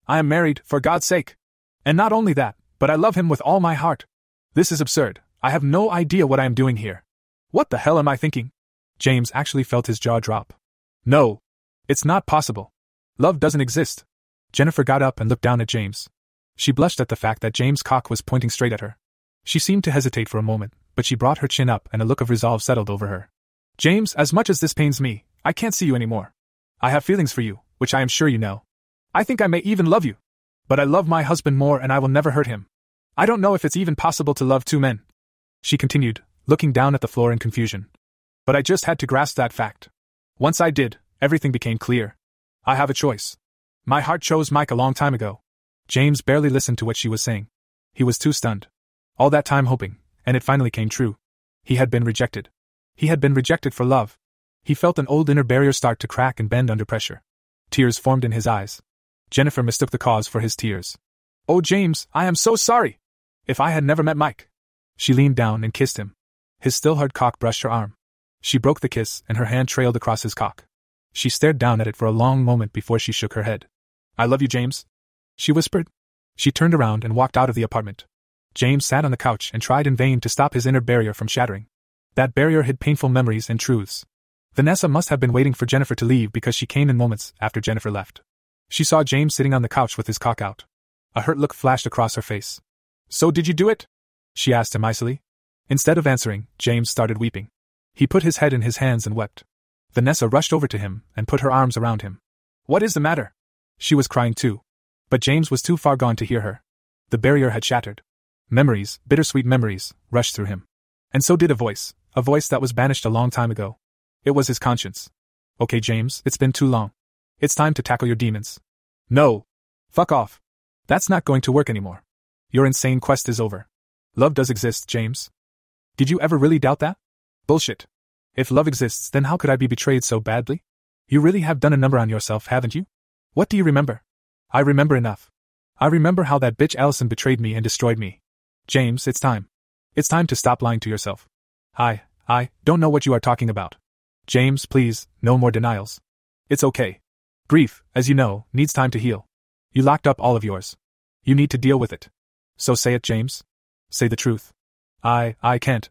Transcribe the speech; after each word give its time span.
I 0.08 0.18
am 0.18 0.28
married, 0.28 0.62
for 0.64 0.80
God's 0.80 1.06
sake. 1.06 1.36
And 1.84 1.96
not 1.96 2.12
only 2.12 2.32
that, 2.32 2.56
but 2.78 2.90
I 2.90 2.94
love 2.94 3.14
him 3.14 3.28
with 3.28 3.42
all 3.42 3.60
my 3.60 3.74
heart. 3.74 4.06
This 4.54 4.72
is 4.72 4.80
absurd. 4.80 5.20
I 5.42 5.50
have 5.50 5.62
no 5.62 5.90
idea 5.90 6.26
what 6.26 6.40
I 6.40 6.46
am 6.46 6.54
doing 6.54 6.76
here. 6.76 7.04
What 7.50 7.68
the 7.68 7.78
hell 7.78 7.98
am 7.98 8.08
I 8.08 8.16
thinking? 8.16 8.52
James 8.98 9.30
actually 9.34 9.64
felt 9.64 9.86
his 9.86 10.00
jaw 10.00 10.20
drop. 10.20 10.54
No. 11.06 11.40
It's 11.88 12.04
not 12.04 12.26
possible. 12.26 12.72
Love 13.18 13.40
doesn't 13.40 13.60
exist. 13.60 14.04
Jennifer 14.52 14.84
got 14.84 15.02
up 15.02 15.20
and 15.20 15.30
looked 15.30 15.42
down 15.42 15.60
at 15.60 15.68
James. 15.68 16.08
She 16.56 16.72
blushed 16.72 17.00
at 17.00 17.08
the 17.08 17.16
fact 17.16 17.40
that 17.42 17.54
James' 17.54 17.82
cock 17.82 18.10
was 18.10 18.20
pointing 18.20 18.50
straight 18.50 18.72
at 18.72 18.80
her. 18.80 18.96
She 19.44 19.58
seemed 19.58 19.84
to 19.84 19.90
hesitate 19.90 20.28
for 20.28 20.38
a 20.38 20.42
moment, 20.42 20.74
but 20.94 21.06
she 21.06 21.14
brought 21.14 21.38
her 21.38 21.48
chin 21.48 21.70
up 21.70 21.88
and 21.92 22.02
a 22.02 22.04
look 22.04 22.20
of 22.20 22.28
resolve 22.28 22.62
settled 22.62 22.90
over 22.90 23.06
her. 23.06 23.30
James, 23.78 24.14
as 24.14 24.32
much 24.32 24.50
as 24.50 24.60
this 24.60 24.74
pains 24.74 25.00
me, 25.00 25.24
I 25.44 25.54
can't 25.54 25.74
see 25.74 25.86
you 25.86 25.94
anymore. 25.94 26.34
I 26.80 26.90
have 26.90 27.04
feelings 27.04 27.32
for 27.32 27.40
you, 27.40 27.60
which 27.78 27.94
I 27.94 28.02
am 28.02 28.08
sure 28.08 28.28
you 28.28 28.36
know. 28.38 28.62
I 29.14 29.24
think 29.24 29.40
I 29.40 29.46
may 29.46 29.60
even 29.60 29.86
love 29.86 30.04
you. 30.04 30.16
But 30.68 30.78
I 30.78 30.84
love 30.84 31.08
my 31.08 31.22
husband 31.22 31.56
more 31.56 31.80
and 31.80 31.92
I 31.92 31.98
will 31.98 32.08
never 32.08 32.32
hurt 32.32 32.46
him. 32.46 32.66
I 33.16 33.26
don't 33.26 33.40
know 33.40 33.54
if 33.54 33.64
it's 33.64 33.76
even 33.76 33.96
possible 33.96 34.34
to 34.34 34.44
love 34.44 34.64
two 34.64 34.78
men. 34.78 35.00
She 35.62 35.78
continued, 35.78 36.22
looking 36.46 36.72
down 36.72 36.94
at 36.94 37.00
the 37.00 37.08
floor 37.08 37.32
in 37.32 37.38
confusion. 37.38 37.86
But 38.46 38.54
I 38.54 38.62
just 38.62 38.84
had 38.84 38.98
to 39.00 39.06
grasp 39.06 39.36
that 39.36 39.52
fact. 39.52 39.88
Once 40.40 40.58
I 40.58 40.70
did, 40.70 40.96
everything 41.20 41.52
became 41.52 41.76
clear. 41.76 42.16
I 42.64 42.74
have 42.74 42.88
a 42.88 42.94
choice. 42.94 43.36
My 43.84 44.00
heart 44.00 44.22
chose 44.22 44.50
Mike 44.50 44.70
a 44.70 44.74
long 44.74 44.94
time 44.94 45.12
ago. 45.12 45.42
James 45.86 46.22
barely 46.22 46.48
listened 46.48 46.78
to 46.78 46.86
what 46.86 46.96
she 46.96 47.08
was 47.08 47.20
saying. 47.20 47.48
He 47.92 48.02
was 48.02 48.16
too 48.16 48.32
stunned. 48.32 48.66
All 49.18 49.28
that 49.28 49.44
time 49.44 49.66
hoping, 49.66 49.98
and 50.24 50.38
it 50.38 50.42
finally 50.42 50.70
came 50.70 50.88
true. 50.88 51.18
He 51.62 51.76
had 51.76 51.90
been 51.90 52.04
rejected. 52.04 52.48
He 52.96 53.08
had 53.08 53.20
been 53.20 53.34
rejected 53.34 53.74
for 53.74 53.84
love. 53.84 54.16
He 54.64 54.72
felt 54.72 54.98
an 54.98 55.06
old 55.08 55.28
inner 55.28 55.44
barrier 55.44 55.74
start 55.74 55.98
to 55.98 56.08
crack 56.08 56.40
and 56.40 56.48
bend 56.48 56.70
under 56.70 56.86
pressure. 56.86 57.20
Tears 57.68 57.98
formed 57.98 58.24
in 58.24 58.32
his 58.32 58.46
eyes. 58.46 58.80
Jennifer 59.30 59.62
mistook 59.62 59.90
the 59.90 59.98
cause 59.98 60.26
for 60.26 60.40
his 60.40 60.56
tears. 60.56 60.96
Oh, 61.50 61.60
James, 61.60 62.08
I 62.14 62.24
am 62.24 62.34
so 62.34 62.56
sorry! 62.56 62.98
If 63.46 63.60
I 63.60 63.72
had 63.72 63.84
never 63.84 64.02
met 64.02 64.16
Mike. 64.16 64.48
She 64.96 65.12
leaned 65.12 65.36
down 65.36 65.64
and 65.64 65.74
kissed 65.74 65.98
him. 65.98 66.14
His 66.60 66.74
still 66.74 66.94
hard 66.96 67.12
cock 67.12 67.38
brushed 67.38 67.60
her 67.60 67.70
arm. 67.70 67.92
She 68.40 68.58
broke 68.58 68.80
the 68.80 68.88
kiss, 68.88 69.22
and 69.28 69.38
her 69.38 69.46
hand 69.46 69.68
trailed 69.68 69.96
across 69.96 70.22
his 70.22 70.34
cock. 70.34 70.64
She 71.12 71.28
stared 71.28 71.58
down 71.58 71.80
at 71.80 71.86
it 71.86 71.96
for 71.96 72.06
a 72.06 72.12
long 72.12 72.44
moment 72.44 72.72
before 72.72 72.98
she 72.98 73.12
shook 73.12 73.34
her 73.34 73.42
head. 73.42 73.66
I 74.16 74.26
love 74.26 74.42
you, 74.42 74.48
James. 74.48 74.86
She 75.36 75.52
whispered. 75.52 75.88
She 76.36 76.50
turned 76.50 76.74
around 76.74 77.04
and 77.04 77.14
walked 77.14 77.36
out 77.36 77.48
of 77.48 77.54
the 77.54 77.62
apartment. 77.62 78.06
James 78.54 78.86
sat 78.86 79.04
on 79.04 79.10
the 79.10 79.16
couch 79.16 79.50
and 79.52 79.62
tried 79.62 79.86
in 79.86 79.96
vain 79.96 80.20
to 80.20 80.28
stop 80.28 80.54
his 80.54 80.66
inner 80.66 80.80
barrier 80.80 81.14
from 81.14 81.28
shattering. 81.28 81.66
That 82.14 82.34
barrier 82.34 82.62
hid 82.62 82.80
painful 82.80 83.08
memories 83.08 83.48
and 83.48 83.60
truths. 83.60 84.04
Vanessa 84.54 84.88
must 84.88 85.10
have 85.10 85.20
been 85.20 85.32
waiting 85.32 85.54
for 85.54 85.66
Jennifer 85.66 85.94
to 85.94 86.04
leave 86.04 86.32
because 86.32 86.54
she 86.54 86.66
came 86.66 86.90
in 86.90 86.96
moments 86.96 87.32
after 87.40 87.60
Jennifer 87.60 87.90
left. 87.90 88.22
She 88.68 88.84
saw 88.84 89.04
James 89.04 89.34
sitting 89.34 89.54
on 89.54 89.62
the 89.62 89.68
couch 89.68 89.96
with 89.96 90.06
his 90.06 90.18
cock 90.18 90.40
out. 90.42 90.64
A 91.14 91.22
hurt 91.22 91.38
look 91.38 91.54
flashed 91.54 91.86
across 91.86 92.14
her 92.14 92.22
face. 92.22 92.60
So 93.08 93.30
did 93.30 93.46
you 93.46 93.54
do 93.54 93.68
it? 93.68 93.86
She 94.34 94.52
asked 94.52 94.74
him 94.74 94.84
icily. 94.84 95.22
Instead 95.68 95.98
of 95.98 96.06
answering, 96.06 96.46
James 96.58 96.90
started 96.90 97.18
weeping. 97.18 97.48
He 97.94 98.06
put 98.06 98.22
his 98.22 98.38
head 98.38 98.52
in 98.52 98.62
his 98.62 98.78
hands 98.78 99.06
and 99.06 99.14
wept. 99.14 99.44
Vanessa 99.92 100.28
rushed 100.28 100.52
over 100.52 100.68
to 100.68 100.78
him 100.78 101.02
and 101.16 101.28
put 101.28 101.40
her 101.40 101.50
arms 101.50 101.76
around 101.76 102.02
him. 102.02 102.20
What 102.66 102.82
is 102.82 102.94
the 102.94 103.00
matter? 103.00 103.34
She 103.78 103.94
was 103.94 104.06
crying 104.06 104.34
too. 104.34 104.60
But 105.08 105.20
James 105.20 105.50
was 105.50 105.62
too 105.62 105.76
far 105.76 105.96
gone 105.96 106.16
to 106.16 106.24
hear 106.24 106.42
her. 106.42 106.62
The 107.10 107.18
barrier 107.18 107.50
had 107.50 107.64
shattered. 107.64 108.02
Memories, 108.48 109.00
bittersweet 109.06 109.44
memories, 109.44 109.94
rushed 110.10 110.34
through 110.34 110.44
him. 110.46 110.66
And 111.12 111.24
so 111.24 111.36
did 111.36 111.50
a 111.50 111.54
voice, 111.54 111.94
a 112.14 112.22
voice 112.22 112.46
that 112.48 112.60
was 112.60 112.72
banished 112.72 113.04
a 113.04 113.10
long 113.10 113.30
time 113.30 113.50
ago. 113.50 113.78
It 114.24 114.32
was 114.32 114.46
his 114.46 114.58
conscience. 114.58 115.10
Okay, 115.60 115.80
James, 115.80 116.22
it's 116.24 116.36
been 116.36 116.52
too 116.52 116.66
long. 116.66 116.92
It's 117.40 117.54
time 117.54 117.74
to 117.74 117.82
tackle 117.82 118.06
your 118.06 118.16
demons. 118.16 118.60
No! 119.08 119.44
Fuck 119.90 120.12
off! 120.12 120.40
That's 120.86 121.08
not 121.08 121.24
going 121.24 121.40
to 121.42 121.52
work 121.52 121.68
anymore. 121.68 122.04
Your 122.50 122.66
insane 122.66 123.00
quest 123.00 123.28
is 123.28 123.40
over. 123.40 123.66
Love 124.14 124.34
does 124.34 124.50
exist, 124.50 124.88
James. 124.88 125.30
Did 125.96 126.10
you 126.10 126.20
ever 126.20 126.36
really 126.36 126.58
doubt 126.58 126.78
that? 126.80 126.96
Bullshit. 127.50 127.86
If 128.36 128.52
love 128.52 128.68
exists, 128.68 129.10
then 129.10 129.24
how 129.24 129.36
could 129.36 129.50
I 129.50 129.56
be 129.56 129.66
betrayed 129.66 130.04
so 130.04 130.20
badly? 130.20 130.62
You 131.08 131.20
really 131.20 131.40
have 131.40 131.58
done 131.58 131.72
a 131.72 131.76
number 131.76 131.98
on 131.98 132.08
yourself, 132.08 132.46
haven't 132.46 132.76
you? 132.76 132.86
What 133.32 133.48
do 133.48 133.56
you 133.56 133.64
remember? 133.64 134.04
I 134.52 134.60
remember 134.60 134.94
enough. 134.94 135.32
I 135.76 135.86
remember 135.86 136.22
how 136.22 136.38
that 136.38 136.56
bitch 136.56 136.76
Allison 136.76 137.08
betrayed 137.08 137.40
me 137.40 137.54
and 137.54 137.64
destroyed 137.64 137.98
me. 137.98 138.20
James, 138.68 139.08
it's 139.08 139.18
time. 139.18 139.48
It's 139.96 140.06
time 140.06 140.28
to 140.28 140.36
stop 140.36 140.62
lying 140.62 140.78
to 140.78 140.88
yourself. 140.88 141.26
I, 141.76 142.02
I, 142.28 142.50
don't 142.64 142.78
know 142.78 142.88
what 142.88 143.04
you 143.04 143.14
are 143.14 143.18
talking 143.18 143.50
about. 143.50 143.74
James, 144.28 144.64
please, 144.64 145.08
no 145.20 145.36
more 145.36 145.50
denials. 145.50 146.00
It's 146.48 146.62
okay. 146.62 147.00
Grief, 147.48 147.82
as 147.96 148.08
you 148.08 148.14
know, 148.14 148.44
needs 148.52 148.72
time 148.72 148.92
to 148.92 149.00
heal. 149.00 149.26
You 149.72 149.82
locked 149.82 150.06
up 150.06 150.20
all 150.20 150.36
of 150.36 150.44
yours. 150.44 150.76
You 151.24 151.34
need 151.34 151.50
to 151.50 151.58
deal 151.58 151.80
with 151.80 151.92
it. 151.92 152.10
So 152.56 152.76
say 152.76 152.94
it, 152.94 153.02
James. 153.02 153.42
Say 153.90 154.06
the 154.06 154.14
truth. 154.14 154.52
I, 155.02 155.34
I 155.42 155.58
can't. 155.58 155.90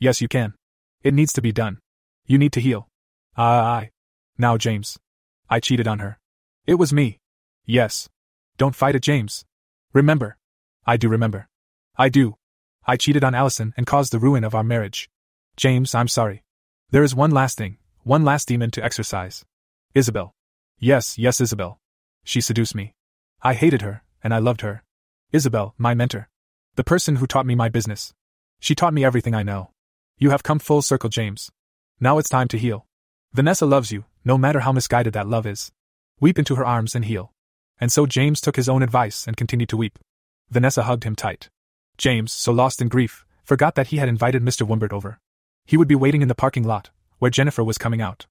Yes, 0.00 0.20
you 0.20 0.26
can. 0.26 0.54
It 1.02 1.14
needs 1.14 1.32
to 1.34 1.42
be 1.42 1.52
done. 1.52 1.78
You 2.26 2.38
need 2.38 2.52
to 2.52 2.60
heal. 2.60 2.88
I, 3.36 3.44
I. 3.44 3.90
Now, 4.38 4.56
James. 4.56 4.98
I 5.50 5.60
cheated 5.60 5.88
on 5.88 5.98
her. 5.98 6.18
It 6.66 6.74
was 6.74 6.92
me. 6.92 7.18
Yes. 7.66 8.08
Don't 8.56 8.76
fight 8.76 8.94
it, 8.94 9.02
James. 9.02 9.44
Remember. 9.92 10.36
I 10.86 10.96
do 10.96 11.08
remember. 11.08 11.48
I 11.96 12.08
do. 12.08 12.36
I 12.86 12.96
cheated 12.96 13.24
on 13.24 13.34
Allison 13.34 13.74
and 13.76 13.86
caused 13.86 14.12
the 14.12 14.18
ruin 14.18 14.44
of 14.44 14.54
our 14.54 14.64
marriage. 14.64 15.10
James, 15.56 15.94
I'm 15.94 16.08
sorry. 16.08 16.42
There 16.90 17.02
is 17.02 17.14
one 17.14 17.30
last 17.30 17.58
thing, 17.58 17.78
one 18.02 18.24
last 18.24 18.48
demon 18.48 18.70
to 18.72 18.84
exorcise. 18.84 19.44
Isabel. 19.94 20.34
Yes, 20.78 21.18
yes, 21.18 21.40
Isabel. 21.40 21.78
She 22.24 22.40
seduced 22.40 22.74
me. 22.74 22.94
I 23.42 23.54
hated 23.54 23.82
her, 23.82 24.02
and 24.22 24.32
I 24.32 24.38
loved 24.38 24.60
her. 24.60 24.84
Isabel, 25.32 25.74
my 25.76 25.94
mentor. 25.94 26.28
The 26.76 26.84
person 26.84 27.16
who 27.16 27.26
taught 27.26 27.46
me 27.46 27.54
my 27.54 27.68
business. 27.68 28.14
She 28.60 28.74
taught 28.74 28.94
me 28.94 29.04
everything 29.04 29.34
I 29.34 29.42
know. 29.42 29.71
You 30.22 30.30
have 30.30 30.44
come 30.44 30.60
full 30.60 30.82
circle, 30.82 31.10
James. 31.10 31.50
Now 31.98 32.16
it's 32.18 32.28
time 32.28 32.46
to 32.46 32.56
heal. 32.56 32.86
Vanessa 33.32 33.66
loves 33.66 33.90
you, 33.90 34.04
no 34.24 34.38
matter 34.38 34.60
how 34.60 34.70
misguided 34.70 35.14
that 35.14 35.26
love 35.26 35.48
is. 35.48 35.72
Weep 36.20 36.38
into 36.38 36.54
her 36.54 36.64
arms 36.64 36.94
and 36.94 37.04
heal. 37.04 37.32
And 37.80 37.90
so 37.90 38.06
James 38.06 38.40
took 38.40 38.54
his 38.54 38.68
own 38.68 38.84
advice 38.84 39.26
and 39.26 39.36
continued 39.36 39.68
to 39.70 39.76
weep. 39.76 39.98
Vanessa 40.48 40.84
hugged 40.84 41.02
him 41.02 41.16
tight. 41.16 41.50
James, 41.98 42.30
so 42.30 42.52
lost 42.52 42.80
in 42.80 42.86
grief, 42.86 43.26
forgot 43.42 43.74
that 43.74 43.88
he 43.88 43.96
had 43.96 44.08
invited 44.08 44.44
Mr. 44.44 44.64
Wimbert 44.64 44.92
over. 44.92 45.18
He 45.66 45.76
would 45.76 45.88
be 45.88 45.96
waiting 45.96 46.22
in 46.22 46.28
the 46.28 46.36
parking 46.36 46.62
lot, 46.62 46.90
where 47.18 47.28
Jennifer 47.28 47.64
was 47.64 47.76
coming 47.76 48.00
out. 48.00 48.26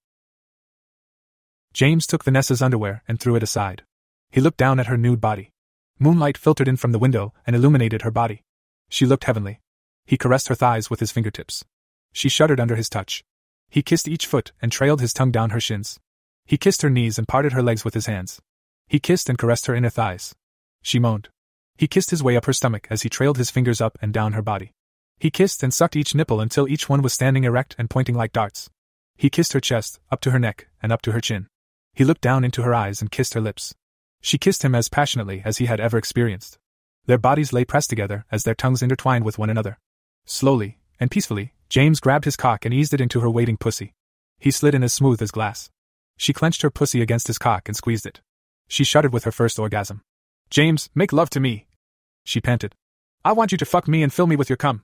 James 1.73 2.07
took 2.07 2.23
Vanessa's 2.23 2.61
underwear 2.61 3.03
and 3.05 3.19
threw 3.19 3.35
it 3.35 3.43
aside. 3.43 3.83
He 4.29 4.39
looked 4.39 4.59
down 4.59 4.79
at 4.79 4.87
her 4.87 4.95
nude 4.95 5.19
body. 5.19 5.51
Moonlight 5.99 6.37
filtered 6.37 6.69
in 6.69 6.77
from 6.77 6.93
the 6.93 6.99
window 6.99 7.33
and 7.45 7.53
illuminated 7.53 8.03
her 8.03 8.11
body. 8.11 8.43
She 8.87 9.05
looked 9.05 9.25
heavenly. 9.25 9.59
He 10.05 10.15
caressed 10.15 10.47
her 10.47 10.55
thighs 10.55 10.89
with 10.89 11.01
his 11.01 11.11
fingertips. 11.11 11.65
She 12.13 12.29
shuddered 12.29 12.59
under 12.59 12.75
his 12.75 12.89
touch. 12.89 13.23
He 13.69 13.81
kissed 13.81 14.07
each 14.07 14.25
foot 14.25 14.51
and 14.61 14.71
trailed 14.71 15.01
his 15.01 15.13
tongue 15.13 15.31
down 15.31 15.51
her 15.51 15.59
shins. 15.59 15.99
He 16.45 16.57
kissed 16.57 16.81
her 16.81 16.89
knees 16.89 17.17
and 17.17 17.27
parted 17.27 17.53
her 17.53 17.63
legs 17.63 17.85
with 17.85 17.93
his 17.93 18.07
hands. 18.07 18.41
He 18.87 18.99
kissed 18.99 19.29
and 19.29 19.37
caressed 19.37 19.67
her 19.67 19.75
inner 19.75 19.89
thighs. 19.89 20.35
She 20.81 20.99
moaned. 20.99 21.29
He 21.77 21.87
kissed 21.87 22.09
his 22.11 22.21
way 22.21 22.35
up 22.35 22.45
her 22.45 22.53
stomach 22.53 22.87
as 22.89 23.03
he 23.03 23.09
trailed 23.09 23.37
his 23.37 23.49
fingers 23.49 23.79
up 23.79 23.97
and 24.01 24.13
down 24.13 24.33
her 24.33 24.41
body. 24.41 24.73
He 25.17 25.31
kissed 25.31 25.63
and 25.63 25.73
sucked 25.73 25.95
each 25.95 26.13
nipple 26.13 26.41
until 26.41 26.67
each 26.67 26.89
one 26.89 27.01
was 27.01 27.13
standing 27.13 27.43
erect 27.43 27.75
and 27.77 27.89
pointing 27.89 28.15
like 28.15 28.33
darts. 28.33 28.69
He 29.15 29.29
kissed 29.29 29.53
her 29.53 29.59
chest, 29.59 29.99
up 30.11 30.19
to 30.21 30.31
her 30.31 30.39
neck, 30.39 30.67
and 30.81 30.91
up 30.91 31.01
to 31.03 31.11
her 31.11 31.21
chin. 31.21 31.47
He 31.93 32.03
looked 32.03 32.21
down 32.21 32.43
into 32.43 32.63
her 32.63 32.73
eyes 32.73 33.01
and 33.01 33.11
kissed 33.11 33.35
her 33.35 33.41
lips. 33.41 33.73
She 34.21 34.37
kissed 34.37 34.63
him 34.63 34.75
as 34.75 34.89
passionately 34.89 35.41
as 35.45 35.57
he 35.57 35.67
had 35.67 35.79
ever 35.79 35.97
experienced. 35.97 36.57
Their 37.05 37.17
bodies 37.17 37.53
lay 37.53 37.65
pressed 37.65 37.89
together 37.89 38.25
as 38.31 38.43
their 38.43 38.55
tongues 38.55 38.81
intertwined 38.81 39.23
with 39.23 39.37
one 39.37 39.49
another. 39.49 39.79
Slowly, 40.25 40.79
and 40.99 41.09
peacefully, 41.09 41.53
James 41.71 42.01
grabbed 42.01 42.25
his 42.25 42.35
cock 42.35 42.65
and 42.65 42.73
eased 42.73 42.93
it 42.93 42.99
into 42.99 43.21
her 43.21 43.29
waiting 43.29 43.55
pussy. 43.55 43.93
He 44.39 44.51
slid 44.51 44.75
in 44.75 44.83
as 44.83 44.91
smooth 44.91 45.21
as 45.21 45.31
glass. 45.31 45.69
She 46.17 46.33
clenched 46.33 46.63
her 46.63 46.69
pussy 46.69 47.01
against 47.01 47.27
his 47.27 47.37
cock 47.37 47.69
and 47.69 47.77
squeezed 47.77 48.05
it. 48.05 48.19
She 48.67 48.83
shuddered 48.83 49.13
with 49.13 49.23
her 49.23 49.31
first 49.31 49.57
orgasm. 49.57 50.01
James, 50.49 50.89
make 50.93 51.13
love 51.13 51.29
to 51.29 51.39
me. 51.39 51.67
She 52.25 52.41
panted. 52.41 52.75
I 53.23 53.31
want 53.31 53.53
you 53.53 53.57
to 53.57 53.63
fuck 53.63 53.87
me 53.87 54.03
and 54.03 54.11
fill 54.11 54.27
me 54.27 54.35
with 54.35 54.49
your 54.49 54.57
cum. 54.57 54.83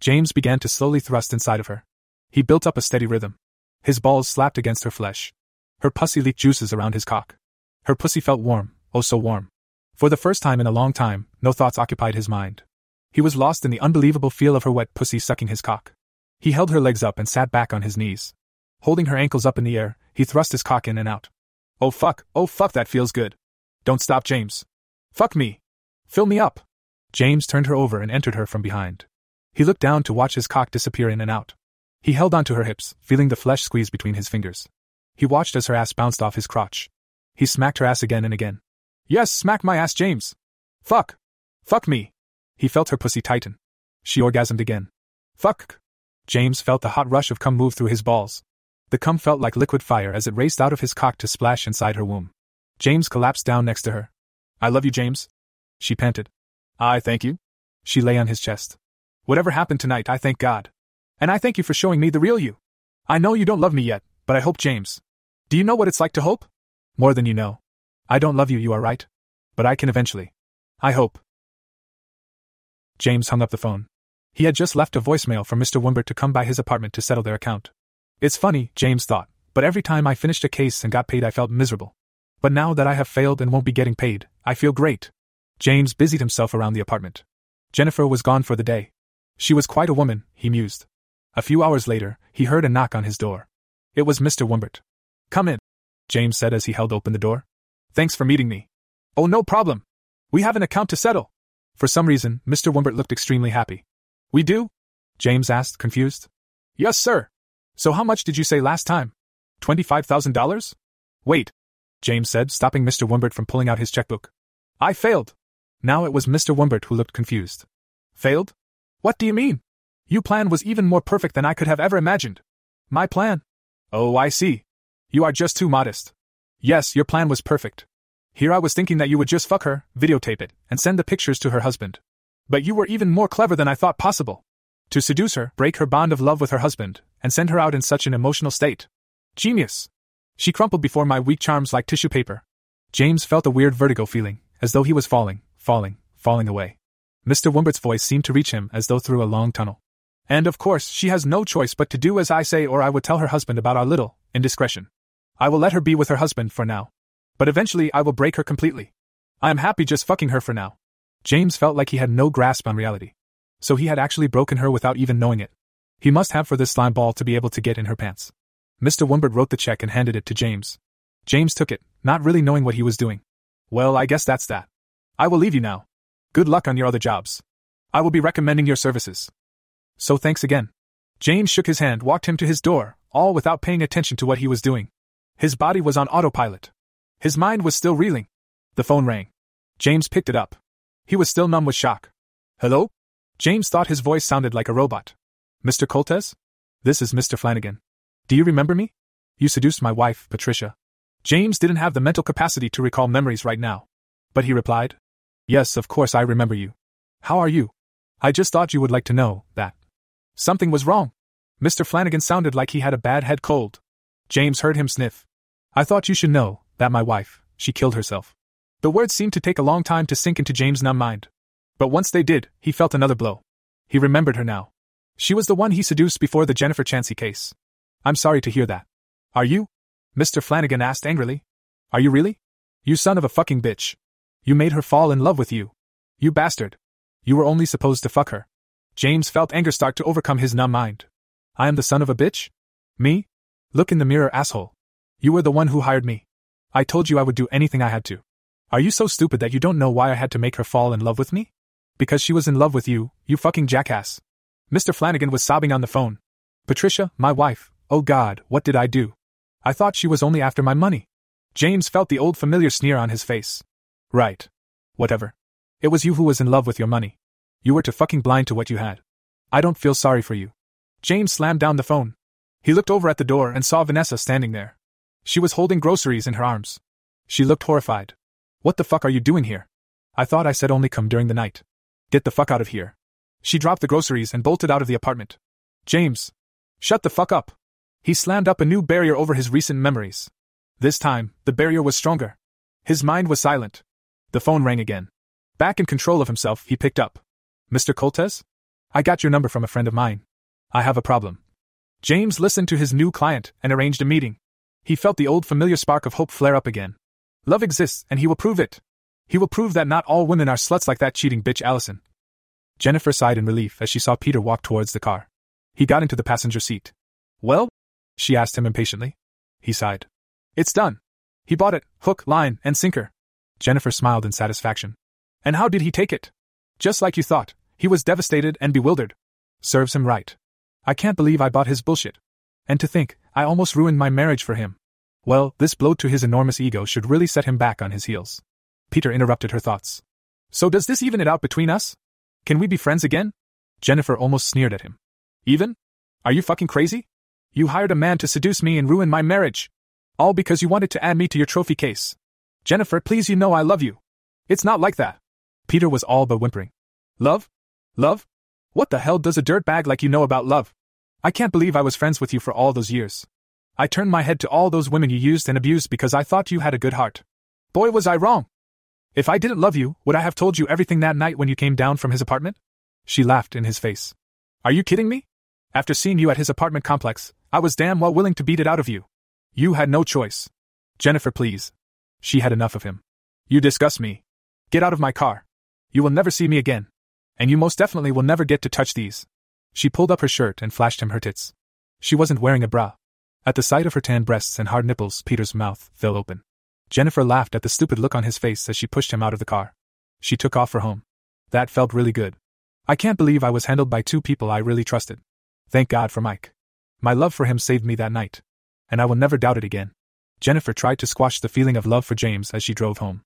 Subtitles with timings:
[0.00, 1.84] James began to slowly thrust inside of her.
[2.28, 3.36] He built up a steady rhythm.
[3.84, 5.32] His balls slapped against her flesh.
[5.78, 7.36] Her pussy leaked juices around his cock.
[7.84, 9.48] Her pussy felt warm, oh so warm.
[9.94, 12.64] For the first time in a long time, no thoughts occupied his mind.
[13.12, 15.92] He was lost in the unbelievable feel of her wet pussy sucking his cock.
[16.38, 18.34] He held her legs up and sat back on his knees.
[18.82, 21.28] Holding her ankles up in the air, he thrust his cock in and out.
[21.80, 23.36] Oh fuck, oh fuck, that feels good.
[23.84, 24.64] Don't stop, James.
[25.12, 25.60] Fuck me.
[26.06, 26.60] Fill me up.
[27.12, 29.06] James turned her over and entered her from behind.
[29.54, 31.54] He looked down to watch his cock disappear in and out.
[32.02, 34.68] He held onto her hips, feeling the flesh squeeze between his fingers.
[35.16, 36.90] He watched as her ass bounced off his crotch.
[37.34, 38.60] He smacked her ass again and again.
[39.06, 40.34] Yes, smack my ass, James.
[40.82, 41.16] Fuck.
[41.64, 42.12] Fuck me.
[42.56, 43.56] He felt her pussy tighten.
[44.02, 44.88] She orgasmed again.
[45.36, 45.78] Fuck.
[46.26, 48.42] James felt the hot rush of cum move through his balls.
[48.90, 51.66] The cum felt like liquid fire as it raced out of his cock to splash
[51.66, 52.30] inside her womb.
[52.78, 54.10] James collapsed down next to her.
[54.60, 55.28] I love you, James.
[55.78, 56.28] She panted.
[56.78, 57.38] I thank you.
[57.84, 58.76] She lay on his chest.
[59.24, 60.70] Whatever happened tonight, I thank God.
[61.20, 62.56] And I thank you for showing me the real you.
[63.08, 65.00] I know you don't love me yet, but I hope, James.
[65.48, 66.44] Do you know what it's like to hope?
[66.96, 67.60] More than you know.
[68.08, 69.06] I don't love you, you are right.
[69.54, 70.32] But I can eventually.
[70.80, 71.18] I hope.
[72.98, 73.86] James hung up the phone.
[74.36, 75.80] He had just left a voicemail for Mr.
[75.80, 77.70] Wimbert to come by his apartment to settle their account.
[78.20, 81.30] It's funny, James thought, but every time I finished a case and got paid, I
[81.30, 81.94] felt miserable.
[82.42, 85.10] But now that I have failed and won't be getting paid, I feel great.
[85.58, 87.24] James busied himself around the apartment.
[87.72, 88.90] Jennifer was gone for the day.
[89.38, 90.84] She was quite a woman, he mused.
[91.34, 93.48] A few hours later, he heard a knock on his door.
[93.94, 94.46] It was Mr.
[94.46, 94.82] Wimbert.
[95.30, 95.58] Come in,
[96.10, 97.46] James said as he held open the door.
[97.94, 98.68] Thanks for meeting me.
[99.16, 99.84] Oh, no problem.
[100.30, 101.30] We have an account to settle.
[101.74, 102.70] For some reason, Mr.
[102.70, 103.86] Wimbert looked extremely happy.
[104.36, 104.68] We do?
[105.16, 106.28] James asked, confused.
[106.76, 107.30] Yes, sir.
[107.74, 109.12] So how much did you say last time?
[109.62, 110.74] $25,000?
[111.24, 111.52] Wait,
[112.02, 113.08] James said, stopping Mr.
[113.08, 114.30] Wimbert from pulling out his checkbook.
[114.78, 115.32] I failed.
[115.82, 116.54] Now it was Mr.
[116.54, 117.64] Wimbert who looked confused.
[118.12, 118.52] Failed?
[119.00, 119.62] What do you mean?
[120.06, 122.42] Your plan was even more perfect than I could have ever imagined.
[122.90, 123.40] My plan?
[123.90, 124.64] Oh, I see.
[125.10, 126.12] You are just too modest.
[126.60, 127.86] Yes, your plan was perfect.
[128.34, 131.04] Here I was thinking that you would just fuck her, videotape it, and send the
[131.04, 132.00] pictures to her husband.
[132.48, 134.44] But you were even more clever than I thought possible.
[134.90, 137.74] To seduce her, break her bond of love with her husband, and send her out
[137.74, 138.86] in such an emotional state.
[139.34, 139.88] Genius.
[140.36, 142.44] She crumpled before my weak charms like tissue paper.
[142.92, 146.78] James felt a weird vertigo feeling, as though he was falling, falling, falling away.
[147.26, 147.52] Mr.
[147.52, 149.80] Wimbert's voice seemed to reach him as though through a long tunnel.
[150.28, 152.90] And of course, she has no choice but to do as I say, or I
[152.90, 154.88] would tell her husband about our little indiscretion.
[155.38, 156.90] I will let her be with her husband for now.
[157.38, 158.92] But eventually, I will break her completely.
[159.42, 160.78] I am happy just fucking her for now.
[161.24, 163.12] James felt like he had no grasp on reality.
[163.60, 165.50] So he had actually broken her without even knowing it.
[165.98, 168.32] He must have for this slime ball to be able to get in her pants.
[168.82, 169.08] Mr.
[169.08, 170.78] Wimbert wrote the check and handed it to James.
[171.24, 173.20] James took it, not really knowing what he was doing.
[173.70, 174.68] Well, I guess that's that.
[175.18, 175.86] I will leave you now.
[176.32, 177.42] Good luck on your other jobs.
[177.92, 179.30] I will be recommending your services.
[179.96, 180.68] So thanks again.
[181.18, 184.38] James shook his hand, walked him to his door, all without paying attention to what
[184.38, 184.88] he was doing.
[185.38, 186.70] His body was on autopilot.
[187.18, 188.28] His mind was still reeling.
[188.74, 189.28] The phone rang.
[189.78, 190.56] James picked it up.
[191.06, 192.10] He was still numb with shock.
[192.58, 192.90] Hello?
[193.38, 195.14] James thought his voice sounded like a robot.
[195.64, 195.86] Mr.
[195.86, 196.34] Coltes?
[196.82, 197.38] This is Mr.
[197.38, 197.80] Flanagan.
[198.26, 198.92] Do you remember me?
[199.38, 200.74] You seduced my wife, Patricia.
[201.22, 203.86] James didn't have the mental capacity to recall memories right now.
[204.34, 204.96] But he replied,
[205.46, 206.74] Yes, of course I remember you.
[207.22, 207.70] How are you?
[208.20, 209.74] I just thought you would like to know that.
[210.34, 211.12] Something was wrong.
[211.60, 211.86] Mr.
[211.86, 213.80] Flanagan sounded like he had a bad head cold.
[214.28, 215.24] James heard him sniff.
[215.74, 218.35] I thought you should know that my wife, she killed herself.
[218.82, 221.28] The words seemed to take a long time to sink into James' numb mind.
[221.78, 223.42] But once they did, he felt another blow.
[223.88, 224.70] He remembered her now.
[225.16, 227.54] She was the one he seduced before the Jennifer Chansey case.
[228.04, 228.86] I'm sorry to hear that.
[229.34, 229.66] Are you?
[230.16, 230.42] Mr.
[230.42, 231.42] Flanagan asked angrily.
[231.92, 232.38] Are you really?
[232.84, 233.96] You son of a fucking bitch.
[234.44, 235.72] You made her fall in love with you.
[236.18, 236.76] You bastard.
[237.24, 238.46] You were only supposed to fuck her.
[238.94, 241.06] James felt anger start to overcome his numb mind.
[241.56, 242.50] I am the son of a bitch?
[242.98, 243.26] Me?
[243.72, 244.72] Look in the mirror, asshole.
[245.18, 246.26] You were the one who hired me.
[246.72, 248.20] I told you I would do anything I had to.
[248.72, 250.92] Are you so stupid that you don't know why I had to make her fall
[250.92, 251.52] in love with me?
[251.98, 254.20] Because she was in love with you, you fucking jackass.
[254.72, 254.92] Mr.
[254.92, 256.18] Flanagan was sobbing on the phone.
[256.66, 259.14] Patricia, my wife, oh God, what did I do?
[259.64, 261.06] I thought she was only after my money.
[261.54, 263.62] James felt the old familiar sneer on his face.
[264.12, 264.48] Right.
[264.96, 265.34] Whatever.
[265.80, 267.18] It was you who was in love with your money.
[267.62, 269.00] You were too fucking blind to what you had.
[269.52, 270.50] I don't feel sorry for you.
[271.02, 272.16] James slammed down the phone.
[272.62, 274.76] He looked over at the door and saw Vanessa standing there.
[275.22, 276.80] She was holding groceries in her arms.
[277.28, 278.14] She looked horrified.
[278.66, 279.68] What the fuck are you doing here?
[280.16, 281.62] I thought I said only come during the night.
[282.10, 282.96] Get the fuck out of here.
[283.40, 285.38] She dropped the groceries and bolted out of the apartment.
[285.84, 286.32] James.
[286.80, 287.52] Shut the fuck up.
[288.02, 290.28] He slammed up a new barrier over his recent memories.
[290.80, 292.38] This time, the barrier was stronger.
[292.84, 293.84] His mind was silent.
[294.32, 295.10] The phone rang again.
[295.58, 297.20] Back in control of himself, he picked up.
[297.72, 297.94] Mr.
[297.94, 298.42] Coltes?
[298.92, 300.24] I got your number from a friend of mine.
[300.72, 301.38] I have a problem.
[302.02, 304.38] James listened to his new client and arranged a meeting.
[304.82, 306.96] He felt the old familiar spark of hope flare up again.
[307.46, 308.80] Love exists, and he will prove it.
[309.28, 312.00] He will prove that not all women are sluts like that cheating bitch Allison.
[312.78, 315.28] Jennifer sighed in relief as she saw Peter walk towards the car.
[315.74, 316.92] He got into the passenger seat.
[317.40, 317.68] Well?
[318.16, 319.14] She asked him impatiently.
[319.60, 320.06] He sighed.
[320.56, 320.98] It's done.
[321.44, 323.10] He bought it, hook, line, and sinker.
[323.60, 324.94] Jennifer smiled in satisfaction.
[325.44, 326.30] And how did he take it?
[326.78, 329.14] Just like you thought, he was devastated and bewildered.
[329.60, 330.36] Serves him right.
[330.84, 332.18] I can't believe I bought his bullshit.
[332.66, 334.76] And to think, I almost ruined my marriage for him.
[335.26, 338.40] Well, this blow to his enormous ego should really set him back on his heels.
[338.92, 340.00] Peter interrupted her thoughts.
[340.52, 341.96] So does this even it out between us?
[342.44, 343.32] Can we be friends again?
[343.80, 344.98] Jennifer almost sneered at him.
[345.44, 345.74] Even?
[346.24, 347.08] Are you fucking crazy?
[347.52, 349.68] You hired a man to seduce me and ruin my marriage.
[350.16, 352.14] All because you wanted to add me to your trophy case.
[352.64, 353.98] Jennifer, please, you know I love you.
[354.48, 355.18] It's not like that.
[355.66, 356.70] Peter was all but whimpering.
[357.18, 357.50] Love?
[357.96, 358.28] Love?
[358.74, 360.72] What the hell does a dirtbag like you know about love?
[361.24, 363.26] I can't believe I was friends with you for all those years.
[363.78, 366.50] I turned my head to all those women you used and abused because I thought
[366.50, 367.22] you had a good heart.
[367.72, 368.46] Boy, was I wrong.
[369.14, 371.56] If I didn't love you, would I have told you everything that night when you
[371.56, 372.56] came down from his apartment?
[373.04, 374.14] She laughed in his face.
[374.64, 375.26] Are you kidding me?
[375.74, 378.66] After seeing you at his apartment complex, I was damn well willing to beat it
[378.66, 379.04] out of you.
[379.52, 380.48] You had no choice.
[380.98, 381.72] Jennifer, please.
[382.20, 383.02] She had enough of him.
[383.46, 384.22] You disgust me.
[384.70, 385.44] Get out of my car.
[385.92, 386.88] You will never see me again.
[387.38, 389.26] And you most definitely will never get to touch these.
[389.74, 391.52] She pulled up her shirt and flashed him her tits.
[392.00, 392.92] She wasn't wearing a bra.
[393.46, 396.42] At the sight of her tan breasts and hard nipples, Peter's mouth fell open.
[396.90, 399.38] Jennifer laughed at the stupid look on his face as she pushed him out of
[399.38, 399.72] the car.
[400.20, 401.04] She took off for home.
[401.50, 402.34] That felt really good.
[402.88, 405.20] I can't believe I was handled by two people I really trusted.
[405.70, 406.54] Thank God for Mike.
[407.00, 408.42] My love for him saved me that night.
[408.90, 409.92] And I will never doubt it again.
[410.40, 413.22] Jennifer tried to squash the feeling of love for James as she drove home.